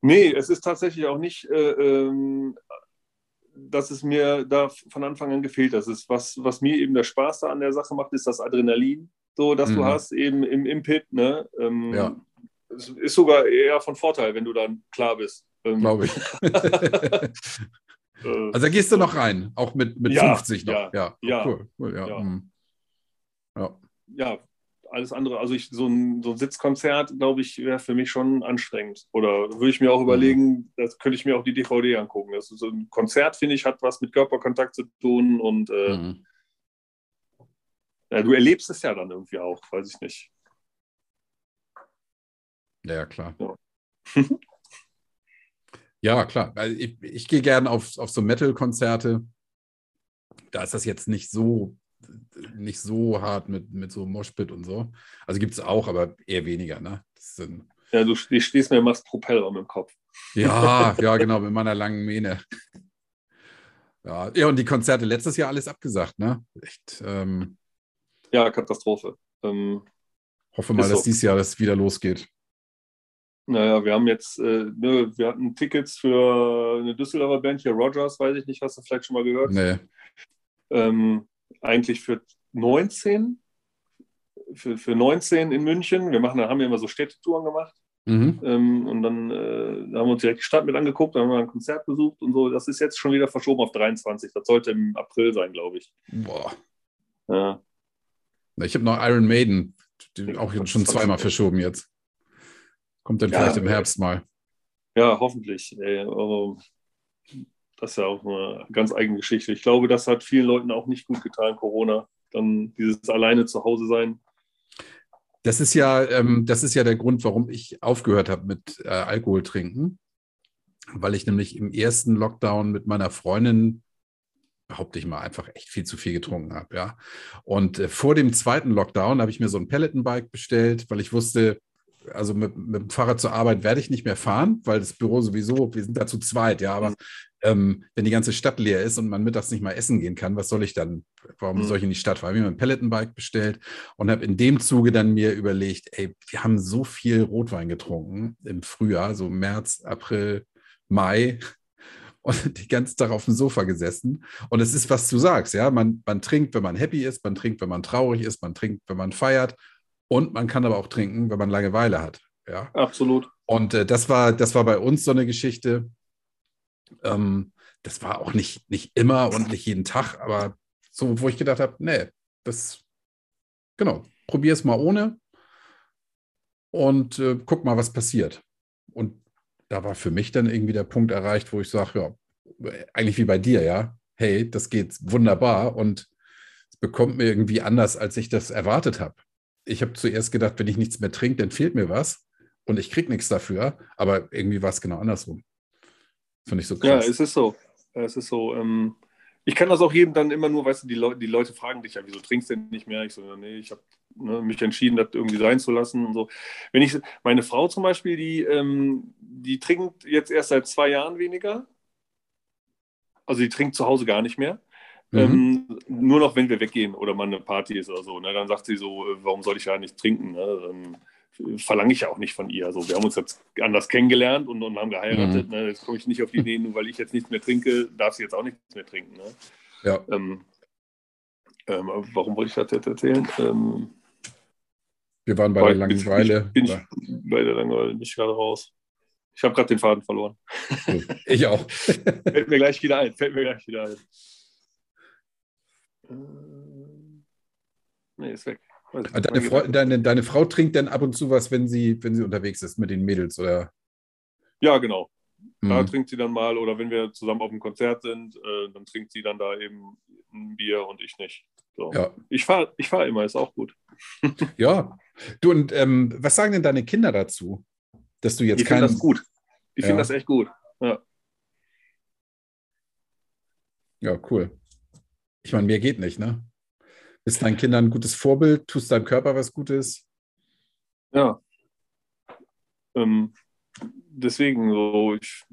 Nee, 0.00 0.32
es 0.32 0.48
ist 0.48 0.60
tatsächlich 0.60 1.06
auch 1.06 1.18
nicht, 1.18 1.44
äh, 1.46 1.70
ähm, 1.72 2.56
dass 3.54 3.90
es 3.90 4.02
mir 4.02 4.44
da 4.44 4.68
von 4.90 5.04
Anfang 5.04 5.32
an 5.32 5.42
gefehlt 5.42 5.72
hat. 5.72 5.86
Ist 5.86 6.08
was, 6.08 6.38
was 6.38 6.60
mir 6.60 6.76
eben 6.76 6.94
der 6.94 7.02
Spaß 7.02 7.40
da 7.40 7.48
an 7.48 7.60
der 7.60 7.72
Sache 7.72 7.94
macht, 7.94 8.12
ist 8.12 8.26
das 8.26 8.40
Adrenalin, 8.40 9.10
so 9.34 9.54
dass 9.54 9.70
mhm. 9.70 9.76
du 9.76 9.84
hast 9.84 10.12
eben 10.12 10.44
im, 10.44 10.66
im 10.66 10.82
Pit. 10.82 11.12
Ne? 11.12 11.48
Ähm, 11.58 11.92
ja. 11.92 12.16
Es 12.70 12.88
ist 12.88 13.14
sogar 13.14 13.46
eher 13.46 13.80
von 13.80 13.96
Vorteil, 13.96 14.34
wenn 14.34 14.44
du 14.44 14.52
dann 14.52 14.84
klar 14.92 15.16
bist. 15.16 15.44
Ähm, 15.64 15.80
Glaube 15.80 16.06
ich. 16.06 16.12
Äh, 18.24 18.50
also 18.52 18.58
da 18.58 18.68
gehst 18.68 18.90
du 18.90 18.96
noch 18.96 19.14
rein, 19.14 19.52
auch 19.54 19.76
mit, 19.76 19.96
mit 20.00 20.12
ja, 20.12 20.34
50 20.34 20.66
noch. 20.66 20.72
Ja, 20.72 20.90
ja, 20.92 21.16
ja, 21.22 21.46
cool, 21.46 21.68
cool, 21.78 21.94
ja. 21.94 22.08
Ja. 22.08 22.18
Mhm. 22.18 22.50
ja. 23.56 23.80
ja 24.08 24.47
alles 24.90 25.12
andere, 25.12 25.38
also 25.38 25.54
ich, 25.54 25.70
so, 25.70 25.86
ein, 25.86 26.22
so 26.22 26.32
ein 26.32 26.36
Sitzkonzert, 26.36 27.12
glaube 27.18 27.40
ich, 27.40 27.58
wäre 27.58 27.78
für 27.78 27.94
mich 27.94 28.10
schon 28.10 28.42
anstrengend. 28.42 29.06
Oder 29.12 29.50
würde 29.50 29.70
ich 29.70 29.80
mir 29.80 29.92
auch 29.92 30.00
überlegen, 30.00 30.48
mhm. 30.48 30.72
das 30.76 30.98
könnte 30.98 31.16
ich 31.16 31.24
mir 31.24 31.36
auch 31.36 31.44
die 31.44 31.54
DVD 31.54 31.96
angucken. 31.96 32.32
Das 32.32 32.48
so 32.48 32.68
ein 32.68 32.88
Konzert, 32.90 33.36
finde 33.36 33.54
ich, 33.54 33.64
hat 33.64 33.82
was 33.82 34.00
mit 34.00 34.12
Körperkontakt 34.12 34.74
zu 34.74 34.84
tun 35.00 35.40
und 35.40 35.70
äh, 35.70 35.96
mhm. 35.96 36.26
ja, 38.10 38.22
du 38.22 38.32
erlebst 38.32 38.70
es 38.70 38.82
ja 38.82 38.94
dann 38.94 39.10
irgendwie 39.10 39.38
auch, 39.38 39.60
weiß 39.70 39.92
ich 39.94 40.00
nicht. 40.00 40.30
Ja, 42.84 43.06
klar. 43.06 43.34
Ja, 43.38 43.54
ja 46.00 46.24
klar. 46.24 46.54
Ich, 46.66 47.02
ich 47.02 47.28
gehe 47.28 47.42
gerne 47.42 47.70
auf, 47.70 47.98
auf 47.98 48.10
so 48.10 48.22
Metal-Konzerte. 48.22 49.24
Da 50.50 50.62
ist 50.62 50.72
das 50.72 50.84
jetzt 50.84 51.08
nicht 51.08 51.30
so 51.30 51.76
nicht 52.54 52.80
so 52.80 53.20
hart 53.20 53.48
mit, 53.48 53.72
mit 53.72 53.92
so 53.92 54.06
Moshpit 54.06 54.50
und 54.50 54.64
so. 54.64 54.90
Also 55.26 55.40
gibt 55.40 55.52
es 55.52 55.60
auch, 55.60 55.88
aber 55.88 56.14
eher 56.26 56.44
weniger. 56.44 56.80
Ne? 56.80 57.04
Sind, 57.18 57.68
ja, 57.92 58.04
du 58.04 58.14
stehst 58.14 58.70
mir 58.70 58.82
machst 58.82 59.06
Propellraum 59.06 59.56
im 59.56 59.66
Kopf. 59.66 59.92
Ja, 60.34 60.94
ja, 61.00 61.16
genau, 61.16 61.40
mit 61.40 61.52
meiner 61.52 61.74
langen 61.74 62.04
Mähne. 62.04 62.40
Ja, 64.04 64.30
ja, 64.34 64.46
und 64.46 64.56
die 64.56 64.64
Konzerte 64.64 65.04
letztes 65.04 65.36
Jahr 65.36 65.48
alles 65.48 65.68
abgesagt, 65.68 66.18
ne? 66.18 66.44
Echt. 66.62 67.02
Ähm, 67.04 67.56
ja, 68.32 68.50
Katastrophe. 68.50 69.16
Ähm, 69.42 69.82
hoffe 70.56 70.72
mal, 70.72 70.88
dass 70.88 71.00
so. 71.00 71.04
dieses 71.04 71.22
Jahr 71.22 71.36
das 71.36 71.58
wieder 71.58 71.76
losgeht. 71.76 72.28
Naja, 73.46 73.82
wir 73.82 73.94
haben 73.94 74.06
jetzt, 74.06 74.38
äh, 74.38 74.66
ne, 74.76 75.10
wir 75.16 75.28
hatten 75.28 75.54
Tickets 75.54 75.96
für 75.96 76.80
eine 76.80 76.94
Düsseldorfer 76.94 77.40
Band 77.40 77.62
hier, 77.62 77.72
Rogers, 77.72 78.20
weiß 78.20 78.36
ich 78.36 78.46
nicht, 78.46 78.60
hast 78.60 78.76
du 78.76 78.82
vielleicht 78.82 79.06
schon 79.06 79.14
mal 79.14 79.24
gehört? 79.24 79.50
Nee. 79.50 79.78
Ähm, 80.70 81.26
eigentlich 81.60 82.00
für 82.00 82.22
19, 82.52 83.40
für, 84.54 84.76
für 84.76 84.94
19 84.94 85.52
in 85.52 85.64
München. 85.64 86.10
Wir 86.10 86.20
machen, 86.20 86.38
da 86.38 86.48
haben 86.48 86.58
wir 86.58 86.66
immer 86.66 86.78
so 86.78 86.88
Städtetouren 86.88 87.44
gemacht. 87.44 87.74
Mhm. 88.06 88.40
Ähm, 88.42 88.86
und 88.86 89.02
dann 89.02 89.30
äh, 89.30 89.34
haben 89.34 89.92
wir 89.92 90.12
uns 90.12 90.22
direkt 90.22 90.40
die 90.40 90.44
Stadt 90.44 90.64
mit 90.64 90.74
angeguckt, 90.74 91.14
dann 91.14 91.24
haben 91.24 91.30
wir 91.30 91.38
ein 91.38 91.46
Konzert 91.46 91.84
besucht 91.84 92.22
und 92.22 92.32
so. 92.32 92.48
Das 92.48 92.66
ist 92.66 92.80
jetzt 92.80 92.98
schon 92.98 93.12
wieder 93.12 93.28
verschoben 93.28 93.60
auf 93.60 93.72
23. 93.72 94.32
Das 94.32 94.46
sollte 94.46 94.70
im 94.70 94.96
April 94.96 95.34
sein, 95.34 95.52
glaube 95.52 95.78
ich. 95.78 95.92
Boah. 96.08 96.52
Ja. 97.28 97.62
Ich 98.62 98.74
habe 98.74 98.84
noch 98.84 98.98
Iron 99.06 99.26
Maiden, 99.26 99.74
die 100.16 100.36
auch 100.36 100.52
schon 100.66 100.86
zweimal 100.86 101.18
verschoben 101.18 101.58
jetzt. 101.58 101.90
Kommt 103.02 103.20
dann 103.22 103.30
ja, 103.30 103.40
vielleicht 103.40 103.58
im 103.58 103.68
Herbst 103.68 103.98
mal. 103.98 104.22
Ja, 104.96 105.20
hoffentlich. 105.20 105.76
Ey, 105.78 105.98
also, 105.98 106.58
das 107.80 107.92
ist 107.92 107.96
ja 107.96 108.06
auch 108.06 108.24
eine 108.24 108.66
ganz 108.72 108.92
eigene 108.92 109.18
Geschichte. 109.18 109.52
Ich 109.52 109.62
glaube, 109.62 109.88
das 109.88 110.06
hat 110.06 110.24
vielen 110.24 110.46
Leuten 110.46 110.70
auch 110.70 110.86
nicht 110.86 111.06
gut 111.06 111.22
getan, 111.22 111.56
Corona. 111.56 112.08
Dann 112.32 112.74
dieses 112.74 113.08
alleine 113.08 113.46
zu 113.46 113.64
Hause 113.64 113.86
sein. 113.86 114.20
Das 115.44 115.60
ist 115.60 115.74
ja, 115.74 116.04
ähm, 116.04 116.44
das 116.44 116.62
ist 116.62 116.74
ja 116.74 116.84
der 116.84 116.96
Grund, 116.96 117.24
warum 117.24 117.48
ich 117.48 117.82
aufgehört 117.82 118.28
habe 118.28 118.46
mit 118.46 118.80
äh, 118.84 118.88
Alkohol 118.88 119.42
trinken. 119.42 119.98
Weil 120.92 121.14
ich 121.14 121.26
nämlich 121.26 121.56
im 121.56 121.70
ersten 121.70 122.16
Lockdown 122.16 122.72
mit 122.72 122.86
meiner 122.86 123.10
Freundin, 123.10 123.82
behaupte 124.66 124.98
ich 124.98 125.06
mal, 125.06 125.20
einfach 125.20 125.48
echt 125.54 125.68
viel 125.68 125.84
zu 125.84 125.96
viel 125.96 126.12
getrunken 126.12 126.54
habe. 126.54 126.74
Ja. 126.74 126.98
Und 127.44 127.78
äh, 127.78 127.88
vor 127.88 128.14
dem 128.14 128.32
zweiten 128.32 128.70
Lockdown 128.70 129.20
habe 129.20 129.30
ich 129.30 129.40
mir 129.40 129.48
so 129.48 129.58
ein 129.58 129.68
Peloton-Bike 129.68 130.30
bestellt, 130.30 130.86
weil 130.90 131.00
ich 131.00 131.12
wusste, 131.12 131.60
also 132.12 132.34
mit, 132.34 132.56
mit, 132.56 132.82
dem 132.82 132.90
Fahrrad 132.90 133.20
zur 133.20 133.32
Arbeit 133.32 133.62
werde 133.62 133.80
ich 133.80 133.90
nicht 133.90 134.04
mehr 134.04 134.16
fahren, 134.16 134.60
weil 134.64 134.80
das 134.80 134.92
Büro 134.92 135.20
sowieso, 135.20 135.72
wir 135.74 135.84
sind 135.84 135.96
da 135.96 136.06
zu 136.06 136.18
zweit, 136.18 136.60
ja, 136.60 136.74
aber 136.74 136.94
ähm, 137.42 137.84
wenn 137.94 138.04
die 138.04 138.10
ganze 138.10 138.32
Stadt 138.32 138.58
leer 138.58 138.82
ist 138.82 138.98
und 138.98 139.08
man 139.08 139.22
mittags 139.22 139.50
nicht 139.50 139.62
mal 139.62 139.72
essen 139.72 140.00
gehen 140.00 140.14
kann, 140.14 140.36
was 140.36 140.48
soll 140.48 140.62
ich 140.62 140.74
dann, 140.74 141.04
warum 141.38 141.58
mhm. 141.58 141.64
soll 141.64 141.76
ich 141.78 141.82
in 141.82 141.88
die 141.88 141.94
Stadt 141.94 142.18
fahren? 142.18 142.34
Ich 142.34 142.40
habe 142.40 142.50
mir 142.50 142.54
ein 142.54 142.58
Peloton-Bike 142.58 143.14
bestellt 143.14 143.60
und 143.96 144.10
habe 144.10 144.24
in 144.24 144.36
dem 144.36 144.60
Zuge 144.60 144.92
dann 144.92 145.14
mir 145.14 145.32
überlegt, 145.32 145.88
ey, 145.92 146.16
wir 146.28 146.44
haben 146.44 146.58
so 146.58 146.84
viel 146.84 147.22
Rotwein 147.22 147.68
getrunken 147.68 148.36
im 148.44 148.62
Frühjahr, 148.62 149.14
so 149.14 149.28
März, 149.28 149.82
April, 149.84 150.44
Mai 150.88 151.38
und 152.22 152.58
die 152.58 152.68
ganze 152.68 152.96
Tag 152.96 153.10
auf 153.10 153.26
dem 153.26 153.34
Sofa 153.34 153.62
gesessen. 153.62 154.24
Und 154.50 154.60
es 154.60 154.74
ist, 154.74 154.90
was 154.90 155.08
du 155.08 155.18
sagst, 155.18 155.54
ja, 155.54 155.70
man, 155.70 156.02
man 156.06 156.20
trinkt, 156.20 156.54
wenn 156.54 156.62
man 156.62 156.76
happy 156.76 157.04
ist, 157.04 157.24
man 157.24 157.34
trinkt, 157.34 157.60
wenn 157.60 157.68
man 157.68 157.82
traurig 157.82 158.22
ist, 158.22 158.42
man 158.42 158.54
trinkt, 158.54 158.82
wenn 158.88 158.96
man 158.96 159.12
feiert 159.12 159.54
und 160.08 160.32
man 160.34 160.46
kann 160.46 160.64
aber 160.64 160.78
auch 160.78 160.88
trinken, 160.88 161.30
wenn 161.30 161.38
man 161.38 161.50
Langeweile 161.50 162.02
hat. 162.02 162.20
Ja, 162.48 162.70
absolut. 162.72 163.28
Und 163.46 163.74
äh, 163.74 163.86
das, 163.86 164.08
war, 164.08 164.32
das 164.32 164.54
war 164.54 164.64
bei 164.64 164.78
uns 164.78 165.04
so 165.04 165.10
eine 165.10 165.26
Geschichte. 165.26 165.88
Ähm, 167.02 167.52
das 167.82 168.02
war 168.02 168.20
auch 168.20 168.34
nicht, 168.34 168.68
nicht 168.70 168.92
immer 168.94 169.32
und 169.32 169.48
nicht 169.48 169.66
jeden 169.66 169.84
Tag, 169.84 170.20
aber 170.20 170.56
so, 170.90 171.20
wo 171.20 171.28
ich 171.28 171.36
gedacht 171.36 171.60
habe, 171.60 171.76
nee, 171.78 172.06
das, 172.44 172.84
genau, 173.76 174.04
probier 174.26 174.52
es 174.52 174.64
mal 174.64 174.78
ohne 174.78 175.18
und 176.70 177.18
äh, 177.18 177.38
guck 177.44 177.64
mal, 177.64 177.76
was 177.76 177.92
passiert. 177.92 178.42
Und 178.92 179.22
da 179.68 179.84
war 179.84 179.94
für 179.94 180.10
mich 180.10 180.32
dann 180.32 180.50
irgendwie 180.50 180.72
der 180.72 180.84
Punkt 180.84 181.12
erreicht, 181.12 181.52
wo 181.52 181.60
ich 181.60 181.70
sage, 181.70 182.00
ja, 182.00 182.14
eigentlich 182.94 183.18
wie 183.18 183.24
bei 183.24 183.38
dir, 183.38 183.62
ja, 183.62 183.96
hey, 184.16 184.50
das 184.50 184.70
geht 184.70 184.96
wunderbar 185.00 185.76
und 185.76 186.08
es 186.70 186.76
bekommt 186.78 187.16
mir 187.16 187.24
irgendwie 187.24 187.62
anders, 187.62 187.96
als 187.96 188.16
ich 188.16 188.28
das 188.28 188.50
erwartet 188.50 189.00
habe. 189.00 189.14
Ich 189.64 189.82
habe 189.82 189.92
zuerst 189.92 190.32
gedacht, 190.32 190.54
wenn 190.58 190.66
ich 190.66 190.76
nichts 190.76 191.00
mehr 191.00 191.12
trinke, 191.12 191.36
dann 191.36 191.50
fehlt 191.50 191.74
mir 191.74 191.88
was 191.88 192.26
und 192.64 192.78
ich 192.78 192.90
kriege 192.90 193.10
nichts 193.10 193.28
dafür, 193.28 193.78
aber 193.96 194.32
irgendwie 194.32 194.62
war 194.62 194.70
es 194.70 194.80
genau 194.80 194.98
andersrum. 194.98 195.42
Finde 196.48 196.62
ich 196.62 196.68
so 196.68 196.78
krass. 196.78 196.88
Ja, 196.88 197.10
es 197.10 197.20
ist 197.20 197.34
so. 197.34 197.54
Es 197.92 198.16
ist 198.16 198.28
so. 198.28 198.54
Ähm, 198.54 198.96
ich 199.44 199.54
kann 199.54 199.68
das 199.68 199.80
auch 199.80 199.92
jedem 199.92 200.14
dann 200.14 200.30
immer 200.30 200.48
nur, 200.48 200.64
weißt 200.64 200.84
du, 200.84 200.88
die, 200.88 200.94
Le 200.94 201.16
die 201.16 201.26
Leute 201.26 201.54
fragen 201.54 201.82
dich 201.82 201.94
ja, 201.94 202.02
wieso 202.04 202.20
trinkst 202.20 202.50
du 202.50 202.54
denn 202.56 202.68
nicht 202.70 202.86
mehr? 202.86 203.04
Ich 203.04 203.14
so, 203.14 203.36
nee, 203.36 203.56
ich 203.56 203.70
habe 203.70 203.80
ne, 204.14 204.42
mich 204.42 204.60
entschieden, 204.60 204.96
das 204.96 205.08
irgendwie 205.12 205.36
sein 205.36 205.58
zu 205.58 205.70
lassen 205.70 206.04
und 206.04 206.14
so. 206.14 206.28
Wenn 206.72 206.82
ich, 206.82 206.98
meine 207.22 207.42
Frau 207.42 207.68
zum 207.68 207.82
Beispiel, 207.82 208.16
die, 208.16 208.42
ähm, 208.42 209.14
die 209.20 209.58
trinkt 209.58 210.04
jetzt 210.04 210.30
erst 210.30 210.50
seit 210.50 210.66
zwei 210.66 210.88
Jahren 210.88 211.18
weniger. 211.18 211.66
Also 213.26 213.42
die 213.42 213.48
trinkt 213.48 213.74
zu 213.74 213.86
Hause 213.86 214.04
gar 214.04 214.22
nicht 214.22 214.38
mehr. 214.38 214.60
Mhm. 215.10 215.18
Ähm, 215.18 215.78
nur 215.88 216.20
noch, 216.20 216.36
wenn 216.36 216.48
wir 216.48 216.60
weggehen 216.60 216.94
oder 216.94 217.14
mal 217.14 217.26
eine 217.26 217.40
Party 217.40 217.78
ist 217.78 217.88
oder 217.88 218.02
so. 218.02 218.20
Ne, 218.20 218.32
dann 218.32 218.48
sagt 218.48 218.66
sie 218.66 218.76
so, 218.76 219.10
äh, 219.10 219.16
warum 219.22 219.42
soll 219.42 219.56
ich 219.56 219.64
ja 219.64 219.78
nicht 219.78 219.96
trinken? 219.96 220.32
Ne? 220.32 220.70
Ähm, 220.70 220.96
verlange 221.56 221.92
ich 221.92 222.00
ja 222.00 222.08
auch 222.08 222.18
nicht 222.18 222.34
von 222.34 222.50
ihr. 222.50 222.66
Also 222.66 222.86
wir 222.88 222.96
haben 222.96 223.04
uns 223.04 223.16
jetzt 223.16 223.40
anders 223.60 223.88
kennengelernt 223.88 224.48
und, 224.48 224.62
und 224.62 224.78
haben 224.78 224.90
geheiratet. 224.90 225.46
Mhm. 225.46 225.54
Ne? 225.54 225.66
Jetzt 225.68 225.84
komme 225.84 225.96
ich 225.98 226.06
nicht 226.06 226.22
auf 226.22 226.30
die 226.30 226.38
Idee, 226.38 226.58
nur 226.58 226.74
weil 226.74 226.88
ich 226.88 226.98
jetzt 226.98 227.14
nichts 227.14 227.30
mehr 227.30 227.40
trinke, 227.40 227.88
darf 227.96 228.14
sie 228.14 228.24
jetzt 228.24 228.34
auch 228.34 228.42
nichts 228.42 228.74
mehr 228.74 228.84
trinken. 228.84 229.16
Ne? 229.16 229.34
Ja. 229.84 230.04
Ähm, 230.10 230.44
ähm, 231.66 231.90
warum 232.12 232.36
wollte 232.36 232.48
ich 232.48 232.54
das 232.54 232.70
jetzt 232.70 232.86
erzählen? 232.86 233.26
Ähm, 233.38 233.90
wir 235.24 235.36
waren 235.36 235.52
bei 235.52 235.60
der 235.60 235.74
Langeweile. 235.74 236.50
Bin 236.54 236.64
ich, 236.64 236.76
bei 237.30 237.42
der 237.42 237.54
Langeweile 237.54 237.94
nicht 237.94 238.14
gerade 238.14 238.32
raus. 238.32 238.72
Ich 239.36 239.44
habe 239.44 239.54
gerade 239.54 239.68
den 239.68 239.78
Faden 239.78 240.02
verloren. 240.02 240.36
Ich 241.26 241.46
auch. 241.46 241.70
Fällt 241.70 242.48
mir 242.48 242.56
gleich 242.56 242.82
wieder 242.82 242.98
ein. 242.98 243.12
Fällt 243.12 243.34
mir 243.34 243.42
gleich 243.42 243.66
wieder 243.68 243.84
ein. 243.84 243.96
Äh, 246.08 247.22
nee, 248.16 248.32
ist 248.32 248.46
weg. 248.46 248.58
Deine, 248.92 249.42
Frau, 249.42 249.66
deine, 249.66 249.98
deine, 250.00 250.22
Frau 250.22 250.44
trinkt 250.44 250.76
dann 250.76 250.88
ab 250.88 251.02
und 251.02 251.14
zu 251.14 251.28
was, 251.30 251.50
wenn 251.50 251.68
sie, 251.68 252.02
wenn 252.02 252.14
sie 252.14 252.22
unterwegs 252.22 252.62
ist 252.62 252.78
mit 252.78 252.90
den 252.90 253.04
Mädels, 253.04 253.38
oder? 253.38 253.70
Ja, 254.60 254.78
genau. 254.78 255.10
Da 255.60 255.82
mhm. 255.82 255.86
trinkt 255.86 256.10
sie 256.10 256.16
dann 256.16 256.32
mal, 256.32 256.56
oder 256.56 256.78
wenn 256.78 256.90
wir 256.90 257.12
zusammen 257.12 257.40
auf 257.40 257.50
dem 257.50 257.60
Konzert 257.60 258.02
sind, 258.02 258.36
äh, 258.36 258.72
dann 258.72 258.86
trinkt 258.86 259.12
sie 259.12 259.22
dann 259.22 259.38
da 259.38 259.56
eben 259.56 259.96
ein 260.32 260.56
Bier 260.56 260.86
und 260.86 261.00
ich 261.02 261.16
nicht. 261.18 261.44
So. 261.76 261.92
Ja. 261.92 262.14
Ich 262.28 262.44
fahre 262.44 262.72
ich 262.76 262.88
fahr 262.88 263.06
immer, 263.06 263.24
ist 263.24 263.36
auch 263.36 263.54
gut. 263.54 263.74
ja. 264.56 264.96
Du, 265.40 265.50
und 265.50 265.72
ähm, 265.72 266.14
was 266.18 266.34
sagen 266.34 266.52
denn 266.52 266.62
deine 266.62 266.84
Kinder 266.84 267.12
dazu? 267.12 267.64
Dass 268.20 268.36
du 268.36 268.44
jetzt 268.44 268.60
Die 268.60 268.64
finden 268.64 268.82
das 268.82 268.98
gut. 268.98 269.22
Die 269.76 269.82
ja. 269.82 269.86
finden 269.86 269.98
das 269.98 270.10
echt 270.10 270.26
gut. 270.26 270.48
Ja. 270.80 270.98
Ja, 274.00 274.18
cool. 274.30 274.56
Ich 275.42 275.52
meine, 275.52 275.66
mehr 275.66 275.80
geht 275.80 275.98
nicht, 275.98 276.18
ne? 276.18 276.44
Bist 277.24 277.42
deinen 277.42 277.56
Kindern 277.56 277.86
ein 277.86 277.90
gutes 277.90 278.14
Vorbild? 278.14 278.66
Tust 278.66 278.90
deinem 278.90 279.04
Körper 279.04 279.34
was 279.34 279.52
Gutes? 279.52 280.06
Ja. 281.12 281.40
Ähm, 282.94 283.32
deswegen 284.10 284.70
so, 284.70 285.14
ich, 285.14 285.44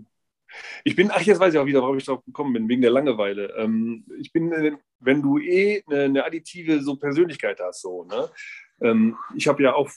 ich 0.83 0.95
bin, 0.95 1.11
ach, 1.11 1.21
jetzt 1.21 1.39
weiß 1.39 1.53
ich 1.53 1.59
auch 1.59 1.65
wieder, 1.65 1.81
warum 1.81 1.97
ich 1.97 2.05
drauf 2.05 2.23
gekommen 2.25 2.53
bin, 2.53 2.69
wegen 2.69 2.81
der 2.81 2.91
Langeweile. 2.91 3.53
Ähm, 3.57 4.05
ich 4.19 4.31
bin, 4.31 4.79
wenn 4.99 5.21
du 5.21 5.37
eh 5.39 5.83
eine, 5.87 6.03
eine 6.03 6.25
additive 6.25 6.81
so 6.81 6.95
Persönlichkeit 6.95 7.59
hast, 7.59 7.81
so, 7.81 8.03
ne? 8.05 8.29
Ähm, 8.81 9.15
ich 9.35 9.47
habe 9.47 9.63
ja 9.63 9.73
auch 9.73 9.89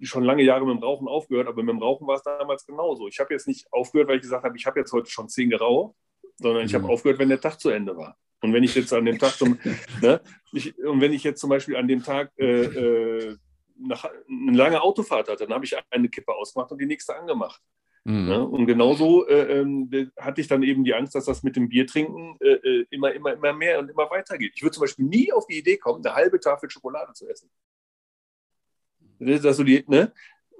schon 0.00 0.22
lange 0.22 0.42
Jahre 0.42 0.64
mit 0.64 0.76
dem 0.76 0.82
Rauchen 0.82 1.08
aufgehört, 1.08 1.48
aber 1.48 1.62
mit 1.62 1.74
dem 1.74 1.82
Rauchen 1.82 2.06
war 2.06 2.16
es 2.16 2.22
damals 2.22 2.64
genauso. 2.64 3.08
Ich 3.08 3.18
habe 3.18 3.34
jetzt 3.34 3.48
nicht 3.48 3.66
aufgehört, 3.72 4.08
weil 4.08 4.16
ich 4.16 4.22
gesagt 4.22 4.44
habe, 4.44 4.56
ich 4.56 4.66
habe 4.66 4.78
jetzt 4.78 4.92
heute 4.92 5.10
schon 5.10 5.28
zehn 5.28 5.50
geraucht, 5.50 5.96
sondern 6.36 6.64
ich 6.64 6.72
mhm. 6.72 6.82
habe 6.82 6.92
aufgehört, 6.92 7.18
wenn 7.18 7.28
der 7.28 7.40
Tag 7.40 7.58
zu 7.58 7.70
Ende 7.70 7.96
war. 7.96 8.16
Und 8.42 8.52
wenn 8.52 8.64
ich 8.64 8.74
jetzt 8.74 8.92
an 8.92 9.04
dem 9.04 9.18
Tag 9.18 9.32
zum, 9.32 9.58
ne, 10.02 10.20
ich, 10.52 10.76
und 10.78 11.00
wenn 11.00 11.12
ich 11.12 11.24
jetzt 11.24 11.40
zum 11.40 11.50
Beispiel 11.50 11.76
an 11.76 11.88
dem 11.88 12.02
Tag 12.02 12.32
äh, 12.36 12.64
äh, 12.64 13.36
nach, 13.78 14.04
eine 14.04 14.56
lange 14.56 14.82
Autofahrt 14.82 15.28
hatte, 15.28 15.44
dann 15.44 15.54
habe 15.54 15.64
ich 15.64 15.76
eine 15.90 16.08
Kippe 16.08 16.34
ausgemacht 16.34 16.70
und 16.72 16.80
die 16.80 16.86
nächste 16.86 17.16
angemacht. 17.16 17.62
Mhm. 18.04 18.26
Ne? 18.26 18.46
Und 18.46 18.66
genauso 18.66 19.26
äh, 19.28 19.60
äh, 19.60 20.06
hatte 20.18 20.40
ich 20.40 20.48
dann 20.48 20.62
eben 20.62 20.82
die 20.82 20.94
Angst, 20.94 21.14
dass 21.14 21.26
das 21.26 21.42
mit 21.42 21.54
dem 21.54 21.68
Biertrinken 21.68 22.36
äh, 22.40 22.54
äh, 22.54 22.86
immer, 22.90 23.12
immer, 23.12 23.32
immer 23.34 23.52
mehr 23.52 23.78
und 23.78 23.88
immer 23.90 24.10
weiter 24.10 24.36
geht. 24.38 24.52
Ich 24.56 24.62
würde 24.62 24.74
zum 24.74 24.82
Beispiel 24.82 25.04
nie 25.04 25.32
auf 25.32 25.46
die 25.46 25.58
Idee 25.58 25.76
kommen, 25.76 26.04
eine 26.04 26.14
halbe 26.14 26.40
Tafel 26.40 26.68
Schokolade 26.68 27.12
zu 27.12 27.28
essen. 27.28 27.48
Dass 29.20 29.56
du 29.56 29.62
die, 29.62 29.84
ne? 29.86 30.12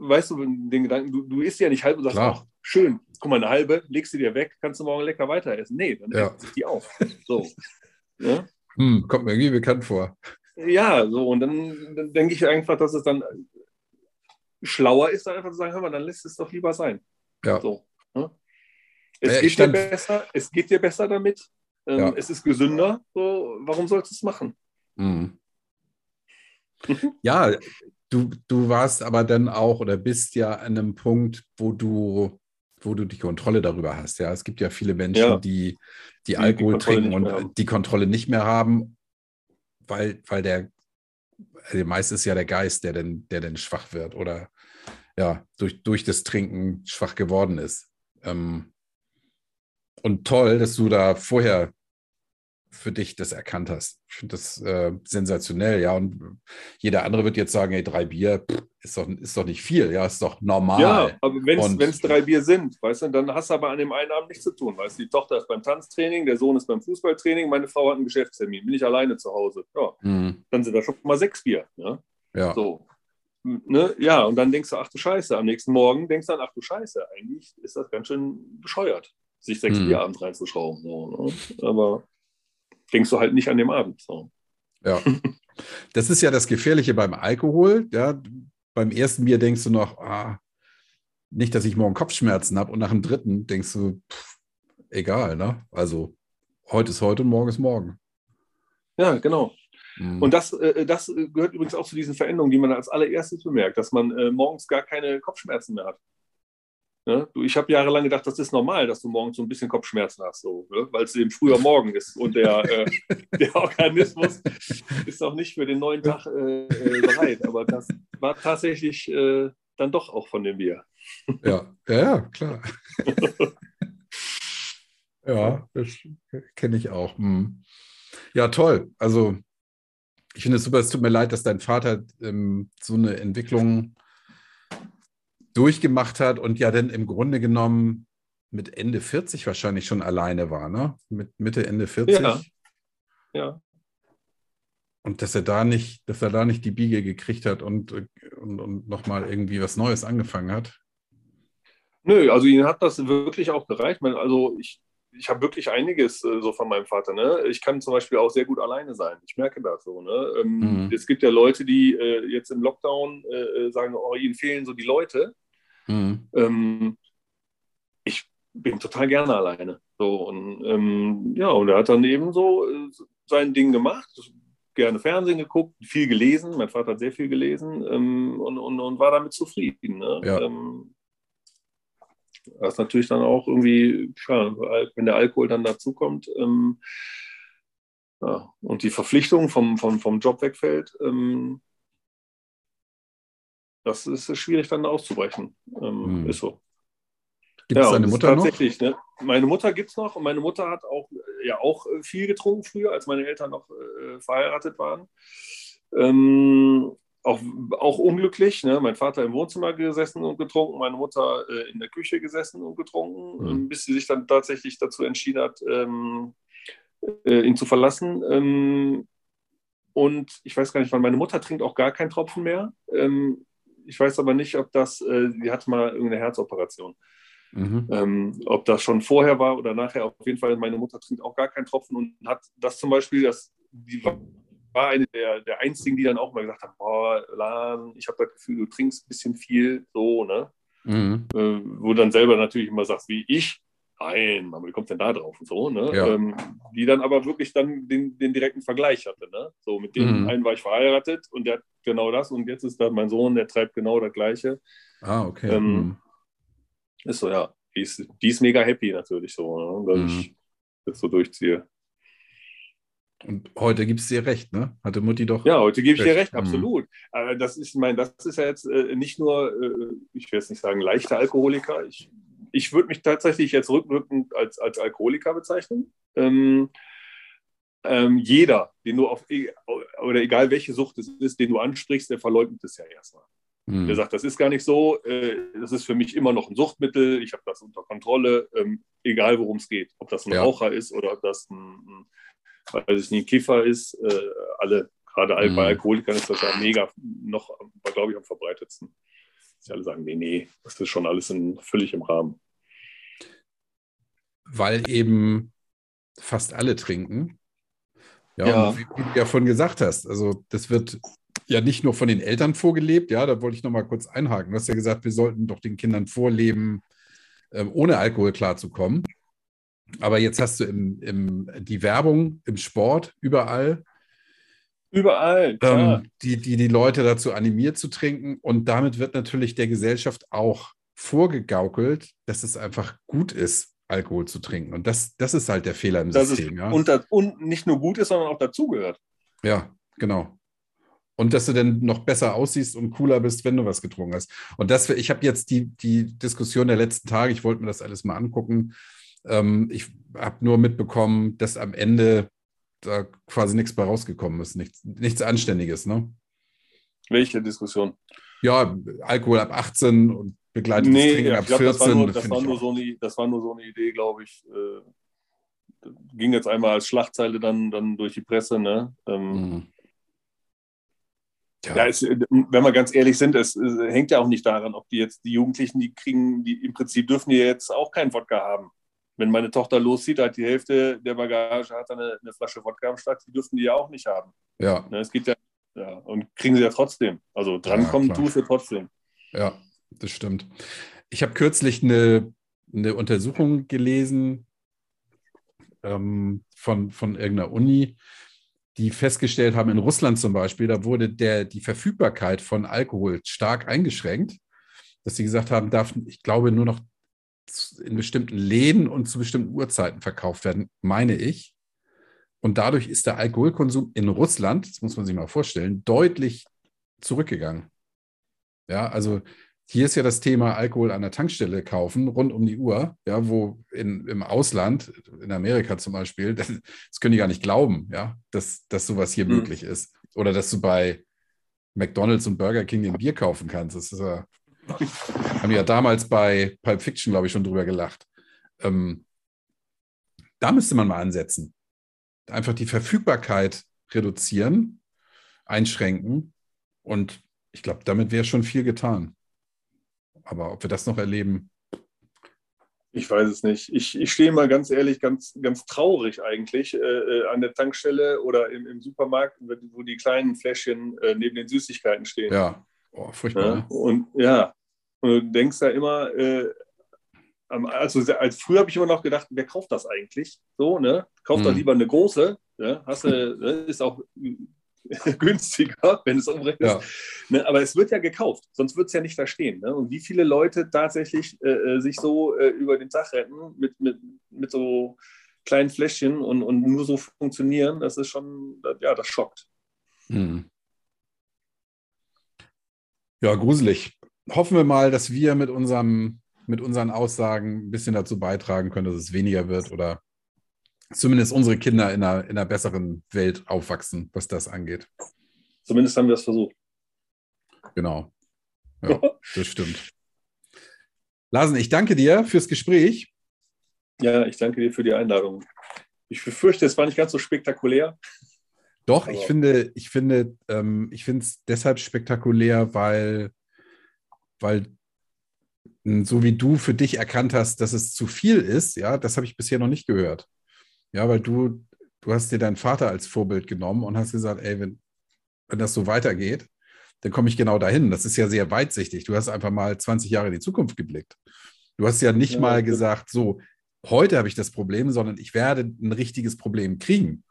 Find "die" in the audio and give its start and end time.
6.56-6.64, 33.04-33.18, 35.38-35.70, 35.70-35.78, 36.28-36.36, 36.74-36.84, 37.54-37.64, 65.04-65.08, 102.50-102.58, 146.64-146.70, 161.64-161.94, 164.72-164.84, 188.82-188.90, 225.30-225.50, 233.70-234.02, 235.96-236.02, 246.74-246.86, 257.74-257.82, 258.22-258.28, 321.60-321.82, 326.20-326.36, 326.36-326.56, 326.56-326.68, 345.50-345.66, 345.76-346.18, 368.14-368.20, 374.88-374.98, 375.24-375.32, 375.78-375.94, 376.42-376.64, 377.30-377.36, 380.36-380.44, 383.24-383.30, 383.54-383.62, 398.76-398.90, 401.44-401.60, 422.44-422.58, 427.12-427.18, 442.54-442.66, 459.82-459.96, 514.82-514.94, 540.34-540.40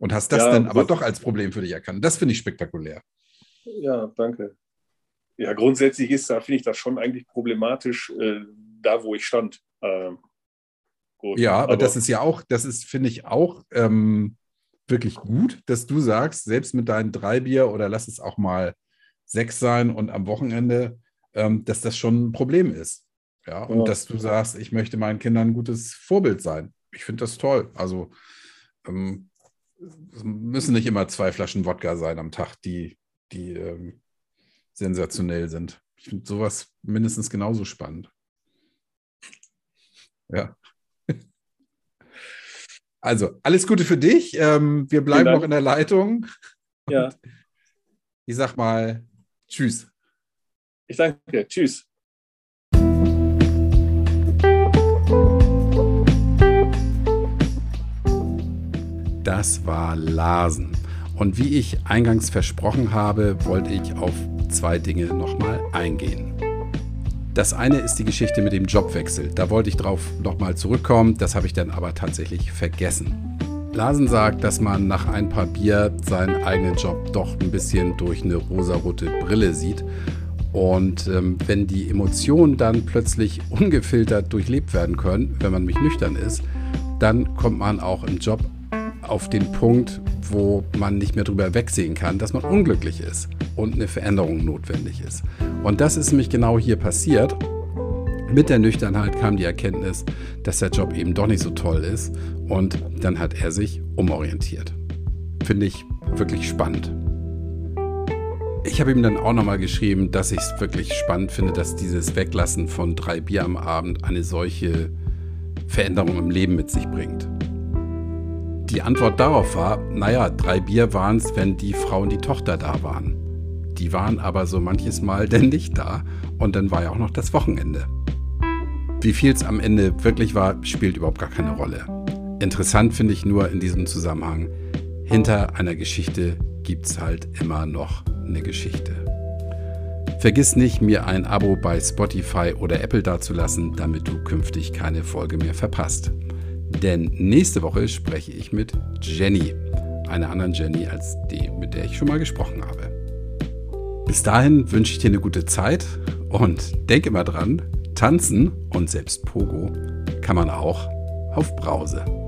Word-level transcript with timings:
Und 0.00 0.12
hast 0.12 0.32
das 0.32 0.40
ja, 0.40 0.52
dann 0.52 0.66
aber 0.66 0.84
doch 0.84 1.02
als 1.02 1.20
Problem 1.20 1.52
für 1.52 1.60
dich 1.60 1.72
erkannt. 1.72 2.02
Das 2.04 2.16
finde 2.16 2.32
ich 2.32 2.38
spektakulär. 2.38 3.02
Ja, 3.64 4.10
danke. 4.16 4.56
Ja, 5.36 5.52
grundsätzlich 5.52 6.10
ist 6.10 6.28
da, 6.30 6.40
finde 6.40 6.56
ich 6.56 6.62
das 6.62 6.78
schon 6.78 6.98
eigentlich 6.98 7.26
problematisch, 7.26 8.10
äh, 8.18 8.40
da 8.80 9.02
wo 9.02 9.14
ich 9.14 9.24
stand. 9.24 9.60
Äh, 9.80 10.12
Gut, 11.18 11.38
ja, 11.38 11.52
aber, 11.52 11.64
aber, 11.64 11.76
das 11.76 11.96
ist 11.96 12.08
ja 12.08 12.20
auch, 12.20 12.42
das 12.42 12.64
ist, 12.64 12.86
finde 12.86 13.10
ich, 13.10 13.26
auch 13.26 13.62
ähm, 13.72 14.36
wirklich 14.88 15.16
gut, 15.16 15.60
dass 15.66 15.86
du 15.86 16.00
sagst, 16.00 16.44
selbst 16.44 16.74
mit 16.74 16.88
deinen 16.88 17.12
drei 17.12 17.40
Bier 17.40 17.68
oder 17.68 17.90
lass 17.90 18.08
es 18.08 18.20
auch 18.20 18.38
mal 18.38 18.74
sechs 19.26 19.58
sein 19.58 19.90
und 19.90 20.10
am 20.10 20.26
Wochenende, 20.26 20.98
ähm, 21.34 21.64
dass 21.64 21.82
das 21.82 21.96
schon 21.96 22.28
ein 22.28 22.32
Problem 22.32 22.74
ist. 22.74 23.06
Ja, 23.46 23.64
und 23.64 23.78
ja. 23.80 23.84
dass 23.84 24.06
du 24.06 24.18
sagst, 24.18 24.58
ich 24.58 24.72
möchte 24.72 24.96
meinen 24.96 25.18
Kindern 25.18 25.48
ein 25.48 25.54
gutes 25.54 25.94
Vorbild 25.94 26.42
sein. 26.42 26.74
Ich 26.92 27.04
finde 27.04 27.22
das 27.22 27.38
toll. 27.38 27.70
Also 27.74 28.10
ähm, 28.86 29.29
es 29.80 30.24
müssen 30.24 30.74
nicht 30.74 30.86
immer 30.86 31.08
zwei 31.08 31.32
Flaschen 31.32 31.64
Wodka 31.64 31.96
sein 31.96 32.18
am 32.18 32.30
Tag, 32.30 32.56
die, 32.62 32.98
die 33.32 33.52
ähm, 33.52 34.02
sensationell 34.72 35.48
sind. 35.48 35.82
Ich 35.96 36.04
finde 36.04 36.26
sowas 36.26 36.72
mindestens 36.82 37.30
genauso 37.30 37.64
spannend. 37.64 38.10
Ja. 40.28 40.56
Also, 43.02 43.40
alles 43.42 43.66
Gute 43.66 43.86
für 43.86 43.96
dich. 43.96 44.36
Ähm, 44.38 44.84
wir 44.90 45.02
bleiben 45.02 45.32
noch 45.32 45.42
in 45.42 45.50
der 45.50 45.62
Leitung. 45.62 46.26
Ja. 46.86 47.08
Ich 48.26 48.36
sag 48.36 48.58
mal 48.58 49.02
Tschüss. 49.48 49.90
Ich 50.86 50.98
danke. 50.98 51.48
Tschüss. 51.48 51.89
Das 59.30 59.64
war 59.64 59.94
Larsen. 59.94 60.72
Und 61.14 61.38
wie 61.38 61.56
ich 61.56 61.78
eingangs 61.84 62.30
versprochen 62.30 62.92
habe, 62.92 63.36
wollte 63.44 63.72
ich 63.72 63.94
auf 63.94 64.10
zwei 64.48 64.80
Dinge 64.80 65.06
nochmal 65.06 65.60
eingehen. 65.70 66.34
Das 67.32 67.52
eine 67.52 67.76
ist 67.76 67.94
die 67.94 68.04
Geschichte 68.04 68.42
mit 68.42 68.52
dem 68.52 68.64
Jobwechsel. 68.64 69.30
Da 69.32 69.48
wollte 69.48 69.68
ich 69.68 69.76
drauf 69.76 70.00
nochmal 70.20 70.56
zurückkommen, 70.56 71.16
das 71.16 71.36
habe 71.36 71.46
ich 71.46 71.52
dann 71.52 71.70
aber 71.70 71.94
tatsächlich 71.94 72.50
vergessen. 72.50 73.38
Larsen 73.72 74.08
sagt, 74.08 74.42
dass 74.42 74.60
man 74.60 74.88
nach 74.88 75.06
ein 75.06 75.28
paar 75.28 75.46
Bier 75.46 75.96
seinen 76.04 76.42
eigenen 76.42 76.74
Job 76.74 77.12
doch 77.12 77.38
ein 77.38 77.52
bisschen 77.52 77.96
durch 77.98 78.24
eine 78.24 78.34
rosarote 78.34 79.12
Brille 79.20 79.54
sieht. 79.54 79.84
Und 80.52 81.06
ähm, 81.06 81.38
wenn 81.46 81.68
die 81.68 81.88
Emotionen 81.88 82.56
dann 82.56 82.84
plötzlich 82.84 83.40
ungefiltert 83.48 84.32
durchlebt 84.32 84.74
werden 84.74 84.96
können, 84.96 85.36
wenn 85.38 85.52
man 85.52 85.64
mich 85.64 85.80
nüchtern 85.80 86.16
ist, 86.16 86.42
dann 86.98 87.36
kommt 87.36 87.60
man 87.60 87.78
auch 87.78 88.02
im 88.02 88.18
Job 88.18 88.40
auf 89.10 89.28
den 89.28 89.50
Punkt, 89.52 90.00
wo 90.30 90.64
man 90.78 90.98
nicht 90.98 91.16
mehr 91.16 91.24
drüber 91.24 91.52
wegsehen 91.54 91.94
kann, 91.94 92.18
dass 92.18 92.32
man 92.32 92.44
unglücklich 92.44 93.00
ist 93.00 93.28
und 93.56 93.74
eine 93.74 93.88
Veränderung 93.88 94.44
notwendig 94.44 95.02
ist. 95.06 95.22
Und 95.62 95.80
das 95.80 95.96
ist 95.96 96.10
nämlich 96.10 96.30
genau 96.30 96.58
hier 96.58 96.76
passiert. 96.76 97.36
Mit 98.32 98.48
der 98.48 98.60
Nüchternheit 98.60 99.18
kam 99.18 99.36
die 99.36 99.44
Erkenntnis, 99.44 100.04
dass 100.44 100.60
der 100.60 100.70
Job 100.70 100.94
eben 100.94 101.14
doch 101.14 101.26
nicht 101.26 101.42
so 101.42 101.50
toll 101.50 101.82
ist 101.84 102.14
und 102.48 102.78
dann 103.00 103.18
hat 103.18 103.34
er 103.34 103.50
sich 103.50 103.82
umorientiert. 103.96 104.72
Finde 105.44 105.66
ich 105.66 105.84
wirklich 106.14 106.48
spannend. 106.48 106.92
Ich 108.64 108.80
habe 108.80 108.92
ihm 108.92 109.02
dann 109.02 109.16
auch 109.16 109.32
nochmal 109.32 109.58
geschrieben, 109.58 110.10
dass 110.10 110.32
ich 110.32 110.38
es 110.38 110.60
wirklich 110.60 110.92
spannend 110.92 111.32
finde, 111.32 111.52
dass 111.52 111.74
dieses 111.74 112.14
Weglassen 112.14 112.68
von 112.68 112.94
drei 112.94 113.20
Bier 113.20 113.44
am 113.44 113.56
Abend 113.56 114.04
eine 114.04 114.22
solche 114.22 114.90
Veränderung 115.66 116.18
im 116.18 116.30
Leben 116.30 116.54
mit 116.54 116.70
sich 116.70 116.86
bringt. 116.86 117.26
Die 118.70 118.82
Antwort 118.82 119.18
darauf 119.18 119.56
war, 119.56 119.78
naja, 119.90 120.30
drei 120.30 120.60
Bier 120.60 120.94
waren 120.94 121.16
es, 121.16 121.34
wenn 121.34 121.56
die 121.56 121.72
Frau 121.72 122.02
und 122.02 122.12
die 122.12 122.18
Tochter 122.18 122.56
da 122.56 122.80
waren. 122.84 123.16
Die 123.76 123.92
waren 123.92 124.20
aber 124.20 124.46
so 124.46 124.60
manches 124.60 125.02
Mal 125.02 125.28
denn 125.28 125.48
nicht 125.48 125.76
da 125.76 126.04
und 126.38 126.54
dann 126.54 126.70
war 126.70 126.84
ja 126.84 126.90
auch 126.90 126.98
noch 126.98 127.10
das 127.10 127.32
Wochenende. 127.32 127.86
Wie 129.00 129.12
viel 129.12 129.32
es 129.32 129.42
am 129.42 129.58
Ende 129.58 130.04
wirklich 130.04 130.36
war, 130.36 130.54
spielt 130.64 130.96
überhaupt 130.96 131.18
gar 131.18 131.30
keine 131.30 131.56
Rolle. 131.56 131.84
Interessant 132.38 132.94
finde 132.94 133.12
ich 133.12 133.24
nur 133.24 133.50
in 133.50 133.58
diesem 133.58 133.86
Zusammenhang, 133.86 134.48
hinter 135.02 135.56
einer 135.56 135.74
Geschichte 135.74 136.36
gibt 136.62 136.86
es 136.86 137.00
halt 137.00 137.26
immer 137.40 137.66
noch 137.66 138.04
eine 138.24 138.40
Geschichte. 138.40 138.92
Vergiss 140.20 140.54
nicht, 140.54 140.80
mir 140.80 141.06
ein 141.06 141.24
Abo 141.24 141.56
bei 141.56 141.80
Spotify 141.80 142.54
oder 142.56 142.80
Apple 142.84 143.02
dazulassen, 143.02 143.74
damit 143.74 144.06
du 144.06 144.22
künftig 144.22 144.72
keine 144.72 145.02
Folge 145.02 145.38
mehr 145.38 145.54
verpasst. 145.54 146.12
Denn 146.82 147.10
nächste 147.14 147.62
Woche 147.62 147.88
spreche 147.88 148.32
ich 148.32 148.52
mit 148.52 148.72
Jenny, 149.02 149.54
einer 150.08 150.30
anderen 150.30 150.52
Jenny 150.52 150.86
als 150.86 151.16
die, 151.30 151.50
mit 151.50 151.74
der 151.74 151.84
ich 151.84 151.96
schon 151.96 152.08
mal 152.08 152.18
gesprochen 152.18 152.62
habe. 152.64 152.90
Bis 154.06 154.22
dahin 154.22 154.70
wünsche 154.72 154.92
ich 154.92 154.98
dir 154.98 155.08
eine 155.08 155.20
gute 155.20 155.44
Zeit 155.44 155.86
und 156.30 156.88
denke 156.88 157.10
immer 157.10 157.24
dran, 157.24 157.62
tanzen 157.94 158.52
und 158.74 158.90
selbst 158.90 159.24
Pogo 159.24 159.70
kann 160.20 160.36
man 160.36 160.50
auch 160.50 160.88
auf 161.34 161.54
Brause. 161.56 162.19